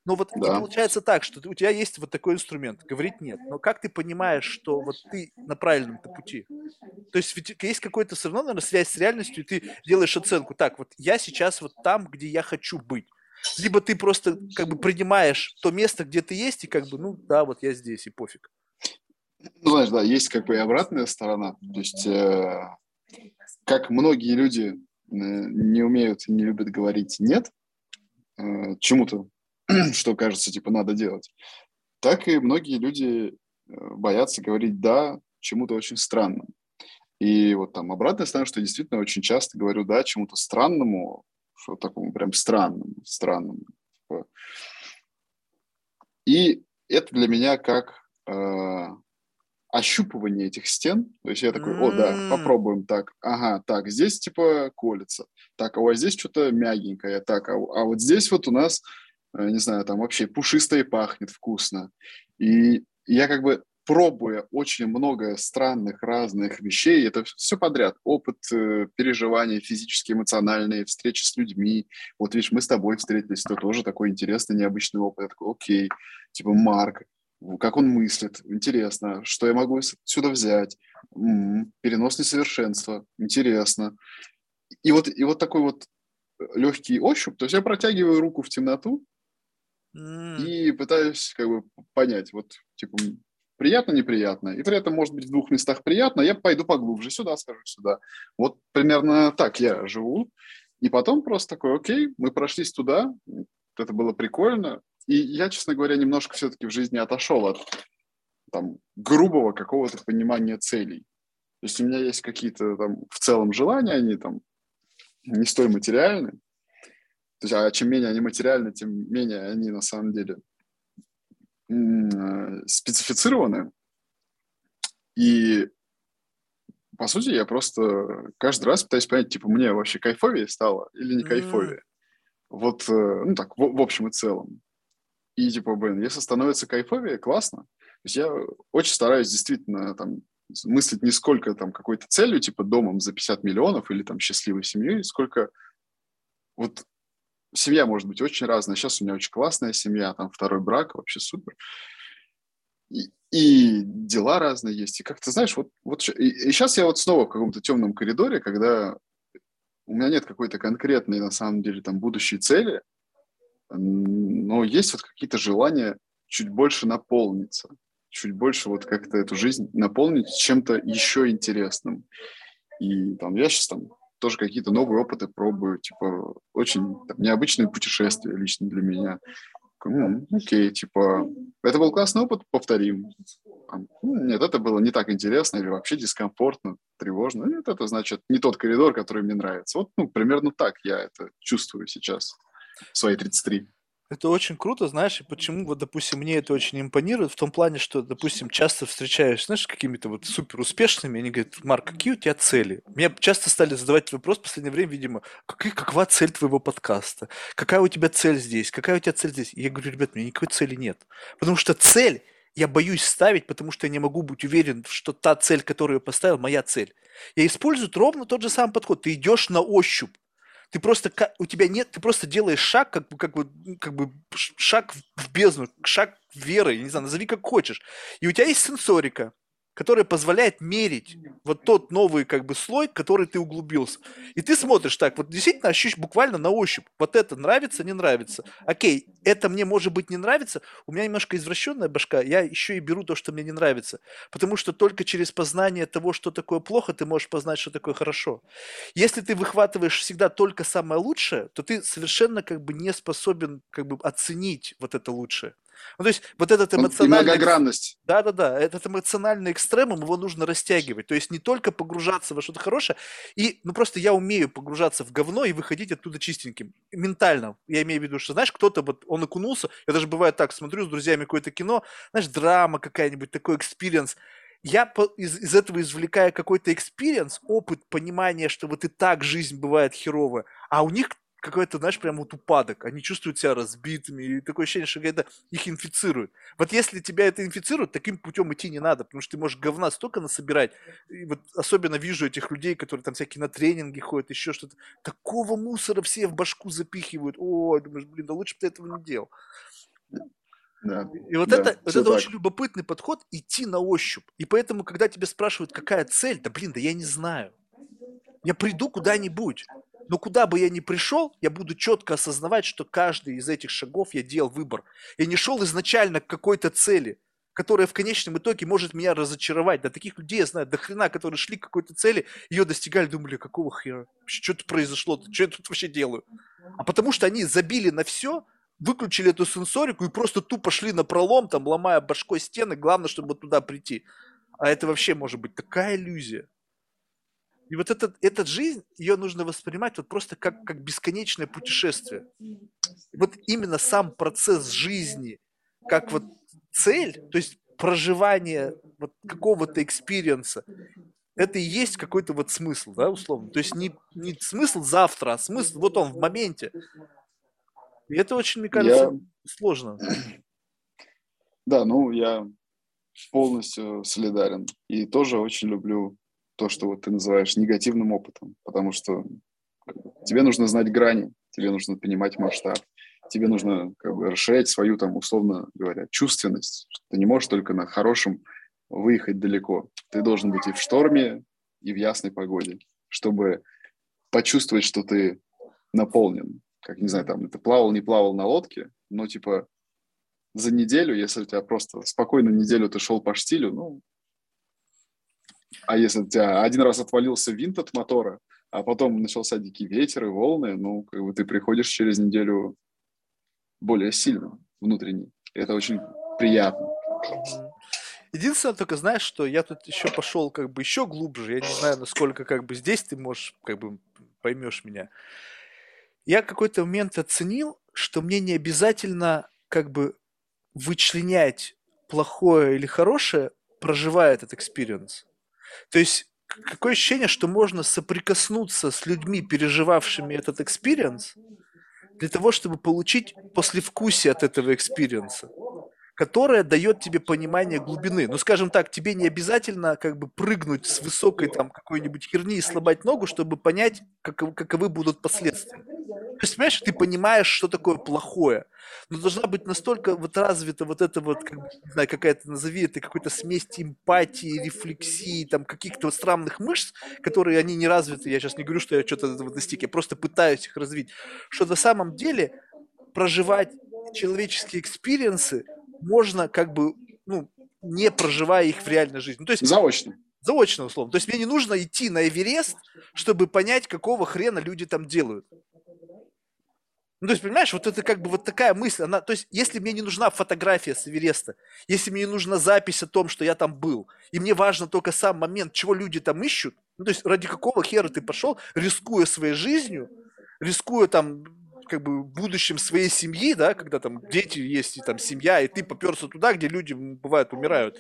[0.05, 0.59] Но вот да.
[0.59, 3.39] получается так, что у тебя есть вот такой инструмент, говорить нет.
[3.49, 6.47] Но как ты понимаешь, что вот ты на правильном пути?
[7.13, 10.55] То есть ведь есть какой-то все равно, наверное, связь с реальностью, и ты делаешь оценку.
[10.55, 13.07] Так, вот я сейчас вот там, где я хочу быть.
[13.59, 17.15] Либо ты просто как бы принимаешь то место, где ты есть, и как бы, ну
[17.15, 18.51] да, вот я здесь, и пофиг.
[19.61, 21.53] Ну, знаешь, да, есть как бы и обратная сторона.
[21.53, 22.77] То есть, э,
[23.65, 24.75] как многие люди э,
[25.11, 27.51] не умеют и не любят говорить «нет»,
[28.39, 29.29] э, чему-то
[29.93, 31.31] что кажется, типа, надо делать,
[32.01, 33.33] так и многие люди
[33.69, 36.49] э, боятся говорить «да» чему-то очень странному.
[37.21, 41.25] И вот там обратная сторона, что я действительно очень часто говорю «да» чему-то странному,
[41.55, 43.61] что такому прям странному, странному.
[44.09, 44.27] Типа.
[46.27, 48.87] И это для меня как э,
[49.73, 51.15] ощупывание этих стен.
[51.25, 53.13] То есть я такой, о, да, попробуем так.
[53.21, 55.27] Ага, так, здесь типа колется.
[55.57, 57.21] Так, а вот здесь что-то мягенькое.
[57.21, 58.83] Так, а, а вот здесь вот у нас
[59.35, 61.91] не знаю, там вообще пушисто и пахнет вкусно.
[62.39, 68.87] И я как бы пробуя очень много странных разных вещей, это все подряд, опыт, э,
[68.95, 71.89] переживания физические, эмоциональные, встречи с людьми.
[72.19, 75.25] Вот видишь, мы с тобой встретились, это тоже такой интересный, необычный опыт.
[75.25, 75.89] Я такой, окей,
[76.33, 77.03] типа Марк,
[77.59, 80.77] как он мыслит, интересно, что я могу отсюда взять,
[81.17, 83.97] м-м, перенос несовершенства, интересно.
[84.83, 85.87] И вот, и вот такой вот
[86.55, 89.05] легкий ощупь, то есть я протягиваю руку в темноту,
[89.95, 91.63] И пытаюсь как бы
[91.93, 92.97] понять, вот, типа,
[93.57, 94.51] приятно, неприятно.
[94.51, 97.99] И при этом, может быть, в двух местах приятно, я пойду поглубже, сюда скажу, сюда.
[98.39, 100.31] Вот примерно так я живу.
[100.81, 103.15] И потом просто такой, окей, мы прошлись туда,
[103.79, 104.81] это было прикольно.
[105.07, 107.59] И я, честно говоря, немножко все-таки в жизни отошел от
[108.51, 111.01] там, грубого какого-то понимания целей.
[111.61, 114.41] То есть у меня есть какие-то там в целом желания, они там
[115.25, 116.33] не столь материальны,
[117.43, 120.37] то есть, а чем менее они материальны, тем менее они на самом деле
[122.69, 123.73] специфицированы.
[125.17, 125.69] И
[126.97, 131.25] по сути, я просто каждый раз пытаюсь понять, типа, мне вообще кайфовее стало или не
[131.25, 131.79] кайфовее.
[131.79, 131.83] Mm.
[132.51, 134.61] Вот, э, ну так, в, в общем и целом.
[135.35, 137.63] И типа, блин, если становится кайфовее, классно.
[137.63, 138.31] То есть я
[138.71, 140.19] очень стараюсь действительно там
[140.65, 145.03] мыслить не сколько там какой-то целью, типа домом за 50 миллионов или там счастливой семьей,
[145.03, 145.51] сколько
[146.57, 146.85] вот
[147.55, 148.77] семья может быть очень разная.
[148.77, 151.55] Сейчас у меня очень классная семья, там второй брак, вообще супер.
[152.91, 155.01] И, и дела разные есть.
[155.01, 157.95] И как ты знаешь, вот, вот и, и сейчас я вот снова в каком-то темном
[157.95, 158.97] коридоре, когда
[159.87, 162.83] у меня нет какой-то конкретной, на самом деле, там, будущей цели,
[163.71, 165.97] но есть вот какие-то желания
[166.27, 167.69] чуть больше наполниться,
[168.11, 172.05] чуть больше вот как-то эту жизнь наполнить чем-то еще интересным.
[172.81, 173.89] И там я сейчас там
[174.23, 179.19] тоже какие-то новые опыты пробую, типа, очень там, необычные путешествия лично для меня.
[179.85, 181.29] Ну, окей, типа,
[181.65, 183.11] это был классный опыт, повторим.
[184.01, 187.47] Ну, нет, это было не так интересно или вообще дискомфортно, тревожно.
[187.47, 189.79] Нет, это значит не тот коридор, который мне нравится.
[189.79, 192.37] Вот, ну, примерно так я это чувствую сейчас,
[192.93, 193.67] в свои 33.
[194.13, 197.79] Это очень круто, знаешь, и почему, вот, допустим, мне это очень импонирует, в том плане,
[197.79, 202.35] что, допустим, часто встречаюсь, знаешь, какими-то вот супер успешными, они говорят, Марк, какие у тебя
[202.35, 202.83] цели?
[202.95, 207.31] Мне часто стали задавать вопрос в последнее время, видимо, какая, какова цель твоего подкаста?
[207.55, 208.71] Какая у тебя цель здесь?
[208.71, 209.55] Какая у тебя цель здесь?
[209.55, 211.07] И я говорю, ребят, у меня никакой цели нет.
[211.39, 212.23] Потому что цель
[212.55, 216.01] я боюсь ставить, потому что я не могу быть уверен, что та цель, которую я
[216.01, 216.93] поставил, моя цель.
[217.35, 219.01] Я использую ровно тот же самый подход.
[219.01, 220.15] Ты идешь на ощупь.
[220.73, 224.11] Ты просто, у тебя нет, ты просто делаешь шаг, как бы, как бы, как бы
[224.35, 227.83] шаг в бездну, шаг веры, не знаю, назови как хочешь.
[228.21, 229.33] И у тебя есть сенсорика
[229.75, 233.99] которая позволяет мерить вот тот новый как бы слой, который ты углубился.
[234.35, 238.45] И ты смотришь так, вот действительно ощущаешь буквально на ощупь, вот это нравится, не нравится.
[238.67, 242.81] Окей, это мне может быть не нравится, у меня немножко извращенная башка, я еще и
[242.81, 244.01] беру то, что мне не нравится.
[244.31, 248.43] Потому что только через познание того, что такое плохо, ты можешь познать, что такое хорошо.
[248.95, 253.87] Если ты выхватываешь всегда только самое лучшее, то ты совершенно как бы не способен как
[253.87, 255.55] бы оценить вот это лучшее.
[255.99, 257.33] Ну, то есть вот этот эмоциональный...
[257.33, 257.99] Многогранность.
[258.05, 261.07] Да-да-да, этот эмоциональный экстремум, его нужно растягивать.
[261.07, 262.97] То есть не только погружаться во что-то хорошее,
[263.37, 266.73] и, ну, просто я умею погружаться в говно и выходить оттуда чистеньким.
[266.93, 267.57] Ментально.
[267.67, 270.87] Я имею в виду, что, знаешь, кто-то вот, он окунулся, я даже бывает так, смотрю
[270.87, 271.83] с друзьями какое-то кино,
[272.13, 274.17] знаешь, драма какая-нибудь, такой experience,
[274.63, 279.93] я из, из этого извлекаю какой-то experience, опыт, понимание, что вот и так жизнь бывает
[279.93, 281.09] херовая, а у них
[281.43, 282.85] какой-то, знаешь, прям вот упадок.
[282.85, 286.31] Они чувствуют себя разбитыми, и такое ощущение, что это их инфицирует.
[286.57, 289.91] Вот если тебя это инфицирует, таким путем идти не надо, потому что ты можешь говна
[289.91, 290.71] столько насобирать.
[291.09, 294.77] И вот особенно вижу этих людей, которые там всякие на тренинги ходят, еще что-то.
[295.03, 297.35] Такого мусора все в башку запихивают.
[297.39, 299.29] Ой, думаешь, блин, да лучше бы ты этого не делал.
[300.85, 304.29] Да, и вот да, это, вот это очень любопытный подход идти на ощупь.
[304.39, 307.53] И поэтому, когда тебя спрашивают, какая цель, да блин, да я не знаю.
[308.45, 309.67] Я приду куда-нибудь.
[310.09, 314.15] Но куда бы я ни пришел, я буду четко осознавать, что каждый из этих шагов
[314.15, 314.85] я делал выбор.
[315.19, 317.19] Я не шел изначально к какой-то цели,
[317.53, 319.83] которая в конечном итоге может меня разочаровать.
[319.83, 323.37] Да таких людей я знаю, до хрена, которые шли к какой-то цели, ее достигали, думали,
[323.37, 326.25] какого хера, что тут произошло, что я тут вообще делаю?
[326.79, 328.47] А потому что они забили на все,
[328.79, 333.35] выключили эту сенсорику и просто тупо шли на пролом, там, ломая башкой стены, главное, чтобы
[333.35, 334.05] туда прийти.
[334.59, 336.49] А это вообще может быть такая иллюзия.
[337.73, 342.27] И вот этот, эта жизнь, ее нужно воспринимать вот просто как, как бесконечное путешествие.
[343.15, 345.39] Вот именно сам процесс жизни,
[345.89, 346.23] как вот
[346.71, 350.67] цель, то есть проживание вот какого-то experience -а,
[351.35, 353.49] это и есть какой-то вот смысл, да, условно.
[353.49, 356.73] То есть не, не смысл завтра, а смысл вот он в моменте.
[358.11, 359.21] И это очень, мне кажется, я...
[359.49, 359.97] сложно.
[361.65, 362.47] Да, ну я
[363.31, 364.67] полностью солидарен.
[364.89, 366.19] И тоже очень люблю
[366.63, 369.25] то, что вот ты называешь негативным опытом, потому что
[370.25, 372.79] тебе нужно знать грани, тебе нужно понимать масштаб,
[373.31, 376.87] тебе нужно как бы расширять свою, там, условно говоря, чувственность.
[377.11, 378.45] Ты не можешь только на хорошем
[378.91, 379.89] выехать далеко.
[380.13, 381.43] Ты должен быть и в шторме,
[381.81, 382.79] и в ясной погоде,
[383.09, 383.65] чтобы
[384.31, 385.41] почувствовать, что ты
[385.93, 386.61] наполнен.
[386.83, 389.67] Как, не знаю, там, ты плавал, не плавал на лодке, но, типа,
[390.55, 394.01] за неделю, если у тебя просто спокойно неделю ты шел по штилю, ну,
[395.87, 398.39] а если у тебя один раз отвалился винт от мотора,
[398.71, 402.77] а потом начался дикий ветер и волны, ну, как бы ты приходишь через неделю
[403.81, 405.31] более сильным внутренний.
[405.55, 406.01] это очень
[406.39, 406.89] приятно.
[408.33, 411.55] Единственное, только знаешь, что я тут еще пошел как бы еще глубже.
[411.55, 413.99] Я не знаю, насколько как бы здесь ты можешь, как бы
[414.41, 415.11] поймешь меня.
[416.25, 420.17] Я какой-то момент оценил, что мне не обязательно как бы
[420.73, 421.77] вычленять
[422.09, 423.51] плохое или хорошее,
[423.81, 425.27] проживая этот experience.
[425.91, 426.31] То есть
[426.65, 431.37] какое ощущение, что можно соприкоснуться с людьми, переживавшими этот experience,
[432.19, 435.53] для того, чтобы получить послевкусие от этого experience а,
[436.23, 438.29] которое дает тебе понимание глубины.
[438.29, 442.61] Ну, скажем так, тебе не обязательно как бы прыгнуть с высокой там какой-нибудь херни и
[442.61, 445.83] сломать ногу, чтобы понять, каковы, каковы будут последствия.
[445.83, 448.67] То есть, понимаешь, ты понимаешь, что такое плохое,
[449.11, 453.01] но должна быть настолько вот развита вот эта вот, как, не знаю, какая-то, назови это,
[453.01, 458.57] какой-то смесь эмпатии, рефлексии, там, каких-то вот странных мышц, которые они не развиты, я сейчас
[458.57, 461.11] не говорю, что я что-то этого достиг, я просто пытаюсь их развить,
[461.49, 462.61] что на самом деле
[463.13, 463.73] проживать
[464.15, 465.65] человеческие experience ы
[466.03, 466.95] можно как бы,
[467.27, 467.51] ну,
[467.81, 469.41] не проживая их в реальной жизни.
[469.41, 470.17] Ну, то есть, Заочно.
[470.41, 471.13] Заочно, условно.
[471.13, 472.77] То есть мне не нужно идти на Эверест,
[473.15, 475.47] чтобы понять, какого хрена люди там делают.
[477.21, 479.79] Ну, то есть, понимаешь, вот это как бы вот такая мысль, она, то есть, если
[479.79, 481.55] мне не нужна фотография с Эвереста,
[481.87, 485.13] если мне не нужна запись о том, что я там был, и мне важно только
[485.13, 489.25] сам момент, чего люди там ищут, ну, то есть, ради какого хера ты пошел, рискуя
[489.25, 490.11] своей жизнью,
[490.59, 491.45] рискуя там
[491.87, 495.85] как бы будущем своей семьи, да, когда там дети есть, и там семья, и ты
[495.85, 497.97] поперся туда, где люди, бывают, умирают.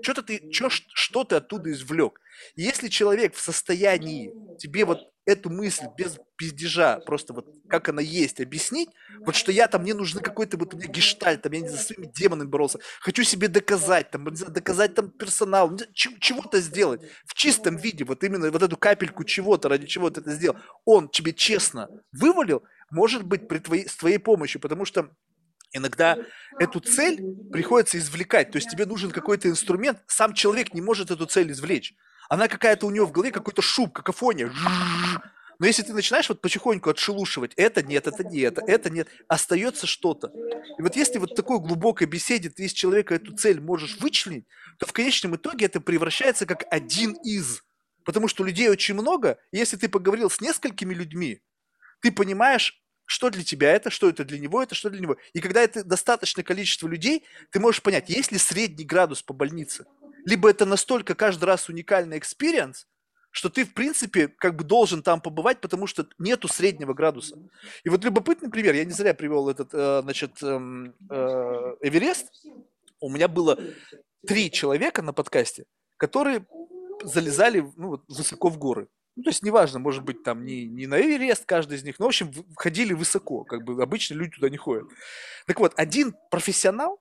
[0.00, 2.20] Что-то ты, что, что ты оттуда извлек.
[2.56, 8.40] Если человек в состоянии тебе вот эту мысль без пиздежа, просто вот как она есть,
[8.40, 8.88] объяснить,
[9.20, 11.76] вот что я там, мне нужны какой-то вот у меня гештальт, там, я не за
[11.76, 18.04] своими демонами боролся, хочу себе доказать, там, доказать там персонал, чего-то сделать в чистом виде,
[18.04, 20.56] вот именно вот эту капельку чего-то, ради чего ты это сделал,
[20.86, 25.10] он тебе честно вывалил, может быть, при твоей, с твоей помощью, потому что
[25.74, 26.16] Иногда
[26.58, 27.20] эту цель
[27.52, 31.94] приходится извлекать, то есть тебе нужен какой-то инструмент, сам человек не может эту цель извлечь.
[32.28, 34.52] Она какая-то у него в голове, какой-то шум, какофония.
[35.58, 39.86] Но если ты начинаешь вот потихоньку отшелушивать, это нет, это не это, это нет, остается
[39.86, 40.32] что-то.
[40.78, 44.46] И вот если вот в такой глубокой беседе ты из человека эту цель можешь вычленить,
[44.78, 47.64] то в конечном итоге это превращается как один из.
[48.04, 51.42] Потому что людей очень много, и если ты поговорил с несколькими людьми,
[52.00, 55.16] ты понимаешь, что для тебя это, что это для него, это что для него.
[55.32, 59.86] И когда это достаточное количество людей, ты можешь понять, есть ли средний градус по больнице.
[60.24, 62.86] Либо это настолько каждый раз уникальный experience,
[63.30, 67.36] что ты, в принципе, как бы должен там побывать, потому что нету среднего градуса.
[67.84, 72.32] И вот любопытный пример, я не зря привел этот, э, значит, эм, э, Эверест.
[73.00, 73.58] У меня было
[74.26, 75.66] три человека на подкасте,
[75.98, 76.46] которые
[77.04, 78.88] залезали ну, высоко в горы.
[79.14, 82.06] Ну, то есть, неважно, может быть, там не, не на Эверест каждый из них, но,
[82.06, 84.88] в общем, ходили высоко, как бы обычно люди туда не ходят.
[85.46, 87.00] Так вот, один профессионал,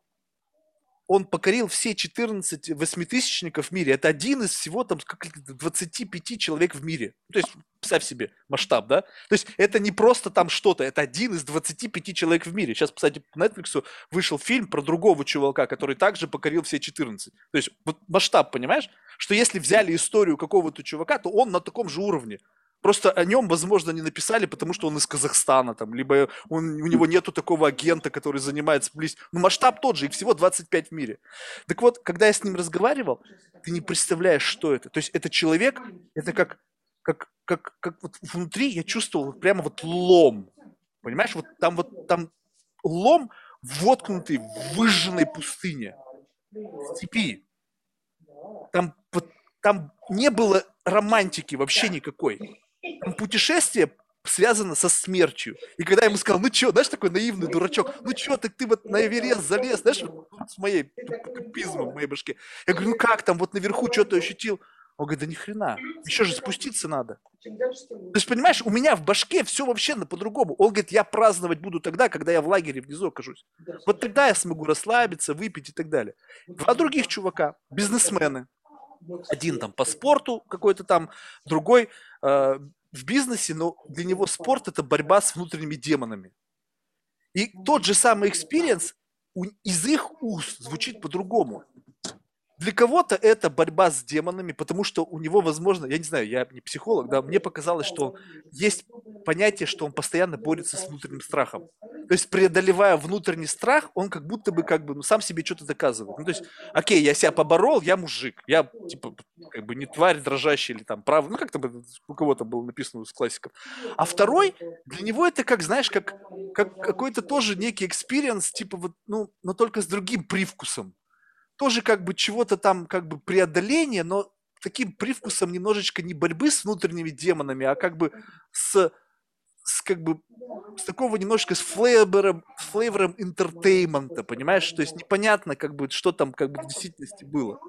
[1.08, 3.94] он покорил все 14 восьмитысячников в мире.
[3.94, 7.14] Это один из всего там 25 человек в мире.
[7.32, 9.02] То есть, представь себе масштаб, да?
[9.02, 12.76] То есть, это не просто там что-то, это один из 25 человек в мире.
[12.76, 17.34] Сейчас, кстати, по Netflix вышел фильм про другого чувака, который также покорил все 14.
[17.34, 18.90] То есть, вот масштаб, понимаешь?
[19.18, 22.40] Что если взяли историю какого-то чувака, то он на таком же уровне.
[22.82, 26.88] Просто о нем, возможно, не написали, потому что он из Казахстана, там, либо он, у
[26.88, 29.18] него нету такого агента, который занимается близ...
[29.32, 31.20] Ну, масштаб тот же, их всего 25 в мире.
[31.68, 33.22] Так вот, когда я с ним разговаривал,
[33.64, 34.90] ты не представляешь, что это.
[34.90, 35.82] То есть это человек,
[36.14, 36.60] это как,
[37.02, 40.52] как, как, как вот внутри я чувствовал прямо вот лом.
[41.02, 42.32] Понимаешь, вот там вот там
[42.84, 43.32] лом
[43.64, 45.98] воткнутый в выжженной пустыне,
[46.52, 47.44] в степи.
[48.72, 48.94] Там,
[49.62, 52.62] там не было романтики вообще никакой
[53.18, 53.92] путешествие
[54.24, 55.56] связано со смертью.
[55.78, 58.68] И когда я ему сказал, ну что, знаешь, такой наивный дурачок, ну что, так ты
[58.68, 60.04] вот на Эверест залез, знаешь,
[60.48, 60.92] с моей
[61.36, 62.36] тупизмом в моей башке.
[62.66, 64.60] Я говорю, ну как там, вот наверху что-то ощутил.
[64.98, 67.20] Он говорит, да ни хрена, еще же спуститься надо.
[67.44, 70.56] То есть, понимаешь, у меня в башке все вообще по-другому.
[70.56, 73.46] Он говорит, я праздновать буду тогда, когда я в лагере внизу окажусь.
[73.86, 76.16] Вот тогда я смогу расслабиться, выпить и так далее.
[76.48, 78.48] Два других чувака, бизнесмены.
[79.30, 81.12] Один там по спорту какой-то там,
[81.46, 81.90] другой
[82.24, 82.60] э,
[82.92, 86.34] в бизнесе, но для него спорт– это борьба с внутренними демонами.
[87.34, 88.96] И тот же самый experience
[89.64, 91.64] из их уст звучит по-другому.
[92.58, 96.48] Для кого-то это борьба с демонами, потому что у него, возможно, я не знаю, я
[96.52, 98.16] не психолог, да, мне показалось, что
[98.52, 98.86] есть
[99.26, 101.70] понятие, что он постоянно борется с внутренним страхом.
[101.82, 105.66] То есть, преодолевая внутренний страх, он как будто бы, как бы, ну, сам себе что-то
[105.66, 106.18] доказывает.
[106.18, 106.44] Ну, то есть,
[106.74, 109.16] окей, я себя поборол, я мужик, я, типа,
[109.52, 113.04] как бы не тварь дрожащая или там прав, ну, как там у кого-то было написано
[113.04, 113.52] из классиков.
[113.98, 114.56] А второй,
[114.86, 116.16] для него это как, знаешь, как,
[116.56, 120.94] как какой-то тоже некий experience, типа, вот, ну, но только с другим привкусом
[121.58, 124.32] тоже как бы чего-то там как бы преодоление, но
[124.62, 128.12] таким привкусом немножечко не борьбы с внутренними демонами, а как бы
[128.52, 128.92] с,
[129.64, 130.22] с как бы
[130.78, 134.72] с такого немножко с flavor ом, flavor ом entertainment а, понимаешь?
[134.72, 137.60] То есть непонятно, как бы, что там как бы в действительности было.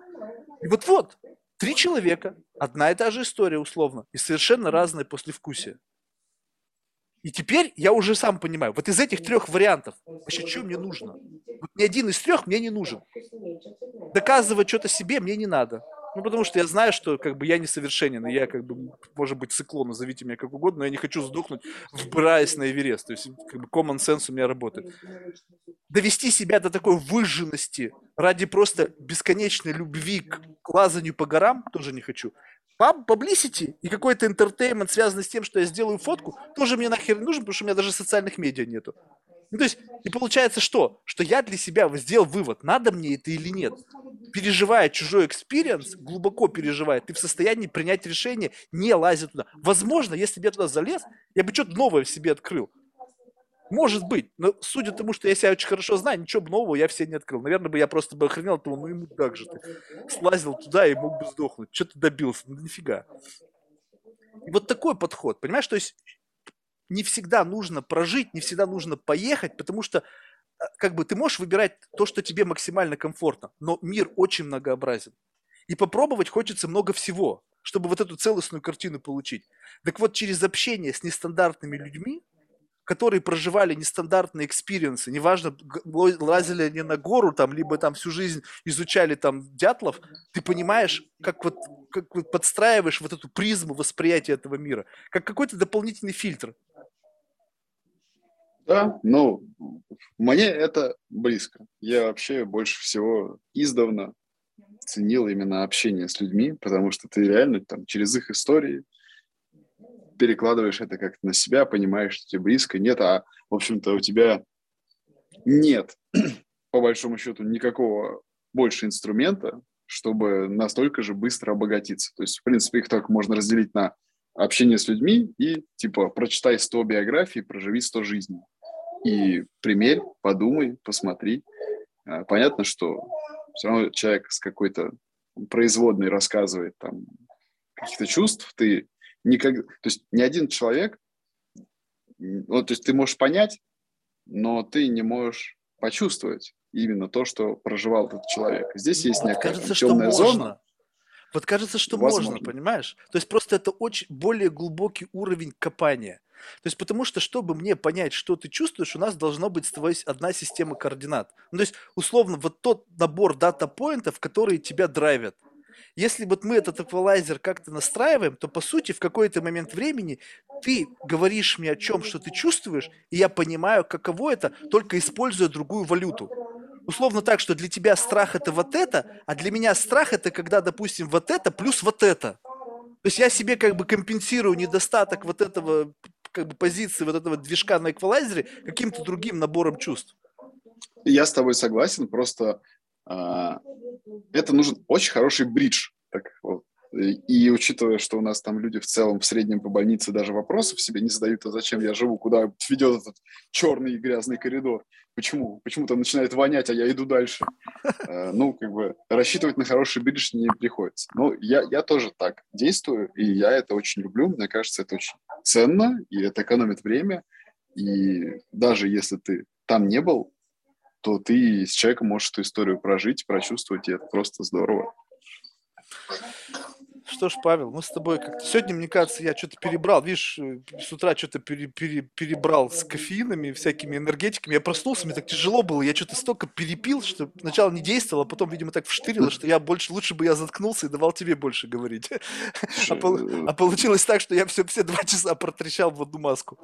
[0.62, 1.18] И вот-вот,
[1.56, 5.78] три человека, одна и та же история условно, и совершенно разное послевкусие.
[7.28, 11.12] И теперь я уже сам понимаю, вот из этих трех вариантов, вообще, что мне нужно?
[11.60, 13.02] Вот ни один из трех мне не нужен.
[14.14, 15.84] Доказывать что-то себе мне не надо.
[16.16, 19.36] Ну, потому что я знаю, что как бы я несовершенен, и я как бы, может
[19.36, 21.60] быть, циклон, назовите меня как угодно, но я не хочу сдохнуть,
[21.92, 23.06] вбираясь на Эверест.
[23.08, 24.86] То есть, как бы, common sense у меня работает.
[25.90, 32.00] Довести себя до такой выжженности ради просто бесконечной любви к лазанию по горам тоже не
[32.00, 32.32] хочу.
[32.78, 37.24] Publicity и какой-то entertainment, связанный с тем, что я сделаю фотку, тоже мне нахер не
[37.24, 38.94] нужен, потому что у меня даже социальных медиа нету.
[39.50, 41.00] Ну, то есть, и получается что?
[41.04, 43.72] Что я для себя сделал вывод, надо мне это или нет.
[44.32, 49.46] Переживая чужой experience, глубоко переживая, ты в состоянии принять решение, не лазить туда.
[49.54, 51.02] Возможно, если бы я туда залез,
[51.34, 52.70] я бы что-то новое в себе открыл.
[53.70, 56.88] Может быть, но судя тому, что я себя очень хорошо знаю, ничего бы нового я
[56.88, 57.42] в себе не открыл.
[57.42, 59.60] Наверное, бы я просто бы охренел, думал, ну и мудак же ты.
[60.08, 61.68] Слазил туда и мог бы сдохнуть.
[61.72, 62.44] Что ты добился?
[62.46, 63.06] Ну нифига.
[64.46, 65.66] И вот такой подход, понимаешь?
[65.66, 65.96] То есть
[66.88, 71.38] не всегда нужно прожить, не всегда нужно поехать, потому что э, как бы ты можешь
[71.38, 75.12] выбирать то, что тебе максимально комфортно, но мир очень многообразен.
[75.66, 79.46] И попробовать хочется много всего, чтобы вот эту целостную картину получить.
[79.84, 82.22] Так вот, через общение с нестандартными людьми,
[82.88, 85.54] которые проживали нестандартные experience ы, неважно,
[85.84, 90.00] лазили они на гору, там, либо там всю жизнь изучали там дятлов,
[90.32, 91.56] ты понимаешь, как вот,
[91.90, 96.54] как вот подстраиваешь вот эту призму восприятия этого мира, как какой-то дополнительный фильтр.
[98.66, 99.46] Да, ну,
[100.16, 101.66] мне это близко.
[101.82, 104.14] Я вообще больше всего издавна
[104.80, 108.82] ценил именно общение с людьми, потому что ты реально там через их истории,
[110.18, 114.42] перекладываешь это как-то на себя, понимаешь, что тебе близко, нет, а, в общем-то, у тебя
[115.44, 115.96] нет,
[116.70, 118.22] по большому счету, никакого
[118.52, 122.12] больше инструмента, чтобы настолько же быстро обогатиться.
[122.16, 123.94] То есть, в принципе, их только можно разделить на
[124.34, 128.40] общение с людьми и, типа, прочитай 100 биографий, проживи 100 жизней.
[129.04, 131.42] И примерь, подумай, посмотри.
[132.04, 133.08] А, понятно, что
[133.54, 134.92] все равно человек с какой-то
[135.50, 137.04] производной рассказывает там
[137.74, 138.88] каких-то чувств, ты
[139.28, 139.54] никак...
[139.54, 140.98] То есть ни один человек,
[142.18, 143.60] ну, то есть ты можешь понять,
[144.26, 148.70] но ты не можешь почувствовать именно то, что проживал этот человек.
[148.74, 150.60] Здесь есть вот некая кажется, темная зона.
[151.34, 152.30] Вот кажется, что Возможно.
[152.32, 152.96] можно, понимаешь?
[153.12, 156.20] То есть просто это очень более глубокий уровень копания.
[156.62, 159.96] То есть потому что, чтобы мне понять, что ты чувствуешь, у нас должна быть тобой
[160.06, 161.34] одна система координат.
[161.50, 165.36] Ну, то есть, условно, вот тот набор дата-поинтов, которые тебя драйвят.
[165.96, 170.18] Если вот мы этот эквалайзер как-то настраиваем, то по сути в какой-то момент времени
[170.62, 175.48] ты говоришь мне о чем, что ты чувствуешь, и я понимаю, каково это, только используя
[175.48, 176.30] другую валюту.
[176.86, 180.60] Условно так, что для тебя страх это вот это, а для меня страх это когда,
[180.60, 182.38] допустим, вот это плюс вот это.
[183.02, 185.92] То есть я себе как бы компенсирую недостаток вот этого
[186.32, 190.16] как бы позиции вот этого движка на эквалайзере каким-то другим набором чувств.
[191.04, 192.60] Я с тобой согласен, просто
[193.08, 195.88] это нужен очень хороший бридж.
[196.10, 196.64] Так, вот.
[196.92, 200.80] И учитывая, что у нас там люди в целом в среднем по больнице даже вопросов
[200.80, 203.16] себе не задают, а зачем я живу, куда ведет этот
[203.50, 207.44] черный и грязный коридор, почему, почему там начинает вонять, а я иду дальше.
[208.08, 211.08] А, ну, как бы рассчитывать на хороший бридж не приходится.
[211.14, 214.28] Но я, я тоже так действую, и я это очень люблю.
[214.28, 217.22] Мне кажется, это очень ценно, и это экономит время.
[217.74, 220.32] И даже если ты там не был,
[221.00, 224.94] то ты с человеком можешь эту историю прожить, прочувствовать, и это просто здорово.
[227.10, 228.44] Что ж, Павел, мы с тобой как-то...
[228.44, 230.02] Сегодня, мне кажется, я что-то перебрал.
[230.02, 234.54] Видишь, э, с утра что-то пере, пере, перебрал с кофеинами, всякими энергетиками.
[234.54, 235.80] Я проснулся, мне так тяжело было.
[235.80, 239.58] Я что-то столько перепил, что сначала не действовало, а потом, видимо, так вштырило, что я
[239.58, 239.92] больше...
[239.94, 242.10] Лучше бы я заткнулся и давал тебе больше говорить.
[242.90, 246.58] А, а получилось так, что я все, все два часа протрещал в одну маску.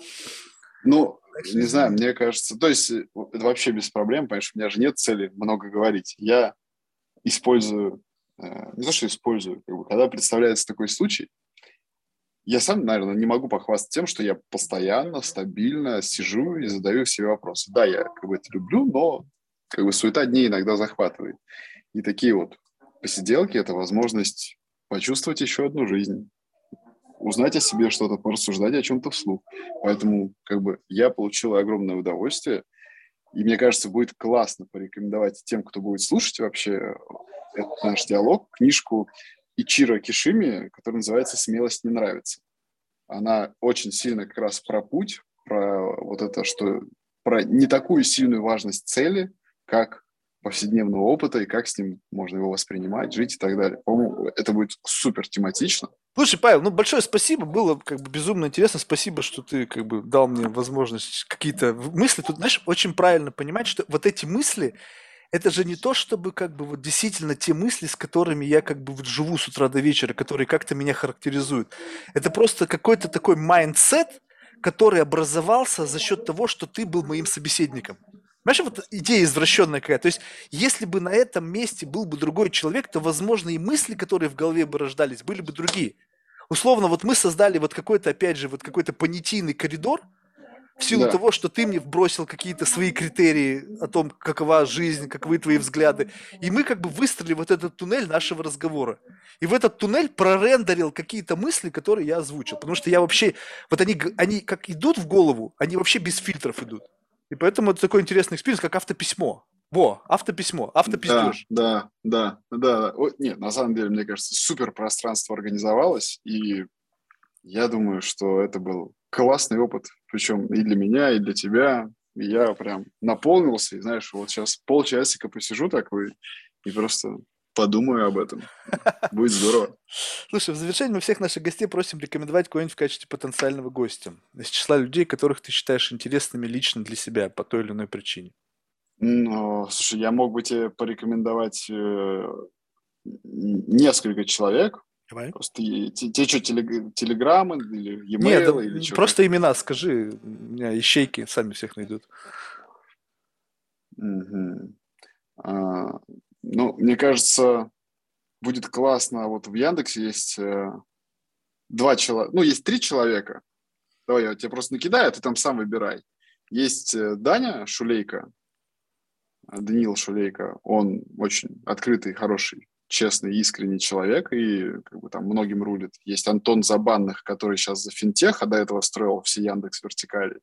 [0.85, 1.21] Ну,
[1.55, 4.71] не знаю, мне кажется, то есть э, это вообще без проблем, потому что у меня
[4.71, 6.15] же нет цели много говорить.
[6.19, 6.55] Я
[7.25, 8.03] использую,
[8.43, 11.29] э, не то, что использую, как бы, когда представляется такой случай,
[12.47, 17.25] я сам, наверное, не могу похвастаться тем, что я постоянно, стабильно сижу и задаю все
[17.25, 17.73] вопросы.
[17.73, 19.25] Да, я как бы это люблю, но
[19.69, 21.37] как бы суета дней иногда захватывает.
[21.95, 22.57] И такие вот
[23.01, 24.59] посиделки– это возможность
[24.89, 26.29] почувствовать еще одну жизнь,
[27.25, 29.43] узнать о себе что-то, порассуждать о чем-то вслух.
[29.83, 32.65] Поэтому как бы я получил огромное удовольствие.
[33.33, 36.95] И мне кажется, будет классно порекомендовать тем, кто будет слушать вообще
[37.55, 39.09] этот наш диалог, книжку
[39.57, 42.41] Ичиро Кишими, которая называется «Смелость не нравится».
[43.07, 46.83] Она очень сильно как раз про путь, про вот это, что
[47.23, 49.33] про не такую сильную важность цели,
[49.65, 50.04] как
[50.45, 53.81] повседневного опыта и как с ним можно его воспринимать, жить и так далее.
[53.85, 55.89] По-моему, это будет супер тематично.
[56.15, 58.79] Слушай, Павел, ну большое спасибо, было как бы безумно интересно.
[58.79, 62.23] Спасибо, что ты как бы дал мне возможность какие-то мысли.
[62.23, 64.75] Тут, знаешь, очень правильно понимать, что вот эти мысли,
[65.33, 68.85] это же не то, чтобы как бы вот действительно те мысли, с которыми я как
[68.85, 71.73] бы вот живу с утра до вечера, которые как-то меня характеризуют.
[72.13, 74.23] Это просто какой-то такой mindset,
[74.63, 77.99] который образовался за счет того, что ты был моим собеседником.
[78.45, 79.99] Понимаешь, вот идея извращенная какая.
[79.99, 83.95] То есть, если бы на этом месте был бы другой человек, то, возможно, и мысли,
[83.95, 85.95] которые в голове бы рождались, были бы другие.
[86.51, 90.03] Условно, вот мы создали вот какой-то, опять же, вот какой-то понятийный коридор,
[90.77, 91.13] в силу да.
[91.13, 96.11] того, что ты мне вбросил какие-то свои критерии о том, какова жизнь, каковы твои взгляды.
[96.41, 98.99] И мы как бы выстроили вот этот туннель нашего разговора.
[99.41, 102.57] И в этот туннель прорендерил какие-то мысли, которые я озвучил.
[102.57, 103.35] Потому что я вообще,
[103.71, 106.83] вот они, они как идут в голову, они вообще без фильтров идут.
[107.31, 109.45] И поэтому это такой интересный experience, как автописьмо.
[109.71, 111.47] Во, автописьмо, автопиздеж.
[111.49, 112.95] Да, да, да, да.
[113.19, 116.67] Нет, на самом деле, мне кажется, супер пространство организовалось, и
[117.43, 121.91] я думаю, что это был классный опыт, причем и для меня, и для тебя.
[122.17, 126.15] И я прям наполнился, и знаешь, вот сейчас полчасика посижу такой
[126.65, 127.17] и просто
[127.55, 128.43] подумаю об этом.
[129.13, 129.77] Будет здорово.
[130.29, 134.15] Слушай, в завершение мы всех наших гостей просим рекомендовать кого-нибудь в качестве потенциального гостя.
[134.35, 138.33] Из числа людей, которых ты считаешь интересными лично для себя по той или иной причине.
[138.99, 142.29] Ну, слушай, я мог бы тебе порекомендовать э,
[143.05, 144.83] несколько человек.
[145.11, 145.33] Давай.
[145.33, 148.23] Просто те, что, телег, телеграммы или e-mail?
[148.23, 150.19] Нет, или что просто имена скажи.
[150.23, 152.09] У меня ищейки сами всех найдут.
[153.97, 154.75] Угу.
[155.43, 156.01] А,
[156.53, 157.71] ну, мне кажется,
[158.41, 159.29] будет классно.
[159.29, 160.73] Вот в Яндексе есть э,
[161.69, 163.41] два человека, ну, есть три человека.
[164.07, 166.03] Давай я тебе просто накидаю, а ты там сам выбирай.
[166.51, 168.31] Есть э, Даня Шулейко,
[169.47, 170.59] Даниил Шулейко.
[170.63, 175.95] Он очень открытый, хороший честный, искренний человек, и как бы там многим рулит.
[176.05, 180.39] Есть Антон Забанных, который сейчас за финтех, а до этого строил все Яндекс вертикали.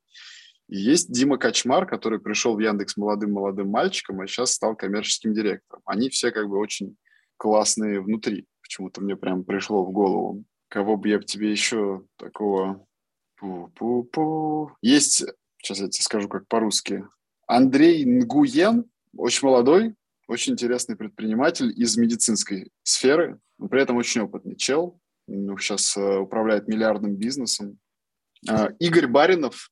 [0.74, 5.82] Есть Дима Качмар, который пришел в Яндекс молодым-молодым мальчиком, а сейчас стал коммерческим директором.
[5.84, 6.96] Они все как бы очень
[7.36, 8.46] классные внутри.
[8.62, 10.44] Почему-то мне прям пришло в голову.
[10.68, 12.86] Кого бы я тебе еще такого...
[13.38, 14.70] Пу-пу-пу.
[14.80, 15.26] Есть,
[15.58, 17.04] сейчас я тебе скажу как по-русски,
[17.46, 19.94] Андрей Нгуен, очень молодой,
[20.26, 24.98] очень интересный предприниматель из медицинской сферы, но при этом очень опытный чел.
[25.26, 27.78] Ну, сейчас э, управляет миллиардным бизнесом.
[28.48, 29.70] Э, Игорь Баринов,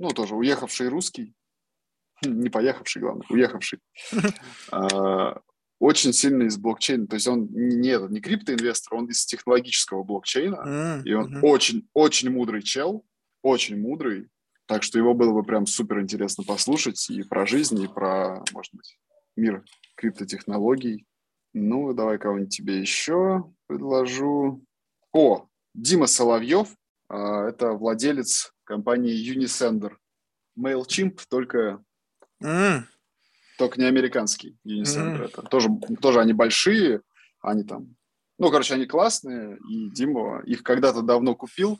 [0.00, 1.34] ну, тоже уехавший русский,
[2.24, 3.78] не поехавший, главное, уехавший,
[4.12, 5.34] э,
[5.78, 7.06] очень сильный из блокчейна.
[7.06, 13.04] То есть он не, не криптоинвестор, он из технологического блокчейна, и он очень-очень мудрый чел,
[13.42, 14.28] очень мудрый,
[14.66, 18.72] так что его было бы прям супер интересно послушать и про жизнь, и про, может
[18.72, 18.98] быть,
[19.36, 19.64] мир
[19.96, 21.06] криптотехнологий.
[21.52, 24.64] Ну, давай кого-нибудь тебе еще предложу.
[25.12, 26.79] О, Дима Соловьев, а,
[27.10, 29.96] это владелец компании Unisender.
[30.58, 31.82] MailChimp, только,
[32.42, 32.82] mm.
[33.58, 35.22] только не американский Unisender.
[35.22, 35.24] Mm.
[35.24, 35.68] Это тоже,
[36.00, 37.02] тоже они большие,
[37.40, 37.96] они там,
[38.38, 41.78] ну, короче, они классные, и Дима их когда-то давно купил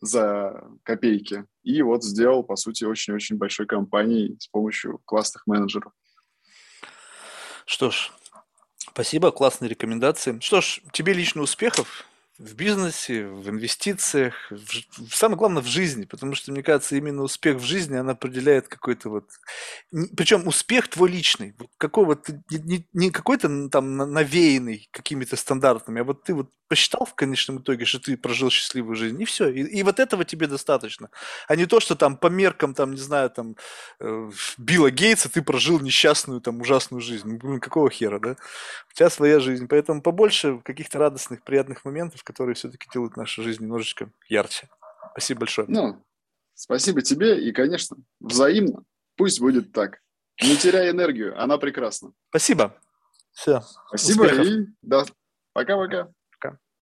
[0.00, 5.92] за копейки, и вот сделал, по сути, очень-очень большой компанией с помощью классных менеджеров.
[7.66, 8.10] Что ж,
[8.78, 10.38] спасибо, классные рекомендации.
[10.40, 12.06] Что ж, тебе лично успехов
[12.40, 17.58] в бизнесе, в инвестициях, в, самое главное в жизни, потому что, мне кажется, именно успех
[17.58, 19.26] в жизни, он определяет какой-то вот...
[20.16, 26.24] Причем успех твой личный, какой вот, не, не какой-то там навеянный какими-то стандартами, а вот
[26.24, 29.48] ты вот посчитал в конечном итоге, что ты прожил счастливую жизнь, и все.
[29.48, 31.10] И, и вот этого тебе достаточно.
[31.48, 33.56] А не то, что там по меркам, там, не знаю, там,
[33.98, 37.40] э, Билла Гейтса ты прожил несчастную, там, ужасную жизнь.
[37.42, 38.36] Ну, какого хера, да?
[38.88, 39.66] У тебя своя жизнь.
[39.66, 44.68] Поэтому побольше каких-то радостных, приятных моментов, которые все-таки делают нашу жизнь немножечко ярче.
[45.12, 45.66] Спасибо большое.
[45.68, 46.02] Ну,
[46.54, 48.84] спасибо тебе и, конечно, взаимно.
[49.16, 50.00] Пусть будет так.
[50.42, 52.12] Не теряй энергию, она прекрасна.
[52.30, 52.74] Спасибо.
[53.32, 53.62] Все.
[53.88, 54.46] Спасибо Успехов.
[54.46, 55.04] и да,
[55.52, 56.12] пока-пока.